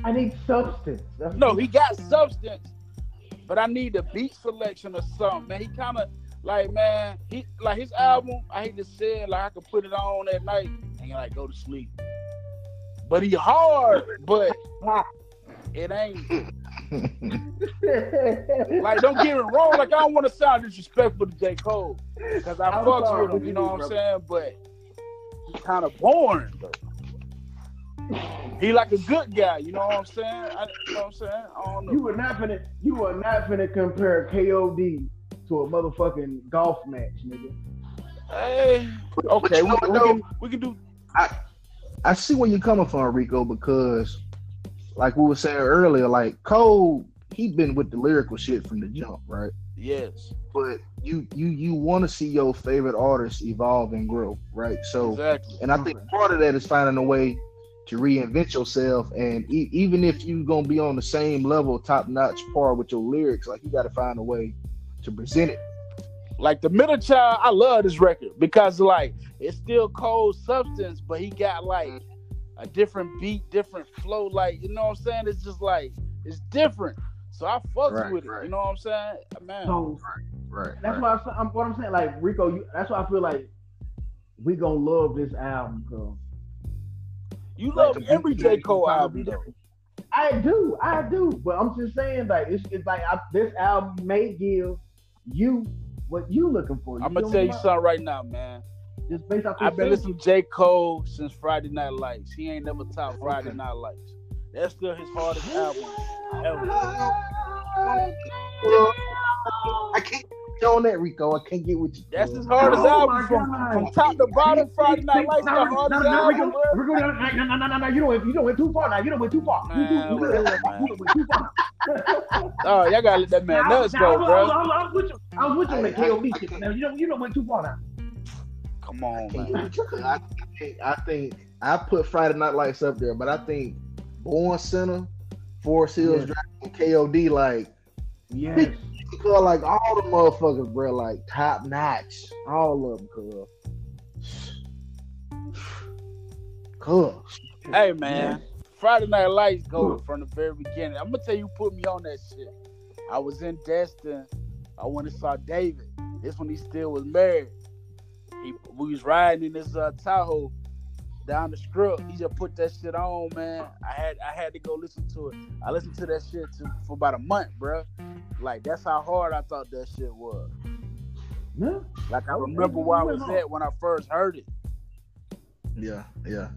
I 0.03 0.11
need 0.13 0.35
substance. 0.47 1.03
That's 1.19 1.37
No, 1.37 1.55
he 1.55 1.69
got 1.69 1.95
substance, 1.97 2.67
but 3.47 3.57
I 3.59 3.67
need 3.67 3.93
the 3.93 4.03
beat 4.03 4.35
selection 4.35 4.97
or 4.97 5.03
something, 5.17 5.47
man. 5.47 5.61
He 5.61 5.69
kind 5.69 5.97
of 5.99 6.11
like, 6.43 6.73
man, 6.73 7.19
he 7.29 7.47
like 7.61 7.79
his 7.79 7.93
album. 7.93 8.41
I 8.51 8.63
hate 8.65 8.77
to 8.79 8.85
say 8.85 9.21
it, 9.23 9.29
like 9.29 9.43
I 9.45 9.49
could 9.51 9.65
put 9.71 9.85
it 9.85 9.93
on 9.93 10.27
at 10.29 10.43
night 10.45 10.71
and 11.01 11.11
like 11.11 11.35
go 11.37 11.47
to 11.47 11.55
sleep. 11.55 11.91
But 13.11 13.25
he 13.25 13.31
hard, 13.33 14.05
but 14.25 14.57
it 15.75 15.91
ain't 15.91 16.17
like 18.83 19.01
don't 19.01 19.17
get 19.17 19.37
me 19.37 19.43
wrong. 19.53 19.77
Like 19.77 19.89
I 19.93 19.99
don't 19.99 20.15
want 20.15 20.27
to 20.29 20.33
sound 20.33 20.63
disrespectful 20.63 21.27
to 21.27 21.37
J 21.37 21.57
Cole 21.57 21.99
because 22.17 22.61
I 22.61 22.71
I'm 22.71 22.85
fucks 22.87 23.07
sorry, 23.07 23.27
with 23.27 23.43
him. 23.43 23.43
you 23.43 23.49
You 23.49 23.53
know 23.55 23.63
mean, 23.63 23.71
what 23.73 23.83
I'm 23.83 23.89
saying? 23.89 24.23
But 24.29 24.57
he's 25.49 25.63
kind 25.63 25.85
of 25.85 25.97
boring 25.99 26.53
though. 26.61 26.71
He 28.61 28.73
like 28.73 28.93
a 28.93 28.99
good 28.99 29.35
guy. 29.35 29.59
You 29.59 29.73
know 29.73 29.81
what 29.81 29.97
I'm 29.99 30.05
saying? 30.05 30.27
I, 30.27 30.67
you 30.87 30.95
know 30.95 31.01
what 31.01 31.07
I'm 31.07 31.13
saying? 31.13 31.33
I 31.33 31.73
don't 31.73 31.87
know. 31.87 31.93
you 31.93 32.03
were 32.03 32.17
not 32.17 32.37
finna, 32.37 32.65
you 32.83 32.95
were 32.95 33.15
not 33.15 33.47
finna 33.49 33.73
compare 33.73 34.29
KOD 34.33 35.09
to 35.49 35.61
a 35.63 35.69
motherfucking 35.69 36.49
golf 36.49 36.79
match, 36.87 37.25
nigga. 37.27 37.53
Hey, 38.31 38.89
okay, 39.25 39.63
we, 39.63 39.71
we, 39.71 39.99
can, 39.99 40.23
we 40.41 40.49
can 40.49 40.61
do. 40.61 40.77
I 41.17 41.29
see 42.15 42.35
where 42.35 42.49
you're 42.49 42.59
coming 42.59 42.87
from, 42.87 43.15
Rico, 43.15 43.45
because 43.45 44.23
like 44.97 45.17
we 45.17 45.25
were 45.25 45.35
saying 45.37 45.57
earlier, 45.57 46.09
like 46.09 46.43
Cole, 46.43 47.07
he 47.35 47.49
been 47.49 47.75
with 47.75 47.91
the 47.91 47.97
lyrical 47.97 48.37
shit 48.37 48.67
from 48.67 48.81
the 48.81 48.89
jump, 48.89 49.21
right? 49.27 49.53
Yes, 49.77 50.33
But 50.53 50.79
you 51.03 51.27
you 51.35 51.47
you 51.47 51.75
want 51.75 52.03
to 52.03 52.09
see 52.09 52.29
your 52.29 52.55
favorite 52.55 52.95
artists 52.95 53.43
evolve 53.43 53.93
and 53.93 54.09
grow, 54.09 54.39
right? 54.53 54.79
So 54.93 55.13
exactly. 55.13 55.57
And 55.63 55.73
I 55.73 55.83
think 55.85 55.99
part 56.09 56.33
of 56.33 56.41
that 56.41 56.55
is 56.55 56.67
finding 56.67 56.97
a 56.97 57.03
way 57.03 57.39
to 57.87 57.99
reinvent 57.99 58.53
yourself. 58.53 59.11
And 59.17 59.51
e- 59.51 59.71
even 59.73 60.05
if 60.05 60.23
you're 60.25 60.45
gonna 60.45 60.69
be 60.69 60.79
on 60.79 60.97
the 60.97 61.03
same 61.03 61.45
level, 61.45 61.79
top 61.79 62.09
notch 62.09 62.41
par 62.53 62.75
with 62.75 62.93
your 62.93 63.01
lyrics, 63.01 63.47
like 63.47 63.63
you 63.65 63.71
got 63.71 63.85
to 63.85 63.91
find 63.91 64.19
a 64.19 64.23
way 64.23 64.55
to 65.03 65.13
present 65.13 65.51
it. 65.51 65.61
Like 66.41 66.63
the 66.63 66.71
middle 66.71 66.97
child, 66.99 67.39
I 67.43 67.51
love 67.51 67.85
this 67.85 68.01
record 68.01 68.31
because 68.39 68.81
like 68.81 69.15
it's 69.39 69.59
still 69.59 69.89
cold 69.91 70.37
substance, 70.37 71.01
but 71.01 71.21
he 71.21 71.29
got 71.31 71.65
like 71.65 71.93
a 72.57 72.67
different 72.67 73.21
beat, 73.21 73.49
different 73.51 73.87
flow. 74.01 74.27
Like 74.27 74.63
you 74.63 74.71
know 74.71 74.83
what 74.85 74.99
I'm 74.99 75.05
saying? 75.05 75.25
It's 75.27 75.43
just 75.45 75.61
like 75.61 75.93
it's 76.25 76.41
different. 76.51 76.99
So 77.31 77.47
I 77.47 77.61
fucks 77.77 77.93
Right, 77.93 78.13
with 78.13 78.25
it. 78.25 78.29
right. 78.29 78.45
You 78.45 78.51
know 78.51 78.57
what 78.59 78.71
I'm 78.71 78.77
saying, 78.79 79.17
man? 79.43 79.67
So 79.67 80.01
Right. 80.49 80.75
that's 80.83 80.99
why 80.99 81.13
I'm, 81.13 81.21
I'm, 81.39 81.47
what 81.49 81.67
I'm 81.67 81.77
saying. 81.79 81.93
Like 81.93 82.15
Rico, 82.21 82.49
you, 82.49 82.67
that's 82.75 82.91
why 82.91 83.03
I 83.03 83.09
feel 83.09 83.21
like 83.21 83.49
we 84.43 84.57
gonna 84.57 84.75
love 84.75 85.17
this 85.17 85.35
album, 85.35 85.85
cause 85.91 86.17
You 87.57 87.69
like 87.75 87.77
love 87.89 87.97
the 87.97 88.11
every 88.11 88.35
J 88.35 88.59
Cole 88.59 88.91
album 88.91 89.25
though. 89.25 89.45
I 90.13 90.33
do, 90.41 90.77
I 90.83 91.03
do, 91.03 91.31
but 91.45 91.59
I'm 91.59 91.79
just 91.79 91.95
saying 91.95 92.29
like 92.29 92.49
it's, 92.49 92.65
it's 92.71 92.87
like 92.87 93.03
I, 93.11 93.19
this 93.33 93.53
album 93.59 94.07
may 94.07 94.33
give 94.33 94.77
you 95.33 95.67
what 96.11 96.31
you 96.31 96.51
looking 96.53 96.79
for. 96.85 96.99
I'm 97.03 97.15
gonna 97.15 97.31
tell 97.31 97.45
you 97.45 97.53
something 97.53 97.83
right 97.83 98.01
now, 98.01 98.23
man. 98.23 98.63
Just 99.11 99.29
based 99.29 99.47
off 99.47 99.57
I've 99.61 99.77
been 99.77 99.91
this 99.91 100.01
listening 100.01 100.19
to 100.19 100.25
J 100.25 100.43
Cole 100.43 101.05
since 101.07 101.33
Friday 101.33 101.69
Night 101.69 101.93
Lights. 101.93 102.33
He 102.33 102.51
ain't 102.51 102.65
never 102.65 102.85
topped 102.95 103.19
Friday 103.19 103.49
Okay. 103.49 103.57
Night 103.57 103.73
Lights. 103.73 104.15
That's 104.53 104.75
still 104.75 104.95
his 104.95 105.09
hardest 105.11 105.49
album. 105.55 105.85
Well, 108.63 108.93
I 109.95 110.01
can't 110.01 110.29
get 110.29 110.40
on 110.65 110.83
that, 110.85 110.99
Rico. 111.01 111.33
I 111.35 111.41
can't 111.49 111.65
get 111.65 111.79
with 111.79 111.97
you. 111.97 112.05
That's 112.13 112.31
cuz. 112.31 112.39
his 112.39 112.47
hardest 112.47 112.83
Oh 112.85 112.89
album 112.89 113.17
my 113.17 113.27
from, 113.27 113.73
from 113.85 113.93
top 113.93 114.17
to 114.17 114.27
bottom. 114.35 114.71
Friday 114.75 115.03
Night 115.03 115.27
Lights 115.27 115.45
the 115.45 115.51
No, 115.53 115.65
no, 115.65 115.75
hardest 115.77 116.03
no, 116.03 116.11
album. 116.13 116.47
Rico. 116.49 116.63
Rico, 116.75 116.93
no, 116.95 117.11
no, 117.13 117.45
no, 117.45 117.57
no, 117.57 117.67
no, 117.67 117.77
no, 117.79 117.87
you 117.89 118.01
don't, 118.01 118.27
you 118.27 118.33
don't 118.33 118.45
went 118.45 118.59
too 118.59 118.73
far 118.73 118.89
now. 118.91 118.99
You 118.99 119.11
don't 119.11 119.21
went 119.21 119.33
too 119.33 119.43
far. 119.43 119.63
You, 119.75 119.83
you, 119.83 119.89
Man, 119.89 120.11
you, 120.13 120.17
whatever, 120.19 120.59
you 120.89 120.97
went 120.99 121.13
too 121.13 121.27
far. 121.27 121.51
Oh, 122.67 122.87
y'all 122.89 123.01
gotta 123.03 123.21
let 123.23 123.31
that 123.31 123.47
man 123.47 123.63
Now, 123.69 123.81
nuts 123.81 123.95
now, 123.95 124.01
go, 124.01 124.27
bro. 124.27 124.27
I 124.27 124.43
was, 124.43 124.51
I 124.51 124.85
was 124.85 124.93
with 124.93 125.09
you. 125.11 125.17
I 125.39 125.47
was 125.47 125.57
with 125.57 125.71
you 125.71 125.77
on 125.77 125.83
the 125.83 125.99
I- 125.99 126.05
I- 126.05 126.09
KOD 126.11 126.39
shit. 126.41 126.51
can't- 126.51 126.61
Now 126.61 126.71
you 126.71 126.81
don't, 126.83 126.99
you 126.99 127.07
don't 127.07 127.21
went 127.21 127.33
too 127.35 127.45
far 127.47 127.63
now. 127.63 127.79
Come 128.83 129.03
on, 129.03 129.31
I 129.31 129.37
man. 129.37 129.47
get 129.53 129.63
with 129.65 129.77
you. 129.77 129.87
I 130.05 130.19
think, 130.59 130.77
I 130.85 130.95
think 131.07 131.35
I 131.63 131.77
put 131.79 132.07
Friday 132.07 132.39
Night 132.39 132.55
Lights 132.55 132.83
up 132.83 132.99
there, 132.99 133.15
but 133.15 133.29
I 133.29 133.39
think 133.39 133.77
Born 134.19 134.59
Sinner, 134.59 135.07
Forest 135.63 135.97
Hills 135.97 136.17
Yes. 136.19 136.27
Drive, 136.27 136.37
and 136.63 136.75
KOD, 136.75 137.31
like 137.31 137.69
Yes. 138.29 138.75
You 139.25 139.31
call 139.31 139.43
like 139.43 139.63
all 139.63 139.95
the 139.97 140.03
motherfuckers, 140.03 140.73
bro, 140.73 140.95
like 140.95 141.19
top 141.29 141.65
notch, 141.65 142.27
all 142.49 142.93
of 142.93 142.99
them, 142.99 143.09
cuz. 143.15 143.47
Cuz. 146.81 147.41
Hey, 147.71 147.93
man. 147.93 148.43
Friday 148.79 149.07
Night 149.07 149.27
Lights 149.27 149.67
go 149.67 149.99
Huh. 149.99 149.99
from 150.07 150.21
the 150.21 150.27
very 150.27 150.55
beginning. 150.55 150.97
I'm 150.97 151.11
gonna 151.11 151.23
tell 151.25 151.35
you, 151.35 151.43
who 151.43 151.49
put 151.57 151.75
me 151.75 151.85
on 151.85 152.03
that 152.05 152.19
shit. 152.31 152.49
I 153.13 153.19
was 153.19 153.43
in 153.43 153.59
Destin, 153.67 154.27
I 154.79 154.87
went 154.87 155.09
and 155.09 155.17
saw 155.17 155.37
David. 155.37 155.87
This 156.23 156.39
when 156.39 156.49
he 156.49 156.57
still 156.57 156.93
was 156.93 157.05
married. 157.05 157.49
He, 158.43 158.55
we 158.73 158.91
was 158.93 159.05
riding 159.05 159.45
in 159.45 159.53
this 159.53 159.77
uh, 159.77 159.93
Tahoe 160.03 160.51
down 161.31 161.53
the 161.53 161.57
strip. 161.57 162.01
He 162.11 162.17
just 162.17 162.35
put 162.35 162.57
that 162.57 162.73
shit 162.83 162.95
on, 162.97 163.31
man. 163.37 163.65
I 163.89 163.93
had 163.93 164.17
I 164.19 164.33
had 164.33 164.53
to 164.53 164.59
go 164.59 164.75
listen 164.75 165.07
to 165.15 165.29
it. 165.29 165.37
I 165.65 165.71
listened 165.71 165.95
to 165.99 166.07
that 166.07 166.23
shit 166.29 166.53
to, 166.59 166.75
for 166.85 166.95
about 166.95 167.15
a 167.15 167.19
month, 167.19 167.53
bro. 167.57 167.85
Like 168.41 168.65
that's 168.65 168.83
how 168.83 169.01
hard 169.03 169.33
I 169.33 169.43
thought 169.43 169.71
that 169.71 169.89
shit 169.97 170.13
was. 170.13 170.51
Yeah. 171.57 171.79
Like 172.11 172.29
I 172.29 172.33
remember 172.33 172.81
where 172.81 172.99
I 172.99 173.05
was 173.05 173.23
at 173.31 173.49
when 173.49 173.63
I 173.63 173.69
first 173.79 174.09
heard 174.11 174.39
it. 174.39 174.47
Yeah, 175.77 176.03
yeah. 176.27 176.49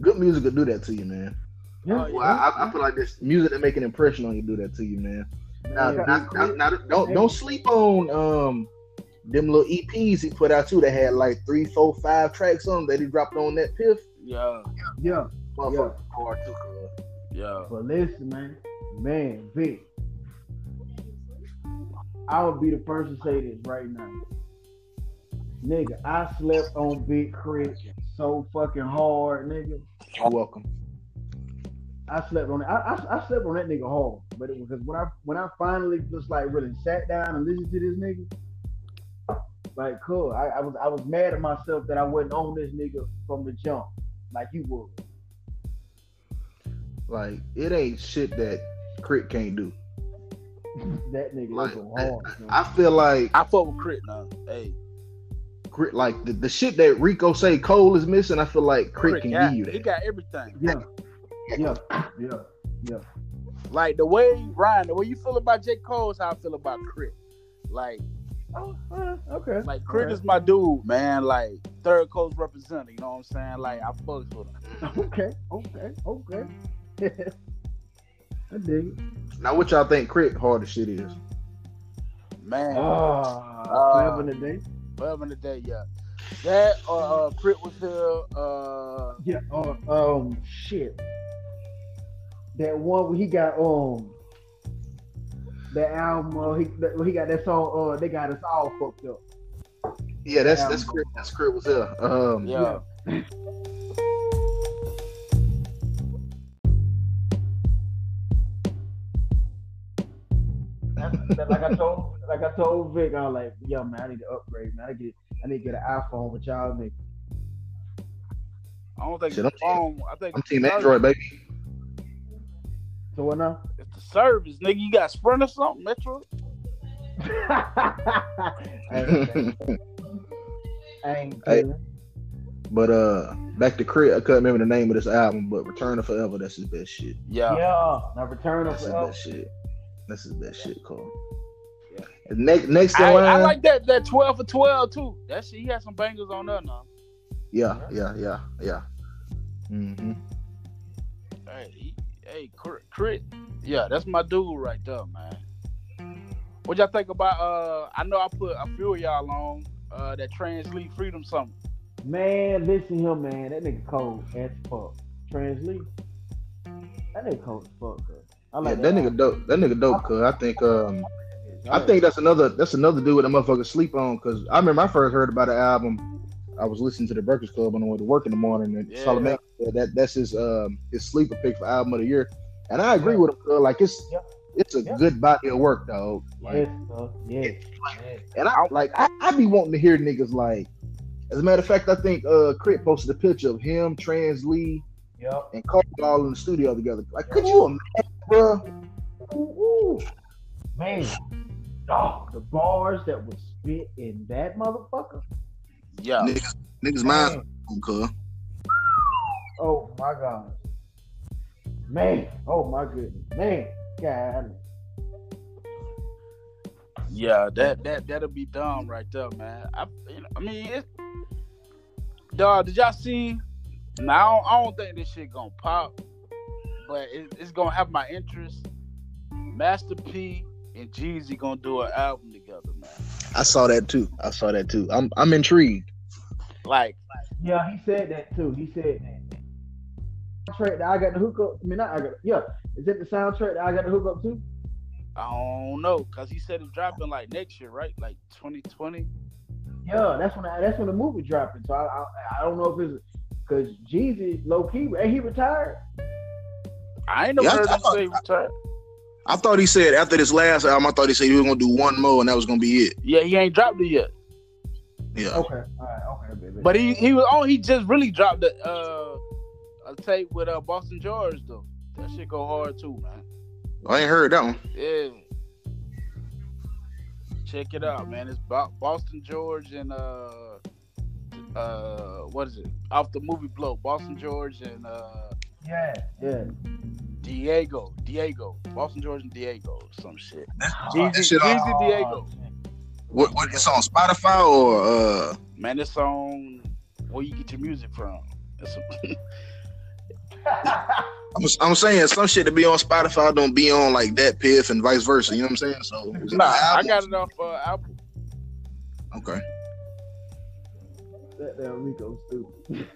Good 0.00 0.18
music 0.18 0.44
will 0.44 0.52
do 0.52 0.64
that 0.66 0.84
to 0.84 0.94
you, 0.94 1.04
man. 1.06 1.36
Yeah. 1.84 1.94
Oh, 1.94 2.06
yeah. 2.06 2.12
Well, 2.14 2.22
I, 2.24 2.66
I 2.66 2.70
feel 2.70 2.80
like 2.80 2.94
this 2.94 3.20
music 3.20 3.50
that 3.50 3.60
make 3.60 3.76
an 3.76 3.82
impression 3.82 4.26
on 4.26 4.36
you 4.36 4.42
do 4.42 4.54
that 4.56 4.76
to 4.76 4.84
you, 4.84 5.00
man. 5.00 5.26
Now, 5.70 5.90
Yeah. 5.90 6.04
now, 6.06 6.28
now, 6.32 6.46
now, 6.46 6.70
don't 6.88 7.12
don't 7.12 7.32
sleep 7.32 7.66
on 7.68 8.10
um 8.10 8.68
them 9.24 9.48
little 9.48 9.68
EPs 9.68 10.22
he 10.22 10.30
put 10.30 10.52
out 10.52 10.68
too 10.68 10.80
that 10.80 10.92
had 10.92 11.14
like 11.14 11.44
three, 11.44 11.64
four, 11.64 11.94
five 11.96 12.32
tracks 12.32 12.68
on 12.68 12.76
them 12.76 12.86
that 12.86 13.00
he 13.00 13.06
dropped 13.06 13.34
on 13.36 13.56
that 13.56 13.74
piff. 13.74 13.98
Yeah, 14.22 14.62
Yeah. 15.00 15.26
Motherfucker 15.56 15.94
hard 16.12 16.38
too, 16.46 16.52
cuz. 16.52 17.04
yeah. 17.32 17.64
But 17.68 17.84
listen, 17.84 18.28
man, 18.28 18.56
man, 18.98 19.50
Vic, 19.54 19.86
I 22.28 22.44
would 22.44 22.60
be 22.60 22.70
the 22.70 22.82
first 22.86 23.10
to 23.10 23.22
say 23.24 23.40
this 23.40 23.58
right 23.66 23.88
now. 23.88 24.10
Nigga, 25.64 26.00
I 26.04 26.32
slept 26.38 26.74
on 26.74 27.04
Big 27.04 27.34
K.R.I.T. 27.34 27.92
so 28.16 28.46
fucking 28.52 28.82
hard, 28.82 29.48
nigga. 29.50 29.80
You're 30.16 30.30
welcome. 30.30 30.64
I 32.08 32.26
slept 32.28 32.50
on 32.50 32.62
it. 32.62 32.64
I, 32.64 32.76
I, 32.76 33.18
I 33.18 33.26
slept 33.28 33.44
on 33.46 33.54
that 33.54 33.68
nigga 33.68 33.88
hard, 33.88 34.20
but 34.38 34.50
it 34.50 34.58
was 34.58 34.68
because 34.68 34.84
when 34.84 34.98
I 34.98 35.06
when 35.24 35.36
I 35.36 35.48
finally 35.58 36.00
just 36.10 36.30
like 36.30 36.46
really 36.48 36.72
sat 36.82 37.06
down 37.08 37.36
and 37.36 37.44
listened 37.44 37.70
to 37.70 37.78
this 37.78 37.98
nigga, 37.98 39.38
like 39.76 40.00
cool. 40.00 40.32
I, 40.32 40.46
I 40.46 40.60
was 40.60 40.74
I 40.82 40.88
was 40.88 41.04
mad 41.04 41.34
at 41.34 41.40
myself 41.40 41.86
that 41.86 41.98
I 41.98 42.02
wasn't 42.02 42.32
on 42.34 42.54
this 42.54 42.72
nigga 42.72 43.06
from 43.26 43.44
the 43.44 43.52
jump, 43.52 43.86
like 44.32 44.48
you 44.52 44.64
would. 44.68 44.88
Like 47.08 47.40
it 47.56 47.72
ain't 47.72 47.98
shit 47.98 48.30
that 48.36 48.60
K.R.I.T. 48.98 49.26
can't 49.28 49.56
do. 49.56 49.72
That 51.12 51.34
nigga 51.34 51.50
Like, 51.50 51.74
was 51.74 52.22
hard. 52.22 52.40
man. 52.40 52.48
I 52.48 52.64
feel 52.74 52.92
like 52.92 53.30
I 53.34 53.42
fuck 53.44 53.66
with 53.66 53.78
K.R.I.T. 53.82 54.00
now. 54.06 54.28
Hey, 54.46 54.72
K.R.I.T., 55.74 55.96
like 55.96 56.24
the, 56.24 56.32
the 56.32 56.48
shit 56.48 56.76
that 56.76 57.00
Rico 57.00 57.32
say 57.32 57.58
Cole 57.58 57.96
is 57.96 58.06
missing. 58.06 58.38
I 58.38 58.44
feel 58.44 58.62
like 58.62 58.94
K.R.I.T., 58.94 59.20
can 59.22 59.30
got, 59.32 59.50
give 59.50 59.58
you 59.58 59.64
that. 59.64 59.74
he 59.74 59.80
got 59.80 60.02
everything. 60.04 60.54
yeah, 60.60 60.80
yeah, 61.58 61.74
yeah, 62.18 62.38
yeah. 62.84 62.98
Like 63.72 63.96
the 63.96 64.06
way 64.06 64.32
Ryan, 64.54 64.86
the 64.88 64.94
way 64.94 65.06
you 65.06 65.16
feel 65.16 65.36
about 65.36 65.64
J. 65.64 65.76
Cole 65.76 66.10
is 66.12 66.18
how 66.18 66.30
I 66.30 66.34
feel 66.36 66.54
about 66.54 66.78
Crit. 66.92 67.14
Like, 67.68 68.00
Oh, 68.54 68.74
uh, 68.90 69.16
okay. 69.32 69.60
like 69.64 69.82
K.R.I.T. 69.86 69.98
Alright. 69.98 70.12
is 70.12 70.24
my 70.24 70.38
dude, 70.38 70.84
man. 70.84 71.24
Like 71.24 71.52
third 71.84 72.10
coast 72.10 72.36
representative. 72.36 72.94
You 72.94 73.00
know 73.00 73.10
what 73.10 73.16
I'm 73.18 73.22
saying? 73.24 73.58
Like 73.58 73.80
I 73.82 73.92
fucks 74.02 74.34
with 74.34 74.46
him. 74.48 74.90
Okay, 74.98 75.32
okay, 75.52 75.92
okay. 76.06 76.44
I 78.52 78.58
dig 78.58 78.86
it. 78.86 78.98
Now, 79.40 79.54
what 79.54 79.70
y'all 79.70 79.84
think 79.84 80.12
K.R.I.T. 80.12 80.36
hard 80.36 80.62
as 80.64 80.68
shit 80.70 80.88
is? 80.88 81.12
Man, 82.42 82.76
Ah, 82.76 83.62
Uh, 83.62 84.10
seven 84.10 84.28
a 84.30 84.34
day. 84.34 84.58
forever 84.96 85.22
in 85.22 85.28
the 85.28 85.36
day, 85.36 85.62
yeah. 85.64 85.84
That 86.42 86.74
or 86.88 87.02
uh, 87.02 87.30
K.R.I.T. 87.40 87.60
was 87.62 87.74
here. 87.78 88.22
Uh, 88.36 89.14
Yeah. 89.24 89.40
Uh, 89.52 90.16
um, 90.16 90.36
shit. 90.44 91.00
That 92.56 92.76
one 92.78 93.08
where 93.10 93.16
he 93.18 93.26
got 93.26 93.58
um. 93.58 94.10
That 95.72 95.92
album, 95.92 96.36
uh, 96.36 96.54
he 96.54 96.64
that, 96.80 97.00
he 97.04 97.12
got 97.12 97.28
that 97.28 97.44
song. 97.44 97.92
Uh, 97.92 97.96
they 97.96 98.08
got 98.08 98.30
us 98.30 98.42
all 98.50 98.72
fucked 98.80 99.06
up. 99.06 99.20
Yeah, 100.24 100.42
that's 100.42 100.64
that's 100.64 100.84
Crit. 100.84 101.06
That's 101.14 101.30
K.R.I.T. 101.34 101.54
was 101.54 101.64
there. 101.64 102.04
Um, 102.04 102.46
yeah. 102.46 102.80
That's, 110.94 111.50
like 111.50 111.62
I 111.62 111.74
told, 111.74 112.16
like 112.28 112.42
I 112.42 112.50
told 112.56 112.94
Vic, 112.94 113.14
I 113.14 113.22
was 113.28 113.34
like, 113.34 113.54
yo, 113.66 113.84
man, 113.84 114.00
I 114.00 114.08
need 114.08 114.18
to 114.18 114.28
upgrade, 114.28 114.74
man. 114.76 114.86
I 114.88 114.92
get, 114.92 115.14
I 115.42 115.48
need 115.48 115.58
to 115.58 115.64
get 115.64 115.74
an 115.74 115.82
iPhone 115.88 116.30
with 116.30 116.46
y'all, 116.46 116.74
nigga. 116.74 116.92
I 118.98 119.06
don't 119.06 119.18
think 119.18 119.34
Shit, 119.34 119.46
it's 119.46 119.54
I'm 119.64 119.68
the 119.68 119.74
phone. 119.74 120.02
I 120.10 120.16
think 120.16 120.36
I'm 120.36 120.42
Team 120.42 120.64
Android, 120.66 121.00
baby. 121.00 121.40
So 123.16 123.24
what 123.24 123.38
now? 123.38 123.60
It's 124.00 124.10
service, 124.12 124.56
nigga. 124.62 124.78
You 124.78 124.90
got 124.90 125.10
Sprint 125.10 125.42
or 125.42 125.48
something, 125.48 125.84
Metro? 125.84 126.22
Ain't, 131.04 131.42
Hey. 131.46 131.64
but 132.70 132.90
uh, 132.90 133.34
back 133.58 133.76
to 133.78 133.84
Crit. 133.84 134.12
I 134.14 134.20
couldn't 134.20 134.44
remember 134.44 134.58
the 134.64 134.68
name 134.68 134.90
of 134.90 134.94
this 134.96 135.06
album, 135.06 135.48
but 135.48 135.64
Return 135.66 135.98
of 135.98 136.06
Forever. 136.06 136.38
That's 136.38 136.56
his 136.56 136.66
best 136.66 136.90
shit. 136.90 137.16
Yeah. 137.28 137.56
Yeah, 137.56 138.00
now 138.16 138.24
return 138.26 138.66
of 138.66 138.72
That's 138.74 138.84
his 138.84 138.92
forever. 138.92 139.06
best 139.08 139.22
shit. 139.22 139.48
That's 140.08 140.22
his 140.24 140.32
best 140.34 140.62
shit, 140.62 140.82
Cole. 140.84 141.10
Yeah. 141.98 142.04
Next, 142.30 142.68
next 142.68 142.98
in 142.98 143.04
I, 143.06 143.12
line. 143.14 143.24
I 143.24 143.36
like 143.42 143.62
that 143.62 143.86
that 143.86 144.04
twelve 144.06 144.36
for 144.38 144.44
twelve 144.44 144.90
too. 144.90 145.16
That 145.28 145.44
shit, 145.44 145.60
he 145.60 145.66
had 145.66 145.82
some 145.82 145.94
bangers 145.94 146.30
on 146.30 146.46
there 146.46 146.60
now. 146.62 146.84
Yeah, 147.52 147.80
yeah, 147.90 148.14
yeah, 148.16 148.40
yeah. 148.60 148.80
Mm-hmm. 149.70 150.12
Hey, 151.48 151.70
he, 151.74 151.94
hey, 152.30 152.50
K.R.I.T., 152.62 152.84
Crit. 152.90 153.22
Yeah, 153.62 153.88
that's 153.88 154.06
my 154.06 154.22
dude 154.22 154.58
right 154.58 154.78
there, 154.84 155.04
man. 155.06 155.36
What 156.64 156.78
y'all 156.78 156.86
think 156.86 157.08
about? 157.08 157.40
Uh, 157.40 157.88
I 157.96 158.04
know 158.04 158.20
I 158.20 158.28
put 158.28 158.52
a 158.52 158.66
few 158.76 158.94
of 158.94 159.00
y'all 159.00 159.30
on 159.30 159.64
uh 159.92 160.14
that 160.16 160.30
Translee 160.32 160.94
Freedom 160.94 161.24
Summer. 161.24 161.50
Man, 162.04 162.66
listen 162.66 162.98
here, 162.98 163.14
man. 163.14 163.50
That 163.50 163.64
nigga 163.64 163.84
cold 163.86 164.24
as 164.36 164.50
fuck. 164.68 164.94
Translee. 165.32 165.84
That 167.14 167.26
nigga 167.26 167.44
cold 167.44 167.64
as 167.64 167.70
fuck, 167.80 168.06
bro. 168.06 168.16
I 168.52 168.58
Yeah, 168.58 168.60
like 168.60 168.82
that 168.82 168.94
nigga 168.94 169.16
dope. 169.16 169.46
That 169.46 169.58
nigga 169.58 169.78
dope. 169.80 170.02
Cause 170.04 170.22
I 170.22 170.32
think 170.32 170.62
um, 170.62 171.04
I 171.70 171.80
think 171.80 172.02
that's 172.02 172.18
another 172.18 172.48
that's 172.48 172.74
another 172.74 173.00
dude 173.00 173.24
that 173.24 173.28
motherfuckers 173.28 173.66
sleep 173.66 173.94
on. 173.94 174.18
Cause 174.18 174.46
I 174.50 174.58
remember 174.58 174.82
I 174.82 174.86
first 174.88 175.12
heard 175.12 175.28
about 175.28 175.48
the 175.48 175.56
album. 175.56 176.19
I 176.60 176.66
was 176.66 176.80
listening 176.80 177.08
to 177.08 177.14
the 177.14 177.22
Breakfast 177.22 177.54
Club 177.54 177.74
on 177.74 177.80
the 177.80 177.86
way 177.86 177.96
to 177.98 178.04
work 178.04 178.26
in 178.26 178.30
the 178.32 178.36
morning, 178.36 178.76
and 178.76 178.90
Yeah. 178.90 179.02
Solomon 179.02 179.38
said 179.58 179.74
that 179.74 179.94
that's 179.94 180.14
his 180.14 180.36
um 180.36 180.78
his 180.92 181.04
sleeper 181.04 181.36
pick 181.42 181.56
for 181.56 181.66
album 181.66 181.94
of 181.94 182.00
the 182.00 182.06
year. 182.06 182.28
And 182.70 182.80
I 182.80 182.94
agree 182.94 183.16
with 183.16 183.30
him. 183.30 183.36
Cause 183.46 183.60
like 183.60 183.80
it's 183.80 184.00
Yeah. 184.12 184.18
it's 184.56 184.74
a 184.74 184.82
Yeah. 184.82 184.96
good 184.96 185.20
body 185.20 185.48
of 185.48 185.58
work, 185.58 185.86
dog. 185.86 186.22
Like, 186.40 186.56
Yes, 186.56 186.68
sir. 186.88 187.10
Yes. 187.26 187.54
yes. 188.04 188.20
And 188.36 188.48
I 188.48 188.54
like 188.70 188.92
I, 188.94 189.08
I 189.20 189.30
be 189.32 189.46
wanting 189.46 189.72
to 189.72 189.78
hear 189.78 189.96
niggas 189.98 190.32
like. 190.32 190.68
As 191.30 191.38
a 191.38 191.42
matter 191.42 191.60
of 191.60 191.66
fact, 191.66 191.88
I 191.88 191.94
think 191.94 192.24
uh 192.26 192.54
K.R.I.T. 192.62 192.82
posted 192.84 193.10
a 193.10 193.14
picture 193.14 193.50
of 193.50 193.60
him, 193.60 193.96
Translee, 193.96 194.82
Yep. 195.20 195.50
and 195.54 195.66
Cole 195.66 195.82
all 196.02 196.24
in 196.24 196.30
the 196.30 196.36
studio 196.36 196.74
together. 196.74 197.04
Like, 197.12 197.30
could 197.30 197.46
you 197.46 197.64
imagine, 197.64 198.12
bro? 198.28 198.60
Ooh, 199.34 199.38
ooh. 199.38 199.98
Man. 200.76 201.06
Oh, 201.88 202.28
the 202.32 202.40
bars 202.40 203.00
that 203.06 203.24
was 203.24 203.36
spit 203.40 203.90
in 203.96 204.24
that 204.28 204.56
motherfucker. 204.56 205.22
Yeah, 206.02 206.22
Niggas, 206.22 206.54
niggas 206.84 207.04
Man. 207.04 207.42
mind, 207.68 207.82
cuz. 207.82 208.08
Oh 209.58 209.94
my 209.98 210.14
god. 210.14 210.52
Man. 211.88 212.28
Oh 212.46 212.64
my 212.64 212.84
goodness. 212.84 213.12
Man. 213.36 213.66
God. 214.00 214.54
yeah. 217.10 217.48
That 217.54 217.84
that 217.84 218.06
that'll 218.06 218.28
be 218.28 218.46
dumb 218.46 218.86
right 218.86 219.06
there, 219.12 219.28
man. 219.36 219.68
I, 219.74 219.86
you 220.08 220.22
know, 220.22 220.28
I 220.36 220.40
mean, 220.40 220.66
it, 220.66 220.86
dog. 222.36 222.66
Did 222.66 222.76
y'all 222.76 222.92
see? 222.92 223.36
Now 223.98 224.40
I 224.48 224.62
don't 224.62 224.76
think 224.76 224.96
this 224.96 225.12
shit 225.12 225.30
gonna 225.30 225.50
pop, 225.58 226.00
but 226.88 227.08
it, 227.12 227.34
it's 227.38 227.50
gonna 227.52 227.72
have 227.72 227.90
my 227.90 228.08
interest. 228.08 228.66
Master 229.32 229.94
P 229.94 230.46
and 230.74 230.90
Jeezy 230.90 231.36
gonna 231.36 231.60
do 231.60 231.82
an 231.82 231.90
album 231.94 232.32
together, 232.32 232.72
man. 232.78 232.88
I 233.34 233.42
saw 233.42 233.66
that 233.66 233.88
too. 233.88 234.10
I 234.24 234.30
saw 234.30 234.52
that 234.52 234.68
too. 234.68 234.88
I'm 234.90 235.10
I'm 235.16 235.32
intrigued. 235.32 235.89
Like, 236.64 236.96
Yeah, 237.42 237.70
he 237.70 237.80
said 237.84 238.10
that 238.10 238.34
too. 238.36 238.52
He 238.52 238.70
said 238.74 239.00
that. 239.02 239.38
Soundtrack 240.54 240.78
that 240.78 240.86
I 240.88 240.98
got 240.98 241.12
the 241.14 241.18
hook 241.18 241.38
up. 241.40 241.58
I 241.62 241.66
mean, 241.66 241.78
not 241.78 241.90
I 241.90 242.00
got. 242.00 242.12
Yeah, 242.22 242.40
is 242.76 242.86
it 242.88 242.98
the 242.98 243.06
soundtrack 243.06 243.54
that 243.54 243.64
I 243.64 243.72
got 243.72 243.84
the 243.84 243.90
hook 243.90 244.06
up 244.06 244.22
to? 244.22 244.40
I 245.16 245.28
don't 245.30 245.82
know, 245.82 246.06
cause 246.14 246.30
he 246.30 246.38
said 246.38 246.62
it's 246.62 246.70
dropping 246.72 247.08
like 247.08 247.32
next 247.32 247.60
year, 247.60 247.70
right? 247.70 247.92
Like 248.00 248.16
2020. 248.36 249.06
Yeah, 249.86 250.16
that's 250.18 250.36
when 250.36 250.46
I, 250.46 250.60
that's 250.60 250.78
when 250.78 250.86
the 250.86 250.92
movie 250.92 251.22
dropping. 251.22 251.62
So 251.66 251.74
I 251.74 251.84
I, 251.84 252.04
I 252.40 252.42
don't 252.44 252.56
know 252.58 252.78
if 252.78 252.90
it's 252.90 253.02
because 253.42 253.68
Jeezy 253.92 254.40
low 254.46 254.64
key 254.64 254.88
and 254.98 255.10
he 255.10 255.20
retired. 255.20 255.78
I 257.08 257.28
ain't 257.28 257.36
never 257.36 257.44
Yeah, 257.48 257.52
I 257.54 257.56
heard 257.58 257.70
him 257.70 257.80
thought- 257.80 257.94
say 257.94 258.06
retired. 258.06 258.50
I 259.26 259.36
thought 259.36 259.58
he 259.58 259.66
said 259.66 259.94
after 259.94 260.16
this 260.16 260.32
last 260.32 260.64
album, 260.64 260.86
I 260.86 260.90
thought 260.92 261.08
he 261.08 261.14
said 261.14 261.24
he 261.24 261.32
was 261.34 261.42
gonna 261.42 261.56
do 261.56 261.68
one 261.68 262.00
more 262.00 262.20
and 262.20 262.28
that 262.28 262.36
was 262.36 262.46
gonna 262.46 262.58
be 262.58 262.78
it. 262.84 262.94
Yeah, 263.02 263.20
he 263.20 263.36
ain't 263.36 263.54
dropped 263.54 263.80
it 263.80 263.86
yet. 263.88 264.10
Yeah. 265.14 265.28
Okay, 265.30 265.54
all 265.78 265.86
right, 265.86 266.02
okay, 266.24 266.28
baby. 266.28 266.29
But 266.62 266.76
he 266.76 266.94
he 266.94 267.12
was 267.12 267.24
on. 267.32 267.48
He 267.48 267.58
just 267.58 267.86
really 267.86 268.10
dropped 268.10 268.40
the 268.40 268.54
uh 268.66 269.16
a 269.90 269.96
tape 269.96 270.30
with 270.32 270.48
uh 270.48 270.60
Boston 270.60 271.00
George 271.00 271.40
though. 271.46 271.64
That 271.96 272.10
shit 272.10 272.28
go 272.28 272.46
hard 272.46 272.78
too, 272.78 272.98
man. 273.02 273.22
I 273.88 274.00
ain't 274.00 274.10
heard 274.10 274.32
that 274.32 274.44
one. 274.44 274.58
Yeah. 274.74 275.08
Check 277.46 277.74
it 277.74 277.82
out, 277.82 278.08
man. 278.08 278.28
It's 278.28 278.38
Bo- 278.38 278.72
Boston 278.80 279.22
George 279.24 279.72
and 279.72 279.92
uh 279.92 280.58
uh 281.56 282.20
what 282.32 282.46
is 282.48 282.58
it? 282.58 282.66
Off 282.90 283.10
the 283.12 283.20
movie 283.20 283.48
Blow. 283.48 283.76
Boston 283.76 284.16
George 284.18 284.60
and 284.60 284.86
uh 284.86 285.30
Yeah, 285.66 285.94
yeah. 286.22 286.44
Diego. 287.22 287.92
Diego. 288.04 288.56
Boston 288.74 289.02
George 289.02 289.22
and 289.22 289.32
Diego. 289.32 289.80
Some 290.00 290.16
shit. 290.16 290.46
That 290.58 290.72
Jeezy, 290.94 291.24
shit 291.24 291.42
on- 291.42 291.58
Jeezy 291.58 291.78
Diego. 291.80 292.28
What 293.10 293.34
what 293.34 293.52
it's 293.52 293.66
on 293.66 293.82
Spotify 293.82 294.46
or 294.46 294.84
uh 294.84 295.36
Man, 295.56 295.78
it's 295.78 295.96
on 295.96 296.62
where 297.10 297.24
you 297.24 297.34
get 297.34 297.52
your 297.52 297.60
music 297.60 297.92
from. 297.92 298.20
It's 298.60 298.76
I'm, 301.36 301.44
I'm 301.60 301.74
saying 301.74 302.06
some 302.08 302.26
shit 302.26 302.46
to 302.46 302.52
be 302.52 302.64
on 302.64 302.78
Spotify 302.78 303.34
don't 303.34 303.54
be 303.54 303.70
on 303.70 303.92
like 303.92 304.14
that 304.16 304.38
piff 304.38 304.70
and 304.70 304.82
vice 304.82 305.04
versa. 305.04 305.34
You 305.34 305.42
know 305.42 305.46
what 305.46 305.50
I'm 305.50 305.56
saying? 305.56 305.82
So 305.82 306.14
nah, 306.36 306.46
I 306.46 306.82
got 306.82 307.04
it 307.04 307.12
off 307.12 307.30
uh, 307.38 307.60
Apple. 307.66 307.94
okay. 309.16 309.40
that 311.38 311.58
damn 311.58 311.82
Rico 311.82 312.18
stupid. 312.26 312.88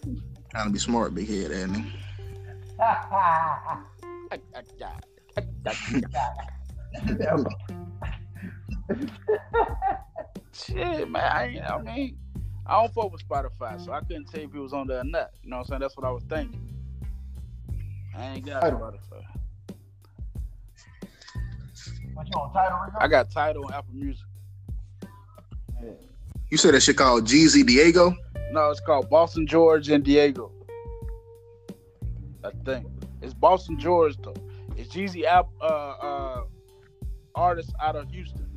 Trying 0.51 0.67
to 0.67 0.73
be 0.73 0.79
smart, 0.79 1.15
big 1.15 1.29
head, 1.29 1.51
ain't 1.51 1.77
he? 1.77 1.93
I, 2.81 3.79
I 4.33 4.63
got 4.79 5.05
it. 5.37 5.47
I 5.67 5.93
got 7.17 7.41
it. 7.41 7.77
Shit, 10.53 11.11
man. 11.11 11.23
I, 11.23 11.61
I 11.69 11.83
mean, 11.83 12.19
I 12.67 12.81
don't 12.83 12.95
fuck 12.95 13.13
with 13.13 13.27
Spotify, 13.27 13.85
so 13.85 13.93
I 13.93 14.01
couldn't 14.01 14.27
tell 14.27 14.41
if 14.41 14.55
it 14.55 14.59
was 14.59 14.73
on 14.73 14.87
there 14.87 15.01
or 15.01 15.05
not. 15.05 15.31
You 15.43 15.51
know 15.51 15.57
what 15.57 15.63
I'm 15.63 15.69
saying? 15.69 15.81
That's 15.81 15.97
what 15.97 16.07
I 16.07 16.11
was 16.11 16.23
thinking. 16.29 16.61
I 18.17 18.27
ain't 18.35 18.47
got 18.47 18.63
I 18.65 18.71
don't- 18.71 18.81
Spotify. 18.81 19.23
what 22.15 22.27
you 22.29 22.41
on 22.41 22.53
Tidal 22.53 22.79
Rico? 22.87 22.99
I 23.01 23.09
got 23.09 23.31
Tidal 23.31 23.65
on 23.67 23.73
Apple 23.75 23.95
Music. 23.95 24.27
You 26.51 26.57
said 26.59 26.75
that 26.75 26.83
shit 26.83 26.97
called 26.97 27.25
Jeezy 27.27 27.67
Diego? 27.67 28.15
No, 28.53 28.71
it's 28.71 28.79
called 28.81 29.11
Boston 29.11 29.47
George 29.47 29.89
and 29.89 30.05
Diego. 30.05 30.53
I 32.45 32.51
think 32.65 32.87
it's 33.23 33.35
Boston 33.35 33.79
George 33.79 34.17
though. 34.23 34.35
It's 34.77 34.95
Jeezy 34.95 35.25
app 35.25 35.47
uh 35.61 35.65
uh 35.65 36.43
artist 37.35 37.73
out 37.83 37.97
of 37.97 38.09
Houston. 38.11 38.49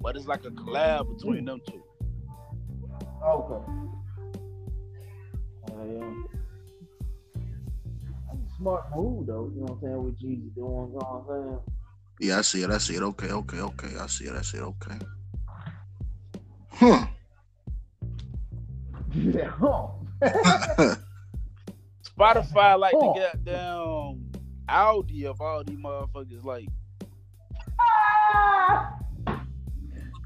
But 0.00 0.16
it's 0.16 0.26
like 0.26 0.44
a 0.44 0.50
collab 0.50 1.16
between 1.16 1.44
them 1.44 1.60
two. 1.68 1.82
Okay. 3.24 3.64
Uh, 5.72 5.84
yeah. 5.84 6.10
Smart 8.58 8.84
move 8.94 9.26
though, 9.26 9.50
you 9.54 9.60
know 9.60 9.66
what 9.66 9.72
I'm 9.72 9.80
saying, 9.80 10.02
with 10.04 10.18
Jeezy 10.20 10.54
doing, 10.54 10.54
you 10.54 10.64
know 10.64 11.24
what 11.26 11.34
I'm 11.36 11.44
saying? 11.48 11.58
Yeah, 12.20 12.38
I 12.38 12.42
see 12.42 12.62
it. 12.62 12.70
I 12.70 12.78
see 12.78 12.94
it. 12.96 13.02
Okay, 13.02 13.30
okay, 13.30 13.58
okay. 13.60 13.96
I 14.00 14.06
see 14.06 14.24
it. 14.24 14.32
I 14.34 14.40
see 14.42 14.58
it. 14.58 14.62
Okay. 14.62 14.98
Huh. 16.70 17.06
Yeah, 19.14 19.48
huh. 19.48 19.88
Spotify 22.04 22.78
like 22.78 22.94
Huh. 22.94 23.12
the 23.14 23.30
goddamn 23.44 24.30
Audi 24.68 25.24
of 25.26 25.40
all 25.40 25.64
these 25.64 25.78
motherfuckers 25.78 26.44
like 26.44 26.68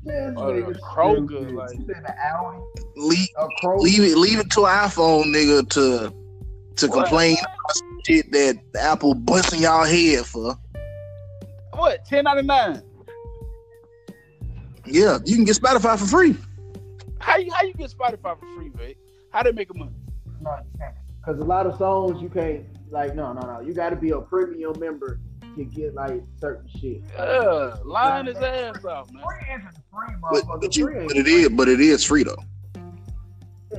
This 0.02 0.34
Or 0.36 0.44
oh, 0.48 0.54
the 0.54 0.62
nigga 0.62 0.80
Kroger, 0.80 1.26
stupid. 1.28 1.54
like- 1.54 1.78
You 1.78 1.84
said 1.86 2.04
the 2.06 2.14
Audi? 2.26 2.58
leave, 2.96 3.28
Kroger? 3.62 3.80
leave 3.80 4.00
it. 4.12 4.16
Leave 4.16 4.38
it 4.40 4.50
to 4.52 4.60
iPhone 4.60 5.24
nigga 5.26 5.68
to 5.70 6.12
to 6.76 6.86
What? 6.88 6.94
complain 7.04 7.36
about 7.38 7.76
some 7.76 7.98
shit 8.06 8.32
that 8.32 8.58
Apple 8.78 9.12
busting 9.14 9.60
y'all 9.60 9.84
head 9.84 10.24
for. 10.24 10.56
what, 11.74 12.04
ten 12.06 12.24
ninety 12.24 12.42
nine? 12.46 12.82
Yeah, 14.86 15.18
you 15.26 15.36
can 15.36 15.44
get 15.44 15.56
Spotify 15.56 15.98
for 15.98 16.06
free. 16.06 16.36
How 17.18 17.36
you 17.36 17.52
how 17.52 17.62
you 17.64 17.74
get 17.74 17.90
Spotify 17.90 18.38
for 18.40 18.46
free, 18.56 18.70
Vic? 18.74 18.96
How 19.30 19.42
they 19.42 19.52
make 19.52 19.68
a 19.70 19.74
money? 19.76 19.92
No. 20.40 20.56
Because 21.20 21.38
a 21.40 21.44
lot 21.44 21.66
of 21.66 21.76
songs 21.76 22.22
you 22.22 22.30
can't, 22.30 22.64
like, 22.90 23.14
no, 23.14 23.34
no, 23.34 23.40
no. 23.42 23.60
You 23.60 23.74
got 23.74 23.90
to 23.90 23.96
be 23.96 24.10
a 24.10 24.20
premium 24.20 24.72
member 24.80 25.20
to 25.56 25.64
get, 25.64 25.94
like, 25.94 26.22
certain 26.40 26.68
shit. 26.80 27.02
Yeah, 27.18 27.76
lying 27.84 28.26
his 28.26 28.36
ass 28.36 28.84
off, 28.84 29.10
man. 29.12 29.22
Free 29.24 29.54
isn't 29.54 29.74
free, 29.92 30.14
But, 30.30 30.60
but 30.60 30.76
you, 30.76 30.86
free 30.86 30.98
ain't 30.98 31.08
but 31.08 31.16
it 31.16 31.26
is, 31.28 31.48
but 31.50 31.68
it 31.68 31.80
is 31.80 32.04
free 32.04 32.22
though. 32.24 32.42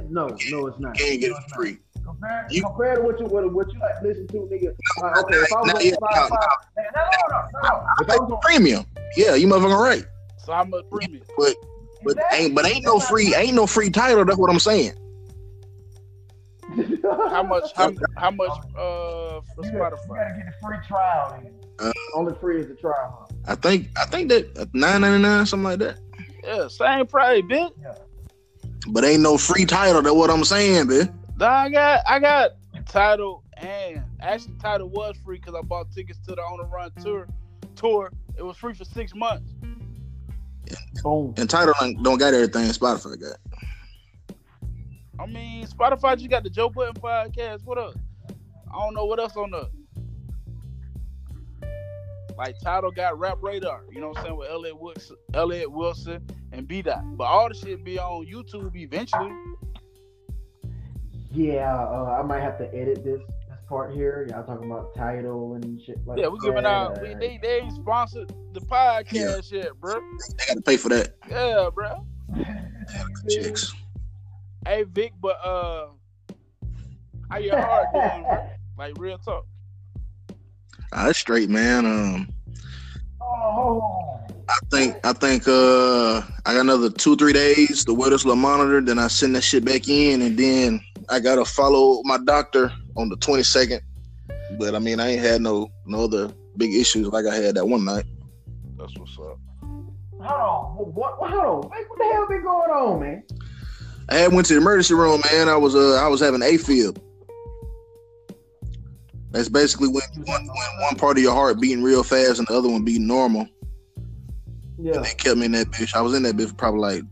No, 0.09 0.27
no, 0.49 0.67
it's 0.67 0.79
not. 0.79 0.97
You 0.99 1.05
can't 1.05 1.21
get 1.21 1.31
No, 1.31 1.37
it 1.37 1.43
for 1.49 1.55
free. 1.55 1.71
not. 1.71 1.79
Compared, 2.05 2.51
You- 2.51 2.61
compared 2.63 2.95
to 2.97 3.01
what 3.03 3.19
you 3.19 3.25
what, 3.27 3.53
what 3.53 3.73
you 3.73 3.79
like 3.79 4.01
listen 4.01 4.27
to, 4.27 4.37
nigga. 4.37 4.75
Like, 5.01 5.17
okay, 5.23 5.35
if 5.35 5.53
I 5.53 5.61
was 5.61 5.67
Not 5.67 5.75
on. 5.75 5.81
Spotify, 5.81 6.47
No, 6.77 6.83
no, 6.83 6.91
no, 6.95 7.01
no, 7.29 7.39
no, 7.63 7.69
no. 7.69 7.85
If 7.99 8.09
I 8.09 8.17
was 8.17 8.31
on 8.31 8.39
Premium. 8.41 8.85
Yeah, 9.15 9.35
you 9.35 9.47
motherfucking 9.47 9.77
right. 9.79 10.05
So 10.37 10.53
how 10.53 10.63
much 10.63 10.85
premium? 10.89 11.23
But 11.37 11.55
but 12.03 12.17
ain't 12.33 12.55
but 12.55 12.65
ain't 12.65 12.83
no 12.85 12.99
free 12.99 13.35
ain't 13.35 13.53
no 13.53 13.67
free 13.67 13.89
Tidal. 13.89 14.25
That's 14.25 14.37
what 14.37 14.49
I'm 14.49 14.59
saying. 14.59 14.93
How 17.29 17.43
much? 17.43 17.71
How, 17.75 17.91
how 18.17 18.31
much? 18.31 18.49
Uh, 18.77 19.41
for 19.55 19.65
You 19.65 19.71
gotta, 19.73 19.97
you 20.07 20.15
gotta 20.15 20.33
get 20.37 20.45
the 20.47 20.53
free 20.65 20.77
trial. 20.87 21.39
Then. 21.43 21.53
Uh, 21.79 21.91
Only 22.15 22.35
free 22.35 22.59
is 22.61 22.67
the 22.67 22.75
trial. 22.75 23.27
Huh? 23.29 23.35
I 23.47 23.55
think 23.55 23.89
I 23.97 24.05
think 24.05 24.29
that 24.29 24.69
nine 24.73 25.01
ninety 25.01 25.21
nine 25.21 25.45
something 25.45 25.63
like 25.63 25.79
that. 25.79 25.97
Yeah, 26.43 26.67
same 26.67 27.07
price, 27.07 27.41
bitch. 27.43 27.71
But 28.87 29.03
ain't 29.03 29.21
no 29.21 29.37
free 29.37 29.65
Tidal. 29.65 30.01
That's 30.01 30.15
what 30.15 30.29
I'm 30.29 30.43
saying, 30.43 30.87
man. 30.87 31.19
Nah, 31.37 31.49
I 31.49 31.69
got 31.69 32.03
I 32.07 32.19
got 32.19 32.51
Tidal 32.87 33.43
and 33.57 34.03
actually 34.21 34.55
Tidal 34.61 34.89
was 34.89 35.15
free 35.23 35.37
because 35.37 35.55
I 35.55 35.61
bought 35.61 35.91
tickets 35.91 36.19
to 36.27 36.35
the 36.35 36.41
On 36.41 36.57
the 36.57 36.65
Run 36.65 36.91
tour. 37.01 37.27
Tour. 37.75 38.11
It 38.37 38.43
was 38.43 38.57
free 38.57 38.73
for 38.73 38.85
six 38.85 39.13
months. 39.13 39.51
Boom. 41.03 41.33
And 41.37 41.49
Tidal 41.49 41.73
don't, 41.79 42.03
don't 42.03 42.17
got 42.17 42.33
everything 42.33 42.63
Spotify 42.69 43.19
got. 43.19 44.37
I 45.19 45.25
mean, 45.25 45.65
Spotify 45.67 46.17
just 46.17 46.29
got 46.29 46.43
the 46.43 46.49
Joe 46.49 46.69
Budden 46.69 46.95
podcast. 46.95 47.63
What 47.65 47.77
up? 47.77 47.95
I 48.73 48.79
don't 48.79 48.93
know 48.95 49.05
what 49.05 49.19
else 49.19 49.35
on 49.35 49.51
the. 49.51 49.69
Like 52.41 52.57
Tidal 52.57 52.89
got 52.89 53.19
Rap 53.19 53.37
Radar, 53.39 53.83
you 53.91 54.01
know 54.01 54.07
what 54.07 54.17
I'm 54.17 54.23
saying, 54.23 54.35
with 54.35 54.49
Elliott 54.49 54.79
Wilson, 54.79 55.15
Elliott 55.35 55.71
Wilson 55.71 56.27
and 56.51 56.67
B 56.67 56.81
Dot. 56.81 57.03
But 57.15 57.25
all 57.25 57.47
the 57.47 57.53
shit 57.53 57.83
be 57.83 57.99
on 57.99 58.25
YouTube 58.25 58.75
eventually. 58.75 59.31
Yeah, 61.31 61.71
uh, 61.71 62.17
I 62.19 62.25
might 62.25 62.39
have 62.39 62.57
to 62.57 62.65
edit 62.73 63.03
this 63.03 63.21
this 63.47 63.59
part 63.69 63.93
here. 63.93 64.25
Y'all 64.31 64.43
talking 64.43 64.71
about 64.71 64.95
Tidal 64.95 65.53
and 65.53 65.79
shit 65.85 65.99
like 66.07 66.17
Yeah, 66.17 66.29
we 66.29 66.39
giving 66.39 66.65
out. 66.65 66.99
We, 66.99 67.13
they 67.13 67.37
they 67.39 67.59
ain't 67.59 67.73
sponsored 67.73 68.33
the 68.53 68.61
podcast 68.61 69.51
yet, 69.51 69.79
bro. 69.79 69.99
They 70.39 70.45
got 70.47 70.55
to 70.55 70.61
pay 70.61 70.77
for 70.77 70.89
that. 70.89 71.13
Yeah, 71.29 71.69
bro. 71.71 72.03
Chicks. 73.29 73.71
Hey 74.65 74.81
Vic, 74.81 75.13
but 75.21 75.37
uh, 75.45 75.89
how 77.29 77.37
your 77.37 77.61
heart 77.61 77.85
doing, 77.93 78.23
bro? 78.23 78.49
Like 78.79 78.93
real 78.97 79.19
talk. 79.19 79.45
That's 80.91 81.17
straight, 81.17 81.49
man. 81.49 81.85
Um, 81.85 82.27
Oh, 83.21 84.19
I 84.49 84.57
think 84.69 84.95
I 85.05 85.13
think 85.13 85.47
uh 85.47 86.21
I 86.45 86.53
got 86.53 86.61
another 86.61 86.89
two 86.89 87.15
three 87.15 87.33
days 87.33 87.85
to 87.85 87.93
wear 87.93 88.09
this 88.09 88.25
little 88.25 88.41
monitor. 88.41 88.81
Then 88.81 88.99
I 88.99 89.07
send 89.07 89.35
that 89.35 89.43
shit 89.43 89.63
back 89.63 89.87
in, 89.87 90.21
and 90.21 90.37
then 90.37 90.81
I 91.09 91.19
gotta 91.19 91.45
follow 91.45 92.01
my 92.03 92.17
doctor 92.17 92.71
on 92.97 93.09
the 93.09 93.15
twenty 93.17 93.43
second. 93.43 93.81
But 94.59 94.75
I 94.75 94.79
mean, 94.79 94.99
I 94.99 95.11
ain't 95.11 95.21
had 95.21 95.41
no 95.41 95.71
no 95.85 96.03
other 96.03 96.33
big 96.57 96.73
issues 96.73 97.07
like 97.07 97.25
I 97.25 97.35
had 97.35 97.55
that 97.55 97.65
one 97.65 97.85
night. 97.85 98.05
That's 98.77 98.97
what's 98.97 99.17
up. 99.19 99.39
hold 99.61 100.21
on. 100.21 100.93
What? 100.93 101.21
what 101.21 101.31
hold 101.31 101.45
on. 101.45 101.69
What 101.69 101.97
the 101.97 102.03
hell 102.03 102.27
been 102.27 102.43
going 102.43 102.71
on, 102.71 102.99
man? 102.99 103.23
I 104.09 104.15
had 104.15 104.33
went 104.33 104.47
to 104.47 104.53
the 104.53 104.59
emergency 104.59 104.93
room, 104.93 105.21
man. 105.31 105.47
I 105.47 105.55
was 105.55 105.75
uh 105.75 105.95
I 106.03 106.07
was 106.07 106.19
having 106.19 106.41
AFib. 106.41 106.99
That's 109.31 109.49
basically 109.49 109.87
when 109.87 110.03
one 110.25 110.45
when 110.45 110.81
one 110.81 110.95
part 110.95 111.17
of 111.17 111.23
your 111.23 111.33
heart 111.33 111.59
beating 111.59 111.83
real 111.83 112.03
fast 112.03 112.39
and 112.39 112.47
the 112.47 112.53
other 112.53 112.69
one 112.69 112.83
beating 112.83 113.07
normal. 113.07 113.47
Yeah. 114.77 114.95
And 114.95 115.05
They 115.05 115.13
kept 115.13 115.37
me 115.37 115.45
in 115.45 115.51
that 115.53 115.67
bitch. 115.67 115.95
I 115.95 116.01
was 116.01 116.13
in 116.13 116.23
that 116.23 116.35
bitch 116.35 116.49
for 116.49 116.55
probably 116.55 116.81
like 116.81 117.03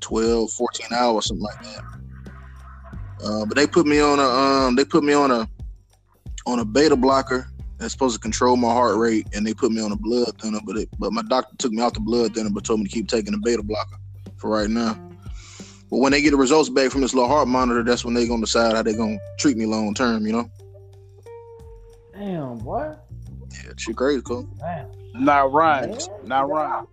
12, 0.00 0.50
14 0.50 0.86
hours, 0.92 1.26
something 1.26 1.44
like 1.44 1.60
that. 1.62 1.84
Uh, 3.22 3.44
but 3.44 3.56
they 3.56 3.66
put 3.66 3.86
me 3.86 4.00
on 4.00 4.18
a 4.18 4.22
um 4.22 4.76
they 4.76 4.84
put 4.84 5.02
me 5.02 5.12
on 5.12 5.30
a 5.30 5.48
on 6.46 6.60
a 6.60 6.64
beta 6.64 6.96
blocker 6.96 7.50
that's 7.78 7.92
supposed 7.92 8.14
to 8.14 8.20
control 8.20 8.56
my 8.56 8.68
heart 8.68 8.96
rate 8.96 9.26
and 9.34 9.46
they 9.46 9.52
put 9.52 9.70
me 9.70 9.82
on 9.82 9.92
a 9.92 9.96
blood 9.96 10.40
thinner, 10.40 10.60
but 10.64 10.76
it, 10.76 10.88
but 10.98 11.12
my 11.12 11.22
doctor 11.22 11.54
took 11.58 11.72
me 11.72 11.82
off 11.82 11.92
the 11.92 12.00
blood 12.00 12.34
thinner 12.34 12.50
but 12.50 12.64
told 12.64 12.80
me 12.80 12.86
to 12.86 12.92
keep 12.92 13.08
taking 13.08 13.32
the 13.32 13.38
beta 13.38 13.62
blocker 13.62 13.96
for 14.36 14.50
right 14.50 14.70
now. 14.70 14.98
But 15.90 15.98
when 15.98 16.12
they 16.12 16.20
get 16.20 16.30
the 16.30 16.36
results 16.36 16.68
back 16.68 16.90
from 16.90 17.00
this 17.00 17.14
little 17.14 17.28
heart 17.28 17.48
monitor, 17.48 17.82
that's 17.82 18.04
when 18.04 18.14
they're 18.14 18.26
gonna 18.26 18.42
decide 18.42 18.74
how 18.74 18.82
they're 18.82 18.96
gonna 18.96 19.18
treat 19.38 19.56
me 19.56 19.66
long 19.66 19.94
term, 19.94 20.26
you 20.26 20.32
know? 20.32 20.50
Damn, 22.18 22.64
what? 22.64 23.06
Yeah, 23.52 23.72
shit 23.76 23.94
crazy, 23.96 24.20
cool. 24.22 24.48
Damn. 24.58 24.88
Now 25.14 25.46
Ryan, 25.46 25.90
Man, 25.90 26.00
now 26.24 26.48
yeah. 26.48 26.52
Ryan, 26.54 26.86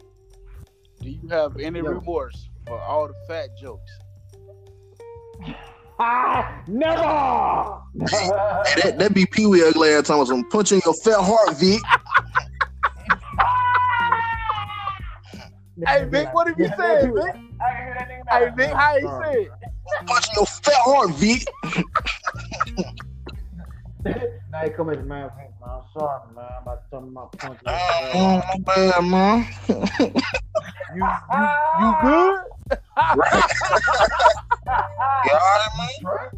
do 1.02 1.10
you 1.10 1.28
have 1.30 1.58
any 1.60 1.80
Yo. 1.80 1.86
remorse 1.86 2.48
for 2.68 2.80
all 2.80 3.08
the 3.08 3.16
fat 3.28 3.50
jokes? 3.60 3.92
Ah, 5.98 6.62
never. 6.68 7.02
That, 8.84 8.96
that 8.98 9.14
be 9.14 9.26
Pee 9.26 9.46
Wee 9.46 9.64
ugly 9.66 9.92
ass 9.92 10.08
time 10.08 10.18
was 10.18 10.30
I'm 10.30 10.44
punching 10.50 10.82
your 10.84 10.94
fat 10.94 11.22
heart, 11.22 11.56
Vic. 11.58 11.82
Hey, 15.88 16.04
Vic, 16.06 16.34
what 16.34 16.48
did 16.48 16.58
you 16.58 16.68
say, 16.78 17.06
Vic? 17.06 17.24
I 17.62 17.74
can 17.74 17.86
hear 17.86 17.96
that 17.98 18.10
nigga. 18.10 18.24
Hey, 18.30 18.50
Vic, 18.56 18.74
how 18.74 18.96
he 18.96 19.02
Sorry. 19.04 19.46
said? 19.46 20.08
Punch 20.08 20.28
your 20.36 20.46
fat 20.46 20.74
heart, 20.80 21.10
Vic. 21.12 21.46
Now 24.06 24.62
he 24.64 24.70
come 24.70 24.90
at 24.92 24.98
the 24.98 25.04
man, 25.04 25.32
man. 25.36 25.48
I'm 25.68 25.82
sorry, 25.92 26.22
man. 26.36 26.46
I'm 26.58 26.62
about 26.62 26.90
to 26.92 27.02
my 27.02 27.26
punch. 27.38 27.60
Oh, 27.68 28.38
my 28.38 28.56
bad, 28.64 29.04
man. 29.04 29.48
You, 30.96 31.02
you, 31.34 31.48
you 31.82 31.96
good? 32.02 32.40
You 35.26 35.32
alright, 35.32 35.72
man? 35.78 35.90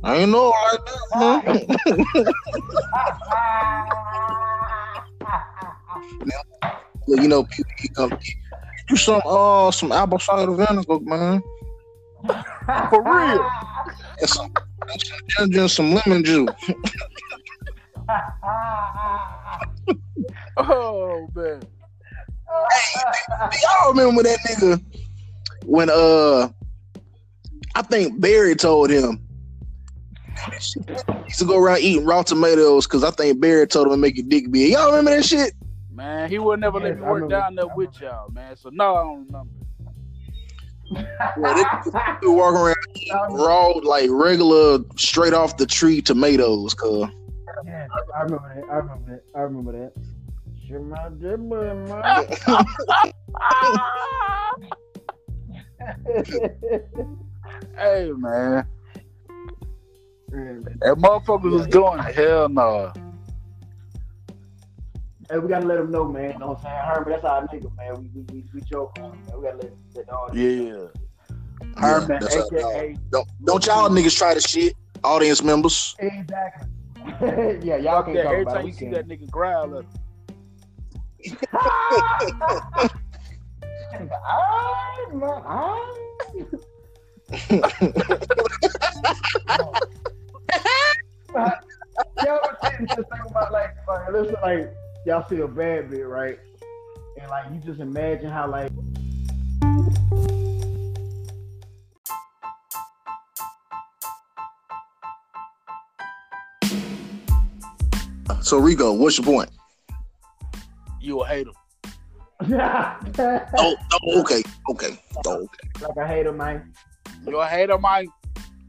I 0.03 0.15
ain't 0.15 0.31
know 0.31 0.49
like 0.49 0.81
that, 0.85 1.75
man. 2.15 2.25
Look, 7.07 7.21
you 7.21 7.27
know, 7.27 7.43
people 7.43 7.71
keep 7.77 7.93
coming. 7.95 8.19
Do 8.87 8.95
some 8.95 9.21
uh 9.25 9.71
some 9.71 9.91
apple 9.91 10.19
cider 10.19 10.53
vinegar, 10.53 10.99
man. 11.01 11.41
For 12.89 13.01
real? 13.03 13.49
And 14.19 14.29
some, 14.29 14.51
and 14.91 15.01
some 15.01 15.19
ginger 15.27 15.61
and 15.61 15.71
some 15.71 15.93
lemon 15.93 16.23
juice. 16.23 16.49
Oh 20.59 21.27
man. 21.35 21.61
Hey, 22.71 23.59
y'all 23.61 23.93
remember 23.93 24.23
that 24.23 24.39
nigga 24.49 24.83
when 25.65 25.89
uh 25.91 26.49
I 27.75 27.81
think 27.83 28.19
Barry 28.19 28.55
told 28.55 28.89
him 28.89 29.19
he 30.51 30.55
used 31.25 31.39
to 31.39 31.45
go 31.45 31.57
around 31.57 31.79
eating 31.79 32.05
raw 32.05 32.23
tomatoes 32.23 32.87
because 32.87 33.03
I 33.03 33.11
think 33.11 33.39
Barry 33.39 33.67
told 33.67 33.87
him 33.87 33.93
to 33.93 33.97
make 33.97 34.17
your 34.17 34.25
dick 34.27 34.51
big. 34.51 34.71
Y'all 34.71 34.89
remember 34.89 35.11
that 35.15 35.25
shit? 35.25 35.53
Man, 35.91 36.29
he 36.29 36.39
would 36.39 36.59
never 36.59 36.79
let 36.79 36.95
me 36.95 37.01
work 37.01 37.29
down 37.29 37.55
there 37.55 37.67
with 37.67 37.99
y'all, 38.01 38.29
man. 38.31 38.55
So 38.55 38.69
no, 38.69 38.95
I 38.95 39.03
don't 39.03 39.25
remember. 39.27 39.53
Yeah, 40.95 41.53
they, 41.53 42.01
they 42.21 42.27
walk 42.27 42.53
around 42.53 42.75
eating 42.95 43.17
raw, 43.29 43.67
like 43.83 44.09
regular, 44.11 44.79
straight 44.95 45.33
off 45.33 45.57
the 45.57 45.65
tree 45.65 46.01
tomatoes. 46.01 46.73
Cause 46.73 47.09
Yeah, 47.65 47.87
I 48.15 48.21
remember 48.23 48.53
that. 48.55 48.63
I 48.71 48.75
remember 48.77 49.11
that. 49.11 49.23
I 49.35 49.39
remember 49.41 49.71
that. 49.73 49.91
Sure, 50.67 50.79
my 50.81 51.09
dear 51.19 51.37
boy, 51.37 51.73
man. 51.73 52.27
Hey 57.77 58.11
man, 58.17 58.67
that 60.31 60.95
motherfucker 60.97 61.51
was 61.51 61.67
doing 61.67 61.99
hell 61.99 62.49
no. 62.49 62.91
Hey, 65.29 65.37
we 65.39 65.47
gotta 65.47 65.65
let 65.65 65.77
him 65.79 65.91
know, 65.91 66.05
man. 66.05 66.33
You 66.33 66.39
know 66.39 66.47
what 66.49 66.57
I'm 66.59 66.63
saying? 66.63 66.75
Herman, 66.85 67.09
that's 67.11 67.23
our 67.25 67.47
nigga, 67.47 67.75
man. 67.77 67.93
We 68.01 68.09
we 68.15 68.21
we, 68.33 68.43
we 68.53 68.61
joke 68.61 68.97
on 68.99 69.11
him, 69.13 69.25
man. 69.25 69.37
We 69.37 69.43
gotta 69.43 69.57
let, 69.57 69.71
let 69.95 70.09
all 70.09 70.29
Yeah. 70.33 70.87
Herman, 71.77 72.09
Yeah, 72.09 72.19
that's 72.19 72.35
how- 72.35 72.47
aka 72.71 72.97
don't 73.11 73.27
don't 73.45 73.65
y'all 73.65 73.89
niggas 73.89 74.17
try 74.17 74.33
to 74.33 74.41
shit, 74.41 74.73
audience 75.03 75.43
members. 75.43 75.95
exactly. 75.99 76.67
yeah, 77.63 77.77
y'all 77.77 78.03
can't 78.03 78.15
that. 78.15 78.23
talk 78.23 78.33
Every 78.33 78.41
about 78.43 78.53
time 78.55 78.65
it. 78.65 78.67
you 78.67 78.73
see 78.73 78.89
that 78.89 79.07
nigga 79.07 79.29
growl 79.29 79.77
at 79.77 79.83
him. 79.83 79.87
Ah, 84.23 84.95
man, 85.13 85.41
ah. 85.45 85.93
Y'all 92.25 92.39
just 92.79 93.09
thinking 93.09 93.29
about 93.29 93.51
like, 93.51 93.75
like, 93.87 94.11
listen, 94.11 94.35
like 94.41 94.73
y'all 95.05 95.27
see 95.27 95.39
a 95.39 95.47
bad 95.47 95.89
bit, 95.89 96.05
right? 96.07 96.39
And 97.19 97.29
like 97.29 97.45
you 97.51 97.59
just 97.59 97.79
imagine 97.79 98.29
how 98.29 98.49
like 98.49 98.71
So 108.47 108.59
Rico, 108.59 108.93
what's 108.93 109.17
your 109.17 109.25
point? 109.25 109.49
You 111.01 111.19
a 111.19 111.27
hater. 111.27 111.51
like 112.47 113.19
Oh, 113.57 113.75
oh 113.91 114.21
okay, 114.21 114.41
okay, 114.69 114.97
oh, 115.25 115.45
okay. 115.83 116.01
I 116.01 116.07
hate 116.07 116.27
him, 116.27 116.37
man. 116.37 116.71
You 117.27 117.39
a 117.39 117.45
hater, 117.45 117.77
Mike? 117.77 118.07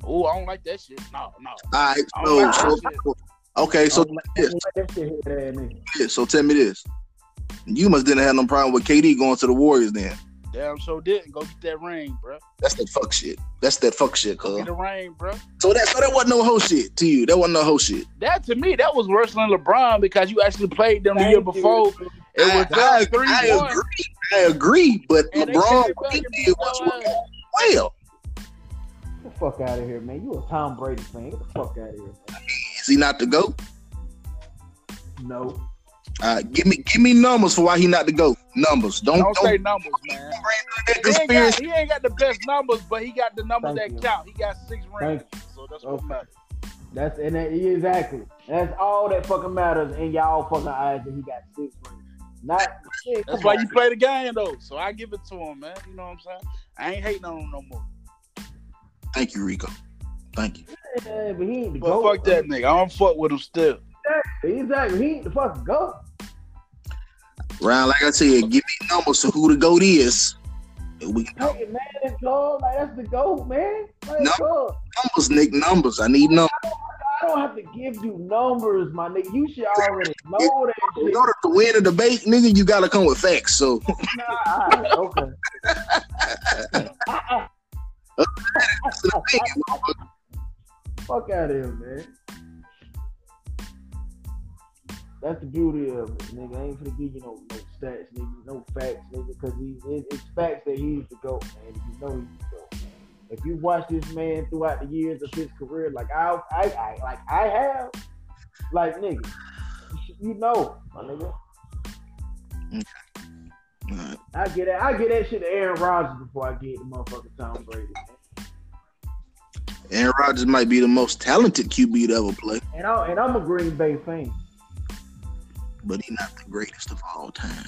Ooh, 0.05 0.25
I 0.25 0.37
don't 0.37 0.47
like 0.47 0.65
that 0.65 0.81
shit. 0.81 1.01
No, 1.13 1.33
no. 1.41 1.51
All 1.51 1.95
right, 1.95 2.03
so, 2.25 2.35
like 2.35 2.55
so 3.05 3.15
okay, 3.59 3.89
so 3.89 4.03
I 4.03 4.07
like- 4.07 4.53
like 4.53 4.75
that 4.75 4.91
shit 4.95 5.09
here, 5.11 5.21
that 5.37 5.55
nigga. 5.55 5.81
yeah, 5.97 6.07
so 6.09 6.27
tell 6.27 6.43
me 6.43 6.55
this. 6.55 6.83
You 7.65 7.89
must 7.89 8.05
didn't 8.05 8.25
have 8.25 8.35
no 8.35 8.49
problem 8.49 8.73
with 8.75 8.85
KD 8.85 9.17
going 9.17 9.37
to 9.37 9.47
the 9.47 9.55
Warriors 9.55 9.93
then. 9.93 10.19
Damn, 10.59 10.77
so 10.81 10.99
didn't 11.01 11.31
go 11.31 11.43
get 11.43 11.61
that 11.61 11.81
ring, 11.81 12.19
bro. 12.21 12.37
That's 12.59 12.75
that 12.75 12.89
fuck 12.89 13.13
shit. 13.13 13.39
That's 13.61 13.77
that 13.77 13.95
fuck 13.95 14.17
shit, 14.17 14.39
Go 14.39 14.49
cuz. 14.49 14.57
get 14.57 14.67
the 14.67 14.73
ring, 14.73 15.13
bro. 15.17 15.31
So 15.61 15.73
that 15.73 15.87
so 15.87 16.01
that 16.01 16.11
wasn't 16.13 16.31
no 16.31 16.43
whole 16.43 16.59
shit 16.59 16.97
to 16.97 17.07
you. 17.07 17.27
That 17.27 17.39
wasn't 17.39 17.53
no 17.55 17.63
whole 17.63 17.79
shit. 17.79 18.07
That 18.19 18.43
to 18.47 18.57
me, 18.57 18.75
that 18.75 18.93
was 18.93 19.07
worse 19.07 19.35
than 19.35 19.51
LeBron 19.51 20.01
because 20.01 20.33
you 20.33 20.43
actually 20.43 20.67
played 20.67 21.05
them 21.05 21.17
the 21.17 21.23
year 21.29 21.35
Thank 21.35 21.47
you. 21.47 21.53
before. 21.53 21.93
It 22.35 22.43
was 22.57 22.67
I, 22.77 23.03
up 23.03 23.09
three 23.09 23.29
I 23.29 23.57
one. 23.57 23.71
agree. 23.71 24.05
I 24.33 24.39
agree, 24.39 25.07
but 25.09 25.27
And 25.33 25.49
LeBron 25.51 25.93
what 25.95 26.13
he 26.13 26.21
did 26.23 26.33
beat 26.33 26.59
was 26.59 26.81
well. 27.71 27.95
Get 28.35 28.45
the 29.23 29.31
fuck 29.39 29.61
out 29.61 29.79
of 29.79 29.87
here, 29.87 30.01
man. 30.01 30.25
You 30.25 30.39
a 30.45 30.51
Tom 30.51 30.77
Brady 30.77 31.03
fan. 31.05 31.31
Get 31.31 31.39
the 31.39 31.45
fuck 31.47 31.79
out 31.79 31.91
of 31.91 31.95
here, 31.95 32.03
man. 32.03 32.41
Is 32.81 32.87
he 32.89 32.97
not 32.97 33.21
the 33.21 33.27
goat? 33.27 33.61
No. 35.23 35.68
Uh, 36.21 36.43
give 36.53 36.67
me 36.67 36.79
give 36.79 37.01
me 37.01 37.15
numbers 37.15 37.55
for 37.55 37.63
why 37.63 37.79
he 37.79 37.87
not 37.87 38.07
the 38.07 38.13
goat. 38.13 38.37
Numbers. 38.57 39.01
Don't 39.01 39.19
Don't 39.19 39.35
don't, 39.37 39.45
say 39.45 39.59
numbers, 39.59 39.93
man. 40.09 40.33
He 41.05 41.11
ain't, 41.11 41.31
got, 41.31 41.61
he 41.61 41.71
ain't 41.71 41.89
got 41.89 42.03
the 42.03 42.11
best 42.11 42.41
numbers, 42.47 42.81
but 42.91 43.05
he 43.05 43.13
got 43.13 43.37
the 43.37 43.45
numbers 43.45 43.77
Thank 43.77 43.93
that 43.93 44.03
you. 44.03 44.09
count. 44.09 44.27
He 44.27 44.33
got 44.35 44.57
six 44.69 44.85
rings, 45.01 45.23
so 45.55 45.67
that's 45.71 45.85
what 45.85 46.03
matters. 46.05 46.29
That's 46.93 47.19
and 47.19 47.37
that, 47.37 47.53
exactly. 47.53 48.23
That's 48.49 48.75
all 48.81 49.09
that 49.11 49.27
fucking 49.27 49.53
matters 49.55 49.97
in 49.97 50.13
y'all 50.13 50.45
fucking 50.49 50.67
eyes 50.69 51.03
that 51.05 51.15
he 51.15 51.21
got 51.23 51.43
six 51.55 51.75
rings. 51.85 52.03
Not 52.43 52.69
shit, 53.05 53.27
That's 53.27 53.43
come 53.43 53.47
why 53.47 53.55
on. 53.55 53.61
you 53.61 53.69
play 53.69 53.89
the 53.91 53.97
game 53.97 54.33
though. 54.35 54.57
So 54.61 54.77
I 54.77 54.93
give 54.93 55.13
it 55.13 55.21
to 55.29 55.37
him, 55.37 55.61
man. 55.61 55.77
You 55.89 55.95
know 55.95 56.05
what 56.05 56.13
I'm 56.13 56.21
saying? 56.21 56.41
I 56.79 56.95
ain't 56.95 57.05
hating 57.05 57.25
on 57.25 57.39
him 57.43 57.51
no 57.51 57.63
more. 57.63 57.85
Thank 59.15 59.35
you, 59.35 59.45
Rico. 59.45 59.69
Thank 60.35 60.59
you. 60.59 60.65
Yeah, 61.05 61.33
but 61.33 61.47
he 61.47 61.65
ain't 61.65 61.75
the 61.75 61.79
But 61.81 61.89
goat. 61.89 62.17
fuck 62.17 62.25
that 62.25 62.45
nigga. 62.45 62.59
I 62.59 62.77
don't 62.79 62.93
fuck 62.93 63.17
with 63.17 63.33
him 63.33 63.39
still. 63.39 63.79
Exactly. 64.43 64.99
He 64.99 65.15
ain't 65.17 65.25
the 65.25 65.31
fucking 65.31 65.65
goat. 65.65 65.95
Ryan, 67.61 67.89
like 67.89 68.03
I 68.03 68.11
said, 68.11 68.51
give 68.51 68.63
me 68.65 68.89
numbers 68.91 69.21
for 69.23 69.29
who 69.29 69.53
the 69.53 69.57
goat 69.59 69.83
is. 69.83 70.35
And 71.01 71.15
we 71.15 71.25
can 71.25 71.35
talk 71.37 71.57
Hey, 71.57 71.67
man, 71.67 71.81
it's 72.03 72.21
gold. 72.23 72.61
Like 72.63 72.77
that's 72.79 72.97
the 72.97 73.03
goat, 73.05 73.47
man. 73.49 73.87
Like, 74.09 74.21
No. 74.21 74.33
goat. 74.39 74.75
numbers, 75.05 75.31
Nick. 75.31 75.53
Numbers. 75.53 76.01
I 76.01 76.09
need 76.09 76.31
numbers. 76.31 76.51
I 76.65 77.27
don't 77.27 77.39
have 77.41 77.57
to 77.57 77.63
give 77.63 77.97
you 78.05 78.17
numbers, 78.19 78.93
my 78.93 79.09
nigga. 79.09 79.33
You 79.35 79.53
should 79.53 79.65
already 79.65 80.13
know 80.29 80.67
that 80.67 80.75
In 81.01 81.07
shit. 81.09 81.17
order 81.17 81.35
to 81.43 81.49
win 81.49 81.77
a 81.77 81.81
debate, 81.81 82.21
nigga, 82.21 82.57
you 82.57 82.65
gotta 82.65 82.89
come 82.89 83.05
with 83.07 83.19
facts. 83.19 83.57
So 83.57 83.81
Nah, 84.17 84.83
okay. 84.97 85.33
that's 88.17 89.03
the 89.03 89.11
opinion, 89.17 89.63
motherfucker. 89.69 90.09
Fuck 91.07 91.31
out 91.31 91.51
of 91.51 91.57
here, 91.57 91.73
man. 91.73 92.05
That's 95.21 95.41
the 95.41 95.47
beauty 95.47 95.91
of 95.91 96.11
it, 96.11 96.19
nigga. 96.35 96.57
I 96.57 96.65
ain't 96.65 96.83
finna 96.83 96.97
give 96.97 97.15
you 97.15 97.21
no, 97.21 97.43
no 97.51 97.57
stats, 97.57 98.07
nigga, 98.15 98.47
no 98.47 98.65
facts, 98.73 99.05
nigga, 99.13 99.27
because 99.27 99.53
it, 99.61 100.07
it's 100.11 100.23
facts 100.37 100.63
that 100.67 100.79
he's 100.79 101.03
the 101.09 101.17
GOAT, 101.23 101.45
man. 101.45 101.75
You 101.75 102.01
know 102.01 102.15
he's 102.17 102.39
the 102.39 102.57
GOAT. 102.57 102.83
If 103.31 103.45
you 103.45 103.57
watch 103.57 103.89
this 103.89 104.11
man 104.15 104.47
throughout 104.49 104.81
the 104.81 104.87
years 104.87 105.21
of 105.23 105.33
his 105.35 105.49
career, 105.59 105.91
like 105.91 106.09
I, 106.13 106.39
I, 106.53 106.63
I 106.63 106.97
like 107.03 107.19
I 107.29 107.49
have, 107.49 107.91
like 108.73 108.97
nigga, 108.99 109.29
you, 110.21 110.35
know, 110.35 110.77
my 110.95 111.03
nigga. 111.03 111.35
I 114.35 114.49
get 114.49 114.67
that. 114.67 114.83
I 114.83 114.97
get 114.97 115.09
that 115.09 115.29
shit 115.29 115.41
to 115.41 115.49
Aaron 115.49 115.81
Rodgers 115.81 116.27
before 116.27 116.49
I 116.49 116.53
get 116.53 116.79
the 116.79 116.85
motherfucking 116.85 117.37
Tom 117.37 117.65
Brady. 117.65 117.89
Man. 117.95 118.47
Aaron 119.91 120.13
Rodgers 120.21 120.47
might 120.47 120.69
be 120.69 120.81
the 120.81 120.89
most 120.89 121.21
talented 121.21 121.71
QB 121.71 122.09
to 122.09 122.15
ever 122.15 122.33
play, 122.33 122.61
And 122.77 122.87
I 122.87 123.11
and 123.11 123.19
I'm 123.19 123.35
a 123.35 123.41
Green 123.41 123.75
Bay 123.77 123.97
fan. 124.05 124.33
But 125.85 126.03
he's 126.03 126.17
not 126.19 126.37
the 126.37 126.51
greatest 126.51 126.91
of 126.91 127.01
all 127.15 127.31
time. 127.31 127.65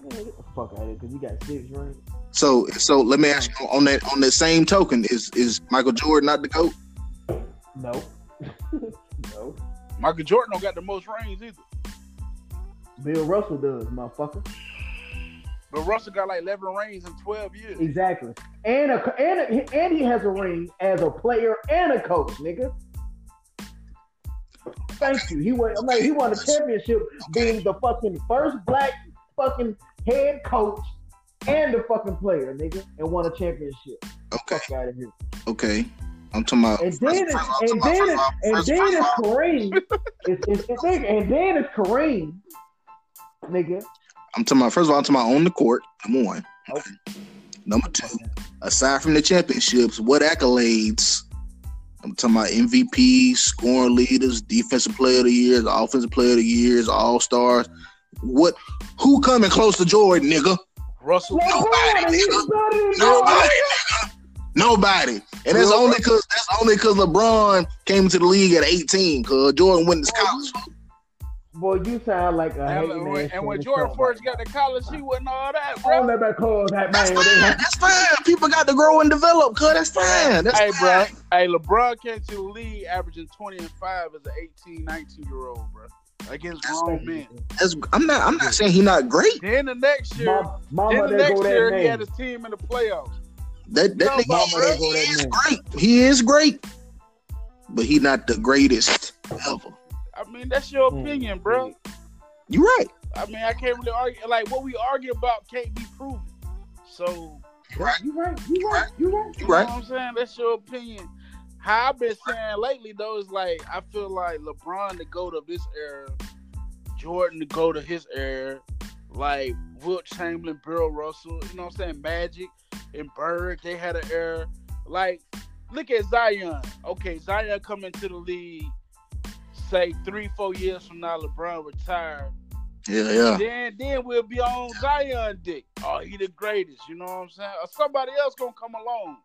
Man, 0.00 0.24
get 0.24 0.36
the 0.36 0.42
fuck 0.54 0.72
out 0.72 0.78
of 0.78 0.86
here 0.86 0.94
because 0.94 1.12
you 1.12 1.20
got 1.20 1.42
six 1.44 1.70
rings. 1.70 1.96
So, 2.30 2.66
so 2.68 3.00
let 3.00 3.20
me 3.20 3.30
ask 3.30 3.50
you 3.58 3.66
on 3.66 3.84
that 3.84 4.04
on 4.12 4.20
that 4.20 4.32
same 4.32 4.64
token, 4.64 5.04
is 5.06 5.30
is 5.30 5.60
Michael 5.70 5.92
Jordan 5.92 6.26
not 6.26 6.42
the 6.42 6.48
goat? 6.48 6.72
No. 7.74 8.02
no. 9.34 9.56
Michael 9.98 10.24
Jordan 10.24 10.52
don't 10.52 10.62
got 10.62 10.74
the 10.74 10.82
most 10.82 11.06
rings 11.08 11.42
either. 11.42 11.56
Bill 13.02 13.24
Russell 13.24 13.58
does, 13.58 13.86
motherfucker. 13.86 14.46
But 15.70 15.82
Russell 15.82 16.12
got 16.12 16.28
like 16.28 16.42
11 16.42 16.66
rings 16.74 17.04
in 17.04 17.12
12 17.18 17.56
years. 17.56 17.80
Exactly. 17.80 18.32
And 18.64 18.90
a, 18.90 19.20
and 19.20 19.40
a, 19.40 19.74
and 19.74 19.96
he 19.96 20.02
has 20.04 20.24
a 20.24 20.28
ring 20.28 20.70
as 20.80 21.02
a 21.02 21.10
player 21.10 21.56
and 21.68 21.92
a 21.92 22.00
coach, 22.00 22.32
nigga. 22.34 22.74
Thank 24.92 25.30
you. 25.30 25.38
He 25.38 25.52
won. 25.52 25.74
I'm 25.78 25.86
like, 25.86 26.02
he 26.02 26.10
won 26.10 26.32
a 26.32 26.36
championship, 26.36 27.02
being 27.32 27.62
the 27.62 27.74
fucking 27.74 28.18
first 28.28 28.56
black 28.66 28.92
fucking 29.36 29.76
head 30.06 30.40
coach 30.44 30.80
and 31.46 31.72
the 31.74 31.84
fucking 31.88 32.16
player, 32.16 32.54
nigga, 32.54 32.84
and 32.98 33.10
won 33.10 33.26
a 33.26 33.30
championship. 33.30 34.04
Okay, 34.32 34.58
Fuck 34.58 34.72
out 34.72 34.88
of 34.88 34.96
here. 34.96 35.10
okay. 35.46 35.86
I'm 36.34 36.44
talking 36.44 36.64
about. 36.64 36.82
And 36.82 36.92
then 36.92 37.26
it's, 37.26 37.70
and 37.72 37.82
then 37.82 38.08
it's, 38.10 38.22
and 38.42 38.56
then 38.66 38.94
it's 38.94 39.06
Kareem. 39.18 39.82
It's, 40.26 40.46
it's, 40.46 40.64
it's, 40.68 40.84
and 40.84 41.32
then 41.32 41.56
it's 41.56 41.68
Kareem, 41.74 42.38
nigga. 43.44 43.82
I'm 44.36 44.44
talking 44.44 44.60
about. 44.60 44.74
First 44.74 44.88
of 44.88 44.92
all, 44.92 44.98
I'm 44.98 45.04
talking 45.04 45.16
about 45.16 45.34
on 45.34 45.44
the 45.44 45.50
court. 45.50 45.82
Number 46.06 46.24
one. 46.26 46.46
Okay. 46.70 46.90
Number 47.64 47.88
two. 47.88 48.06
Aside 48.60 49.02
from 49.02 49.14
the 49.14 49.22
championships, 49.22 49.98
what 49.98 50.20
accolades? 50.20 51.22
I'm 52.02 52.14
talking 52.14 52.36
about 52.36 52.48
MVP, 52.48 53.36
scoring 53.36 53.96
leaders, 53.96 54.40
defensive 54.40 54.96
player 54.96 55.18
of 55.18 55.24
the 55.24 55.32
years, 55.32 55.64
offensive 55.64 56.10
player 56.10 56.30
of 56.30 56.36
the 56.36 56.44
years, 56.44 56.88
all 56.88 57.20
stars. 57.20 57.68
What? 58.22 58.54
Who 59.00 59.20
coming 59.20 59.50
close 59.50 59.76
to 59.78 59.84
Jordan, 59.84 60.30
nigga? 60.30 60.56
Russell. 61.02 61.38
LeBron, 61.38 62.04
and 62.04 62.14
he's 62.14 62.28
Nobody, 62.98 63.48
nigga. 63.48 64.12
Nobody. 64.54 65.20
And 65.46 65.56
that's 65.56 65.70
only 65.70 65.98
cause 66.00 66.26
that's 66.30 66.48
only 66.60 66.76
cause 66.76 66.96
LeBron 66.96 67.66
came 67.84 68.04
into 68.04 68.18
the 68.18 68.26
league 68.26 68.54
at 68.54 68.64
18, 68.64 69.24
cause 69.24 69.52
Jordan 69.54 69.86
went 69.86 70.04
to 70.06 70.12
college. 70.12 70.52
Boy, 71.58 71.80
you 71.84 72.00
sound 72.06 72.36
like 72.36 72.56
a 72.56 72.62
And, 72.66 72.88
hating 72.88 73.10
when, 73.10 73.24
ass 73.24 73.30
and 73.34 73.44
when 73.44 73.58
nigga 73.58 73.64
Jordan 73.64 73.96
talking 73.96 74.24
got 74.24 74.38
to 74.38 74.44
college, 74.44 74.84
he 74.92 75.02
wasn't 75.02 75.26
all 75.26 75.52
that, 75.52 75.74
that. 75.74 75.82
bro. 75.82 76.02
Oh, 76.02 76.06
that 76.06 76.36
cause 76.36 76.70
that 76.70 76.92
That's 76.92 77.10
man. 77.10 77.24
fine. 77.24 77.40
That's 77.40 77.74
fine. 77.76 78.24
People 78.24 78.48
got 78.48 78.68
to 78.68 78.74
grow 78.74 79.00
and 79.00 79.10
develop, 79.10 79.56
cuz 79.56 79.72
that's 79.72 79.90
fine. 79.90 80.44
That's 80.44 80.56
Hey, 80.56 80.70
bro. 80.78 81.04
Hey, 81.32 81.48
LeBron 81.48 82.00
came 82.00 82.20
to 82.20 82.34
the 82.34 82.40
league 82.40 82.84
averaging 82.84 83.26
20 83.36 83.58
and 83.58 83.70
5 83.72 84.08
as 84.14 84.26
an 84.26 84.32
18, 84.66 84.84
19 84.84 85.24
year 85.24 85.46
old, 85.48 85.64
bro. 85.72 85.86
Against 86.30 86.62
grown 86.62 87.04
men. 87.04 87.26
That's, 87.58 87.74
I'm 87.92 88.06
not 88.06 88.20
I'm 88.22 88.36
not 88.36 88.54
saying 88.54 88.70
he's 88.72 88.84
not 88.84 89.08
great. 89.08 89.40
Then 89.40 89.66
the 89.66 89.74
next 89.74 90.16
year, 90.16 90.26
Mama, 90.26 90.60
mama 90.70 90.92
then 90.94 91.10
the 91.10 91.16
there 91.16 91.28
go 91.30 91.34
next 91.42 91.48
year, 91.48 91.70
that 91.70 91.80
he 91.80 91.86
had 91.86 92.00
his 92.00 92.08
team 92.10 92.44
in 92.44 92.52
the 92.52 92.56
playoffs. 92.56 93.10
That 93.70 93.98
that 93.98 94.04
No, 94.04 94.16
nigga 94.18 94.28
mama, 94.28 94.46
there 94.60 94.72
he 94.74 94.78
go 94.78 94.92
that 94.92 95.08
is 95.08 95.16
man. 95.22 95.30
great. 95.30 95.60
He 95.80 96.00
is 96.02 96.22
great. 96.22 96.64
But 97.70 97.84
he 97.84 97.98
not 97.98 98.26
the 98.28 98.36
greatest 98.38 99.12
ever. 99.30 99.74
I 100.18 100.28
mean, 100.30 100.48
that's 100.48 100.70
your 100.72 100.90
Mm. 100.90 101.00
opinion, 101.02 101.38
bro. 101.38 101.74
You're 102.48 102.62
right. 102.64 102.86
I 103.16 103.26
mean, 103.26 103.36
I 103.42 103.52
can't 103.52 103.76
really 103.78 103.90
argue. 103.90 104.26
Like, 104.26 104.50
what 104.50 104.62
we 104.62 104.74
argue 104.76 105.12
about 105.12 105.46
can't 105.48 105.72
be 105.74 105.84
proven. 105.96 106.20
So, 106.88 107.40
Right. 107.76 108.00
You 108.02 108.12
right. 108.18 108.38
You 108.48 108.68
right. 108.70 108.88
You 108.98 109.10
right. 109.10 109.38
You 109.38 109.46
You 109.46 109.52
right. 109.52 109.68
know 109.68 109.74
what 109.74 109.82
I'm 109.82 109.84
saying? 109.84 110.12
That's 110.16 110.36
your 110.38 110.54
opinion. 110.54 111.06
How 111.58 111.90
I've 111.90 111.98
been 111.98 112.14
saying 112.26 112.56
lately 112.58 112.92
though 112.96 113.18
is 113.18 113.30
like 113.30 113.60
I 113.68 113.80
feel 113.92 114.08
like 114.08 114.38
LeBron 114.40 114.96
the 114.96 115.04
goat 115.04 115.34
of 115.34 115.46
this 115.46 115.60
era, 115.78 116.08
Jordan 116.96 117.38
the 117.40 117.46
goat 117.46 117.76
of 117.76 117.84
his 117.84 118.06
era, 118.14 118.60
like 119.10 119.54
Wilt 119.84 120.04
Chamberlain, 120.06 120.60
Bill 120.64 120.90
Russell, 120.90 121.40
you 121.50 121.56
know 121.56 121.64
what 121.64 121.72
I'm 121.74 121.76
saying? 121.78 122.00
Magic 122.00 122.48
and 122.94 123.08
Bird, 123.14 123.60
they 123.62 123.76
had 123.76 123.96
an 123.96 124.10
era. 124.10 124.46
Like, 124.86 125.20
look 125.70 125.90
at 125.90 126.04
Zion. 126.06 126.60
Okay, 126.84 127.18
Zion 127.18 127.60
come 127.60 127.84
into 127.84 128.08
the 128.08 128.16
league, 128.16 128.64
say 129.68 129.94
three, 130.04 130.30
four 130.36 130.54
years 130.54 130.86
from 130.86 131.00
now, 131.00 131.18
LeBron 131.18 131.64
retired. 131.64 132.32
Yeah, 132.88 133.10
yeah. 133.12 133.36
Then 133.38 133.76
then 133.78 134.04
we'll 134.04 134.22
be 134.22 134.40
on 134.40 134.72
Zion 134.80 135.38
dick. 135.42 135.66
Oh, 135.84 136.00
he 136.00 136.16
the 136.16 136.28
greatest, 136.28 136.88
you 136.88 136.94
know 136.94 137.04
what 137.04 137.12
I'm 137.12 137.30
saying? 137.30 137.50
Or 137.62 137.68
somebody 137.70 138.12
else 138.18 138.34
gonna 138.38 138.52
come 138.58 138.74
along. 138.74 139.18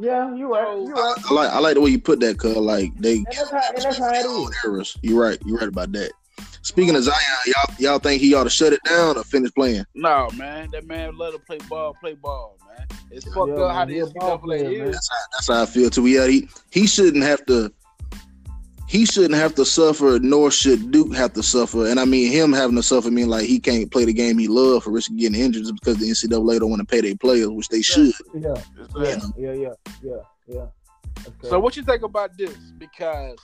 Yeah, 0.00 0.34
you 0.34 0.52
right. 0.52 0.76
You 0.78 0.92
right. 0.92 1.16
I 1.30 1.32
like 1.34 1.50
I 1.50 1.58
like 1.60 1.74
the 1.74 1.80
way 1.80 1.90
you 1.90 2.00
put 2.00 2.20
that, 2.20 2.38
cuz 2.38 2.56
like 2.56 2.92
they 2.98 3.18
And 3.18 3.26
that's 3.26 3.50
how, 3.50 3.60
and 3.68 3.82
that's 3.82 3.98
how 3.98 4.12
it 4.12 4.50
is. 4.50 4.56
errors. 4.64 4.98
You're 5.02 5.22
right. 5.22 5.38
You're 5.44 5.58
right 5.58 5.68
about 5.68 5.92
that. 5.92 6.12
Speaking 6.62 6.96
of 6.96 7.04
Zion, 7.04 7.16
y'all 7.46 7.74
y'all 7.78 7.98
think 7.98 8.20
he 8.20 8.34
ought 8.34 8.44
to 8.44 8.50
shut 8.50 8.72
it 8.72 8.80
down 8.84 9.16
or 9.16 9.22
finish 9.22 9.52
playing? 9.52 9.84
No, 9.94 10.28
man, 10.36 10.68
that 10.72 10.84
man 10.86 11.16
let 11.16 11.32
him 11.32 11.40
play 11.46 11.58
ball, 11.70 11.94
play 11.94 12.14
ball, 12.14 12.58
man. 12.66 12.86
It's 13.12 13.24
fucked 13.32 13.56
Yeah, 13.56 13.64
up 13.64 13.72
how 13.72 13.84
man, 13.84 13.88
the 13.88 14.06
he 14.06 14.12
ball 14.12 14.38
player, 14.38 14.64
NCAA 14.64 14.88
is. 14.88 14.94
That's 14.94 15.08
how, 15.10 15.16
that's 15.32 15.48
how 15.48 15.62
I 15.62 15.66
feel 15.66 15.90
too. 15.90 16.06
Yeah, 16.06 16.26
he 16.26 16.48
he 16.70 16.86
shouldn't 16.86 17.22
have 17.22 17.46
to. 17.46 17.72
He 18.88 19.04
shouldn't 19.04 19.34
have 19.34 19.54
to 19.56 19.64
suffer, 19.64 20.18
nor 20.20 20.50
should 20.50 20.92
Duke 20.92 21.14
have 21.14 21.32
to 21.32 21.42
suffer. 21.42 21.88
And 21.88 21.98
I 21.98 22.04
mean, 22.04 22.30
him 22.30 22.52
having 22.52 22.76
to 22.76 22.82
suffer 22.82 23.10
mean 23.10 23.28
like 23.28 23.46
he 23.46 23.58
can't 23.58 23.90
play 23.90 24.04
the 24.04 24.12
game 24.12 24.38
he 24.38 24.46
loved 24.46 24.84
for 24.84 24.90
risk 24.90 25.10
of 25.10 25.16
getting 25.16 25.40
injured 25.40 25.64
just 25.64 25.74
because 25.74 25.96
the 25.98 26.06
NCAA 26.06 26.60
don't 26.60 26.70
want 26.70 26.80
to 26.80 26.86
pay 26.86 27.00
their 27.00 27.16
players, 27.16 27.48
which 27.48 27.68
they 27.68 27.82
should. 27.82 28.12
Yeah, 28.34 28.54
yeah, 28.96 29.20
yeah, 29.36 29.52
yeah, 29.52 29.68
yeah, 30.02 30.16
yeah. 30.46 30.66
That's 31.16 31.48
So 31.48 31.58
what 31.58 31.76
you 31.76 31.82
think 31.82 32.02
about 32.02 32.36
this? 32.38 32.54
Because 32.78 33.38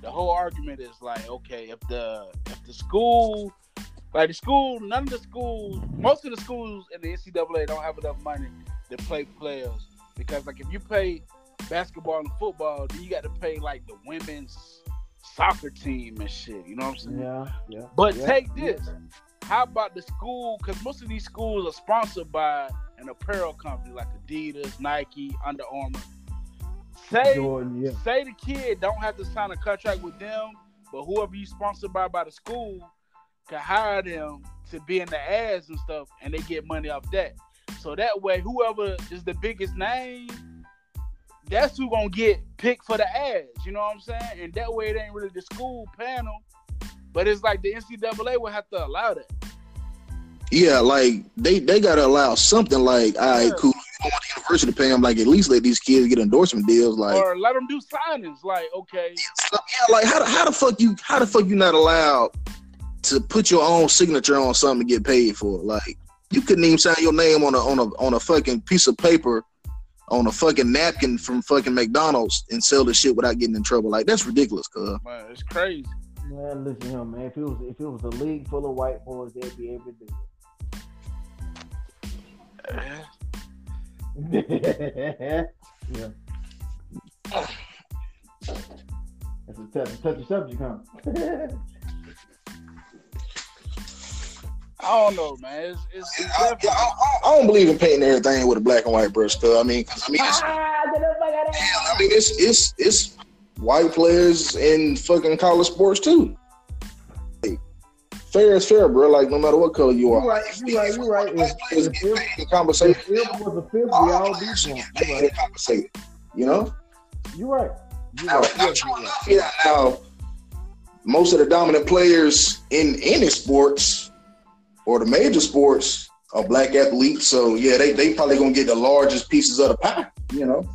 the 0.00 0.10
whole 0.10 0.30
argument 0.30 0.80
is 0.80 1.00
like, 1.00 1.28
okay, 1.28 1.70
if 1.70 1.80
the 1.88 2.26
if 2.46 2.64
the 2.64 2.72
school, 2.72 3.52
like 4.12 4.28
the 4.28 4.34
school, 4.34 4.78
none 4.80 5.04
of 5.04 5.10
the 5.10 5.18
schools, 5.18 5.82
most 5.96 6.24
of 6.24 6.30
the 6.30 6.40
schools 6.40 6.86
in 6.94 7.00
the 7.00 7.16
NCAA 7.16 7.66
don't 7.66 7.82
have 7.82 7.98
enough 7.98 8.22
money 8.22 8.48
to 8.90 8.96
play 8.98 9.24
players. 9.24 9.88
Because 10.16 10.46
like 10.46 10.60
if 10.60 10.72
you 10.72 10.78
play 10.78 11.22
basketball 11.68 12.20
and 12.20 12.30
football, 12.38 12.86
then 12.86 13.02
you 13.02 13.10
got 13.10 13.22
to 13.24 13.30
pay 13.30 13.58
like 13.58 13.86
the 13.86 13.94
women's 14.06 14.82
soccer 15.34 15.70
team 15.70 16.20
and 16.20 16.30
shit. 16.30 16.66
You 16.66 16.76
know 16.76 16.86
what 16.86 16.92
I'm 16.92 16.98
saying? 16.98 17.18
Yeah, 17.18 17.48
yeah. 17.68 17.86
But 17.96 18.14
yeah, 18.16 18.26
take 18.26 18.48
yeah. 18.56 18.72
this. 18.72 18.90
How 19.42 19.64
about 19.64 19.94
the 19.94 20.02
school? 20.02 20.58
Because 20.58 20.82
most 20.84 21.02
of 21.02 21.08
these 21.08 21.24
schools 21.24 21.66
are 21.66 21.72
sponsored 21.72 22.30
by 22.32 22.68
an 22.98 23.08
apparel 23.08 23.52
company 23.52 23.94
like 23.94 24.08
Adidas, 24.26 24.78
Nike, 24.80 25.34
Under 25.44 25.64
Armour. 25.70 26.00
Say, 27.10 27.34
Jordan, 27.34 27.82
yeah. 27.82 27.90
say 28.02 28.24
the 28.24 28.32
kid 28.32 28.80
don't 28.80 28.98
have 28.98 29.16
to 29.18 29.24
sign 29.24 29.50
a 29.50 29.56
contract 29.56 30.02
with 30.02 30.18
them, 30.18 30.52
but 30.90 31.04
whoever 31.04 31.34
you 31.34 31.44
sponsored 31.44 31.92
by 31.92 32.08
by 32.08 32.24
the 32.24 32.32
school 32.32 32.78
can 33.48 33.58
hire 33.58 34.02
them 34.02 34.42
to 34.70 34.80
be 34.80 35.00
in 35.00 35.08
the 35.08 35.18
ads 35.18 35.68
and 35.68 35.78
stuff, 35.80 36.08
and 36.22 36.32
they 36.32 36.38
get 36.38 36.66
money 36.66 36.88
off 36.88 37.10
that. 37.10 37.34
So 37.80 37.94
that 37.94 38.22
way, 38.22 38.40
whoever 38.40 38.96
is 39.10 39.24
the 39.24 39.34
biggest 39.34 39.76
name, 39.76 40.28
that's 41.48 41.76
who 41.78 41.90
gonna 41.90 42.08
get 42.08 42.40
picked 42.56 42.84
for 42.86 42.96
the 42.96 43.16
ads. 43.16 43.48
You 43.66 43.72
know 43.72 43.80
what 43.80 43.94
I'm 43.94 44.00
saying? 44.00 44.40
And 44.40 44.52
that 44.54 44.72
way, 44.72 44.88
it 44.90 44.96
ain't 44.96 45.12
really 45.14 45.30
the 45.34 45.42
school 45.42 45.86
panel, 45.98 46.42
but 47.12 47.28
it's 47.28 47.42
like 47.42 47.62
the 47.62 47.74
NCAA 47.74 48.40
will 48.40 48.50
have 48.50 48.68
to 48.70 48.84
allow 48.84 49.14
that. 49.14 49.30
Yeah, 50.50 50.78
like 50.78 51.24
they 51.36 51.58
they 51.58 51.80
gotta 51.80 52.04
allow 52.04 52.34
something 52.34 52.78
like, 52.78 53.16
all 53.18 53.30
right, 53.30 53.46
Yeah. 53.46 53.52
cool. 53.58 53.72
You 53.74 54.10
don't 54.10 54.12
want 54.12 54.22
the 54.22 54.40
university 54.40 54.72
to 54.72 54.76
pay 54.76 54.88
them, 54.88 55.02
like 55.02 55.18
at 55.18 55.26
least 55.26 55.50
let 55.50 55.62
these 55.62 55.80
kids 55.80 56.06
get 56.08 56.18
endorsement 56.18 56.66
deals. 56.66 56.98
Like, 56.98 57.16
or 57.16 57.36
let 57.38 57.54
them 57.54 57.66
do 57.66 57.80
signings. 57.80 58.44
Like, 58.44 58.66
okay, 58.76 59.14
yeah, 59.16 59.58
like 59.88 60.04
how 60.04 60.18
the, 60.20 60.26
how 60.26 60.44
the 60.44 60.52
fuck 60.52 60.80
you 60.80 60.94
how 61.02 61.18
the 61.18 61.26
fuck 61.26 61.46
you 61.46 61.56
not 61.56 61.74
allowed 61.74 62.30
to 63.02 63.20
put 63.20 63.50
your 63.50 63.62
own 63.62 63.88
signature 63.88 64.36
on 64.36 64.54
something 64.54 64.86
to 64.86 64.94
get 64.94 65.04
paid 65.04 65.36
for? 65.36 65.58
Like 65.58 65.98
you 66.30 66.40
couldn't 66.40 66.64
even 66.64 66.78
sign 66.78 66.96
your 67.00 67.12
name 67.12 67.42
on 67.44 67.54
a 67.54 67.58
on 67.58 67.78
a 67.78 67.84
on 67.96 68.14
a 68.14 68.20
fucking 68.20 68.62
piece 68.62 68.86
of 68.86 68.96
paper 68.98 69.44
on 70.08 70.26
a 70.26 70.32
fucking 70.32 70.70
napkin 70.70 71.18
from 71.18 71.42
fucking 71.42 71.74
McDonald's 71.74 72.44
and 72.50 72.62
sell 72.62 72.84
the 72.84 72.94
shit 72.94 73.16
without 73.16 73.38
getting 73.38 73.56
in 73.56 73.62
trouble. 73.62 73.90
Like 73.90 74.06
that's 74.06 74.26
ridiculous, 74.26 74.68
cuz. 74.68 74.98
man, 75.04 75.26
it's 75.30 75.42
crazy. 75.42 75.86
Man, 76.26 76.64
listen 76.64 76.90
here, 76.90 77.04
man. 77.04 77.20
If 77.22 77.36
it 77.36 77.42
was 77.42 77.58
if 77.68 77.80
it 77.80 77.86
was 77.86 78.02
a 78.02 78.08
league 78.22 78.48
full 78.48 78.66
of 78.68 78.76
white 78.76 79.04
boys, 79.04 79.32
they'd 79.34 79.56
be 79.56 79.70
able 79.70 79.84
to 79.84 79.92
do 79.92 80.06
it. 82.68 82.94
yeah. 85.92 86.08
That's 89.46 89.58
a 89.58 89.66
touchy, 89.72 89.96
touchy 90.02 90.24
subject, 90.26 90.60
huh? 90.60 90.78
I 94.84 94.90
don't 95.04 95.16
know, 95.16 95.36
man. 95.40 95.70
It's, 95.70 95.80
it's, 95.92 96.20
it's 96.20 96.38
I, 96.38 96.48
I- 96.48 96.72
I- 96.72 97.28
I 97.30 97.36
don't 97.36 97.46
believe 97.46 97.68
in 97.68 97.78
painting 97.78 98.02
everything 98.08 98.46
with 98.46 98.58
a 98.58 98.60
black 98.60 98.84
and 98.84 98.92
white 98.92 99.12
brush, 99.12 99.36
cuz. 99.36 99.56
I 99.56 99.62
mean, 99.62 99.84
'cause, 99.84 100.04
I 100.06 100.12
mean, 100.12 100.22
it's, 100.24 100.40
ah, 100.44 100.82
get 100.92 101.00
the 101.00 101.14
fuck 101.18 101.34
out 101.34 101.48
of 101.48 101.54
here. 101.54 101.66
I 101.94 101.98
mean, 101.98 102.10
it's 102.12 102.30
it's 102.40 102.74
it's 102.78 103.16
white 103.58 103.92
players 103.92 104.56
in 104.56 104.96
fucking 104.96 105.38
college 105.38 105.68
sports 105.68 106.00
too. 106.00 106.36
Like, 107.42 107.58
fair 108.32 108.54
is 108.56 108.68
fair, 108.68 108.88
bro. 108.88 109.08
Like 109.10 109.30
no 109.30 109.38
matter 109.38 109.56
what 109.56 109.72
color 109.74 109.92
you 109.92 110.12
are. 110.12 110.20
You're 110.20 110.30
right, 110.30 110.60
you 110.66 110.78
right, 110.78 110.94
you 110.94 111.10
right. 111.10 111.34
Black 111.34 111.58
players 111.68 111.86
If- 111.86 111.94
if- 112.04 112.16
paid. 112.16 112.28
If 112.44 112.52
it 112.52 112.66
was 112.66 112.80
a 112.82 112.94
fifth, 112.94 113.08
we 113.72 113.88
All 113.90 114.12
all 114.12 114.32
be 114.34 114.38
players 114.40 114.64
drunk. 114.64 114.78
You 114.78 114.84
paid 115.06 115.32
right. 115.68 115.90
You 116.34 116.46
know. 116.46 116.74
You 117.36 117.46
right. 117.52 117.70
You 118.20 118.26
Now, 118.26 118.40
right. 118.40 118.58
now, 118.58 118.66
Yeah, 118.66 118.72
true 118.74 118.90
you 118.90 118.94
right. 118.96 119.02
enough, 119.02 119.26
yeah. 119.28 119.50
Now, 119.64 119.98
most 121.04 121.32
of 121.32 121.38
the 121.38 121.46
dominant 121.46 121.86
players 121.86 122.60
in 122.70 122.96
any 123.02 123.28
sports 123.30 124.03
or 124.86 124.98
the 124.98 125.06
major 125.06 125.40
sports 125.40 126.08
are 126.32 126.46
black 126.46 126.74
athletes. 126.74 127.28
So 127.28 127.54
yeah, 127.54 127.76
they 127.76 127.92
they 127.92 128.14
probably 128.14 128.38
gonna 128.38 128.52
get 128.52 128.66
the 128.66 128.74
largest 128.74 129.28
pieces 129.30 129.58
of 129.58 129.68
the 129.70 129.76
pie. 129.76 130.06
You 130.32 130.46
know, 130.46 130.68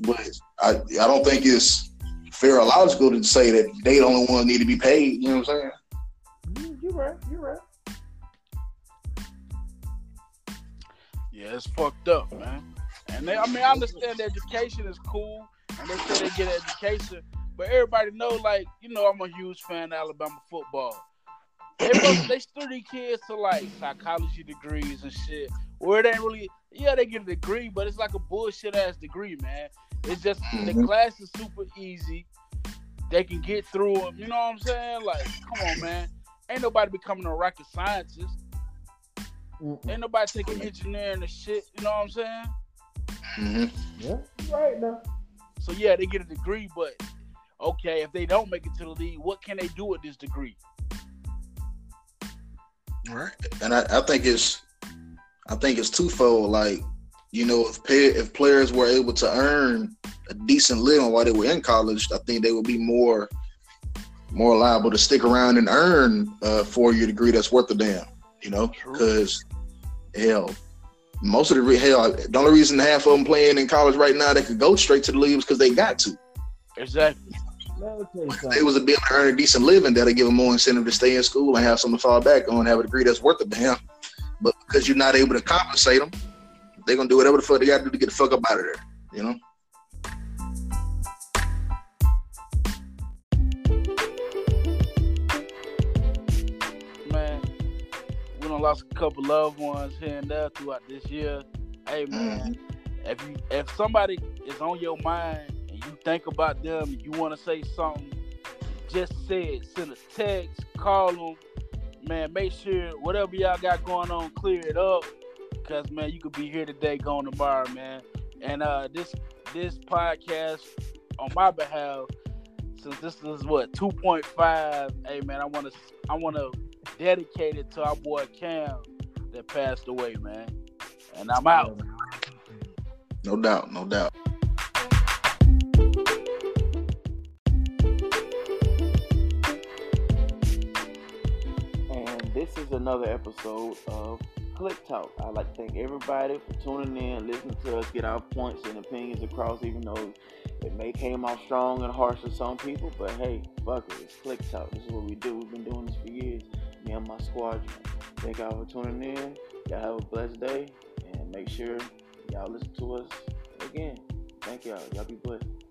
but 0.00 0.28
I 0.60 0.70
I 0.70 1.06
don't 1.06 1.24
think 1.24 1.44
it's 1.44 1.90
fair 2.32 2.60
or 2.60 2.66
logical 2.66 3.10
to 3.10 3.22
say 3.24 3.50
that 3.50 3.72
they 3.84 3.98
the 3.98 4.04
only 4.06 4.26
ones 4.32 4.46
need 4.46 4.58
to 4.58 4.64
be 4.64 4.76
paid. 4.76 5.22
You 5.22 5.28
know 5.28 5.38
what 5.38 5.48
I'm 5.48 5.54
saying? 5.56 5.70
Mm, 6.52 6.82
You're 6.82 6.92
right. 6.92 7.16
You're 7.30 7.40
right. 7.40 7.58
yeah, 11.38 11.54
it's 11.54 11.66
fucked 11.68 12.08
up, 12.08 12.32
man. 12.32 12.74
And 13.10 13.26
they, 13.26 13.36
I 13.36 13.46
mean, 13.46 13.62
I 13.62 13.70
understand 13.70 14.20
education 14.20 14.86
is 14.86 14.98
cool, 15.06 15.48
and 15.80 15.88
they 15.88 15.96
say 15.96 16.28
they 16.28 16.36
get 16.36 16.62
education, 16.62 17.22
but 17.56 17.68
everybody 17.68 18.10
know, 18.12 18.28
like, 18.42 18.66
you 18.80 18.88
know, 18.88 19.06
I'm 19.06 19.20
a 19.20 19.28
huge 19.36 19.60
fan 19.62 19.92
of 19.92 19.98
Alabama 19.98 20.40
football. 20.50 21.00
They 21.78 21.94
must 21.94 22.26
they 22.28 22.38
study 22.38 22.82
kids 22.82 23.22
to 23.26 23.34
like 23.36 23.70
psychology 23.78 24.42
degrees 24.42 25.02
and 25.02 25.12
shit. 25.12 25.50
Where 25.78 26.02
they 26.02 26.12
really 26.12 26.48
yeah, 26.72 26.94
they 26.94 27.06
get 27.06 27.22
a 27.22 27.24
degree, 27.24 27.68
but 27.68 27.86
it's 27.86 27.98
like 27.98 28.14
a 28.14 28.18
bullshit 28.18 28.74
ass 28.74 28.96
degree, 28.96 29.36
man. 29.42 29.68
It's 30.04 30.22
just 30.22 30.40
the 30.64 30.72
Mhm. 30.74 30.84
class 30.84 31.20
is 31.20 31.30
super 31.36 31.64
easy. 31.76 32.26
They 33.10 33.24
can 33.24 33.40
get 33.40 33.64
through 33.66 33.94
them. 33.94 34.14
You 34.16 34.26
know 34.28 34.36
what 34.36 34.52
I'm 34.52 34.58
saying? 34.58 35.02
Like, 35.02 35.22
come 35.48 35.60
on, 35.60 35.80
man. 35.80 36.08
Ain't 36.50 36.62
nobody 36.62 36.90
becoming 36.90 37.26
a 37.26 37.34
rocket 37.34 37.66
scientist. 37.72 38.38
Mm-mm. 39.60 39.90
Ain't 39.90 40.00
nobody 40.00 40.42
taking 40.42 40.62
engineering 40.62 41.22
and 41.22 41.30
shit. 41.30 41.64
You 41.76 41.84
know 41.84 41.90
what 41.90 42.02
I'm 42.02 42.08
saying? 42.10 42.44
hmm 43.36 43.64
Yeah, 43.98 44.16
right 44.50 44.80
now. 44.80 45.00
So 45.60 45.72
yeah, 45.72 45.96
they 45.96 46.06
get 46.06 46.20
a 46.22 46.24
degree, 46.24 46.68
but 46.74 46.94
okay, 47.60 48.02
if 48.02 48.12
they 48.12 48.26
don't 48.26 48.50
make 48.50 48.66
it 48.66 48.74
to 48.78 48.84
the 48.84 48.90
league, 48.90 49.18
what 49.18 49.42
can 49.42 49.56
they 49.56 49.68
do 49.68 49.84
with 49.84 50.02
this 50.02 50.16
degree? 50.16 50.56
Right. 53.10 53.32
And 53.62 53.74
I, 53.74 53.84
I 53.90 54.00
think 54.02 54.24
it's 54.24 54.62
I 55.48 55.54
think 55.56 55.78
it's 55.78 55.90
twofold. 55.90 56.50
Like, 56.50 56.80
you 57.30 57.46
know, 57.46 57.68
if 57.68 57.82
pay, 57.84 58.06
if 58.06 58.32
players 58.32 58.72
were 58.72 58.86
able 58.86 59.12
to 59.14 59.30
earn 59.30 59.96
a 60.28 60.34
decent 60.34 60.80
living 60.80 61.10
while 61.10 61.24
they 61.24 61.32
were 61.32 61.46
in 61.46 61.62
college, 61.62 62.06
I 62.12 62.18
think 62.18 62.42
they 62.42 62.52
would 62.52 62.66
be 62.66 62.78
more 62.78 63.28
more 64.30 64.56
liable 64.58 64.90
to 64.90 64.98
stick 64.98 65.24
around 65.24 65.56
and 65.56 65.68
earn 65.70 66.30
a 66.42 66.64
four 66.64 66.92
year 66.92 67.06
degree 67.06 67.30
that's 67.30 67.50
worth 67.50 67.70
a 67.70 67.74
damn. 67.74 68.06
You 68.42 68.50
know, 68.50 68.68
because 68.68 69.44
hell, 70.14 70.54
most 71.22 71.50
of 71.50 71.56
the 71.56 71.62
re- 71.62 71.76
hell, 71.76 72.12
the 72.12 72.38
only 72.38 72.52
reason 72.52 72.78
half 72.78 73.06
of 73.06 73.12
them 73.12 73.24
playing 73.24 73.58
in 73.58 73.66
college 73.66 73.96
right 73.96 74.14
now 74.14 74.32
they 74.32 74.42
could 74.42 74.58
go 74.58 74.76
straight 74.76 75.02
to 75.04 75.12
the 75.12 75.18
league 75.18 75.40
because 75.40 75.58
they 75.58 75.70
got 75.70 75.98
to. 76.00 76.16
Exactly. 76.76 77.32
Let 77.80 77.98
me 77.98 78.04
tell 78.12 78.24
you 78.24 78.30
If 78.32 78.40
they 78.40 78.62
was 78.62 78.78
be 78.80 78.92
able 78.92 79.02
to 79.02 79.14
earn 79.14 79.34
a 79.34 79.36
decent 79.36 79.64
living, 79.64 79.94
that'll 79.94 80.12
give 80.12 80.26
them 80.26 80.34
more 80.34 80.52
incentive 80.52 80.84
to 80.84 80.92
stay 80.92 81.14
in 81.14 81.22
school 81.22 81.56
and 81.56 81.64
have 81.64 81.78
something 81.78 81.98
to 81.98 82.02
fall 82.02 82.20
back 82.20 82.48
on, 82.48 82.66
have 82.66 82.80
a 82.80 82.82
degree 82.82 83.04
that's 83.04 83.22
worth 83.22 83.40
a 83.40 83.44
damn. 83.44 83.76
But 84.40 84.54
because 84.66 84.88
you're 84.88 84.96
not 84.96 85.14
able 85.14 85.34
to 85.34 85.40
compensate 85.40 86.00
them, 86.00 86.10
they're 86.86 86.96
gonna 86.96 87.08
do 87.08 87.16
whatever 87.16 87.36
the 87.36 87.42
fuck 87.42 87.60
they 87.60 87.66
got 87.66 87.78
to 87.78 87.84
do 87.84 87.90
to 87.90 87.98
get 87.98 88.08
the 88.08 88.14
fuck 88.14 88.32
up 88.32 88.40
out 88.50 88.58
of 88.58 88.64
there. 88.64 88.74
You 89.12 89.22
know? 89.22 89.38
man. 97.12 97.40
We 98.40 98.48
done 98.48 98.60
lost 98.60 98.84
a 98.90 98.94
couple 98.94 99.24
loved 99.24 99.58
ones 99.60 99.94
here 100.00 100.18
and 100.18 100.28
there 100.28 100.48
throughout 100.50 100.82
this 100.88 101.06
year. 101.06 101.42
Hey 101.86 102.06
man, 102.06 102.54
mm-hmm. 102.54 103.06
if 103.06 103.28
you 103.28 103.36
if 103.50 103.70
somebody 103.76 104.18
is 104.46 104.60
on 104.60 104.80
your 104.80 104.96
mind 105.02 105.57
think 106.08 106.26
about 106.26 106.62
them 106.62 106.96
you 107.02 107.10
want 107.20 107.36
to 107.36 107.42
say 107.42 107.62
something, 107.62 108.10
just 108.88 109.12
say 109.28 109.42
it. 109.42 109.66
Send 109.66 109.92
a 109.92 109.96
text, 110.14 110.64
call 110.78 111.12
them. 111.12 111.36
Man, 112.08 112.32
make 112.32 112.50
sure 112.52 112.92
whatever 113.00 113.36
y'all 113.36 113.58
got 113.58 113.84
going 113.84 114.10
on, 114.10 114.30
clear 114.30 114.60
it 114.60 114.78
up. 114.78 115.04
Cause 115.66 115.90
man, 115.90 116.10
you 116.10 116.18
could 116.18 116.32
be 116.32 116.48
here 116.48 116.64
today, 116.64 116.96
gone 116.96 117.30
tomorrow, 117.30 117.68
man. 117.72 118.00
And 118.40 118.62
uh 118.62 118.88
this 118.90 119.14
this 119.52 119.76
podcast 119.76 120.62
on 121.18 121.28
my 121.34 121.50
behalf, 121.50 122.06
since 122.80 122.98
this 123.00 123.22
is 123.22 123.44
what 123.44 123.72
2.5, 123.72 125.06
hey 125.06 125.20
man, 125.26 125.42
I 125.42 125.44
wanna 125.44 125.70
I 126.08 126.14
wanna 126.14 126.48
dedicate 126.98 127.56
it 127.56 127.70
to 127.72 127.82
our 127.82 127.96
boy 127.96 128.24
Cam 128.28 128.78
that 129.32 129.46
passed 129.46 129.88
away, 129.88 130.14
man. 130.22 130.48
And 131.16 131.30
I'm 131.30 131.46
out. 131.46 131.78
No 133.26 133.36
doubt, 133.36 133.70
no 133.70 133.84
doubt. 133.84 134.14
Another 142.78 143.10
episode 143.10 143.76
of 143.88 144.20
Click 144.54 144.86
Talk. 144.86 145.12
I'd 145.18 145.34
like 145.34 145.52
to 145.52 145.56
thank 145.56 145.76
everybody 145.76 146.40
for 146.46 146.54
tuning 146.62 146.96
in, 146.96 147.26
listening 147.26 147.56
to 147.64 147.78
us 147.78 147.90
get 147.90 148.04
our 148.04 148.20
points 148.20 148.64
and 148.68 148.78
opinions 148.78 149.20
across, 149.20 149.64
even 149.64 149.80
though 149.80 150.14
it 150.64 150.72
may 150.74 150.92
came 150.92 151.24
off 151.24 151.42
strong 151.44 151.82
and 151.82 151.92
harsh 151.92 152.20
to 152.20 152.30
some 152.30 152.56
people. 152.56 152.92
But 152.96 153.10
hey, 153.12 153.42
fuck 153.66 153.84
it, 153.90 153.96
it's 154.00 154.14
Click 154.22 154.38
Talk. 154.52 154.70
This 154.70 154.84
is 154.84 154.92
what 154.92 155.02
we 155.02 155.16
do. 155.16 155.38
We've 155.38 155.50
been 155.50 155.64
doing 155.64 155.86
this 155.86 155.96
for 155.96 156.08
years. 156.08 156.42
Me 156.86 156.92
and 156.92 157.06
my 157.06 157.18
squadron. 157.18 157.64
Thank 158.18 158.38
y'all 158.38 158.64
for 158.64 158.70
tuning 158.70 159.02
in. 159.16 159.36
Y'all 159.68 159.80
have 159.80 159.94
a 159.96 160.06
blessed 160.06 160.38
day, 160.38 160.68
and 161.12 161.32
make 161.32 161.48
sure 161.48 161.78
y'all 162.30 162.48
listen 162.48 162.72
to 162.78 162.94
us 162.94 163.08
again. 163.68 163.98
Thank 164.42 164.66
y'all. 164.66 164.80
Y'all 164.94 165.04
be 165.04 165.16
blessed. 165.16 165.67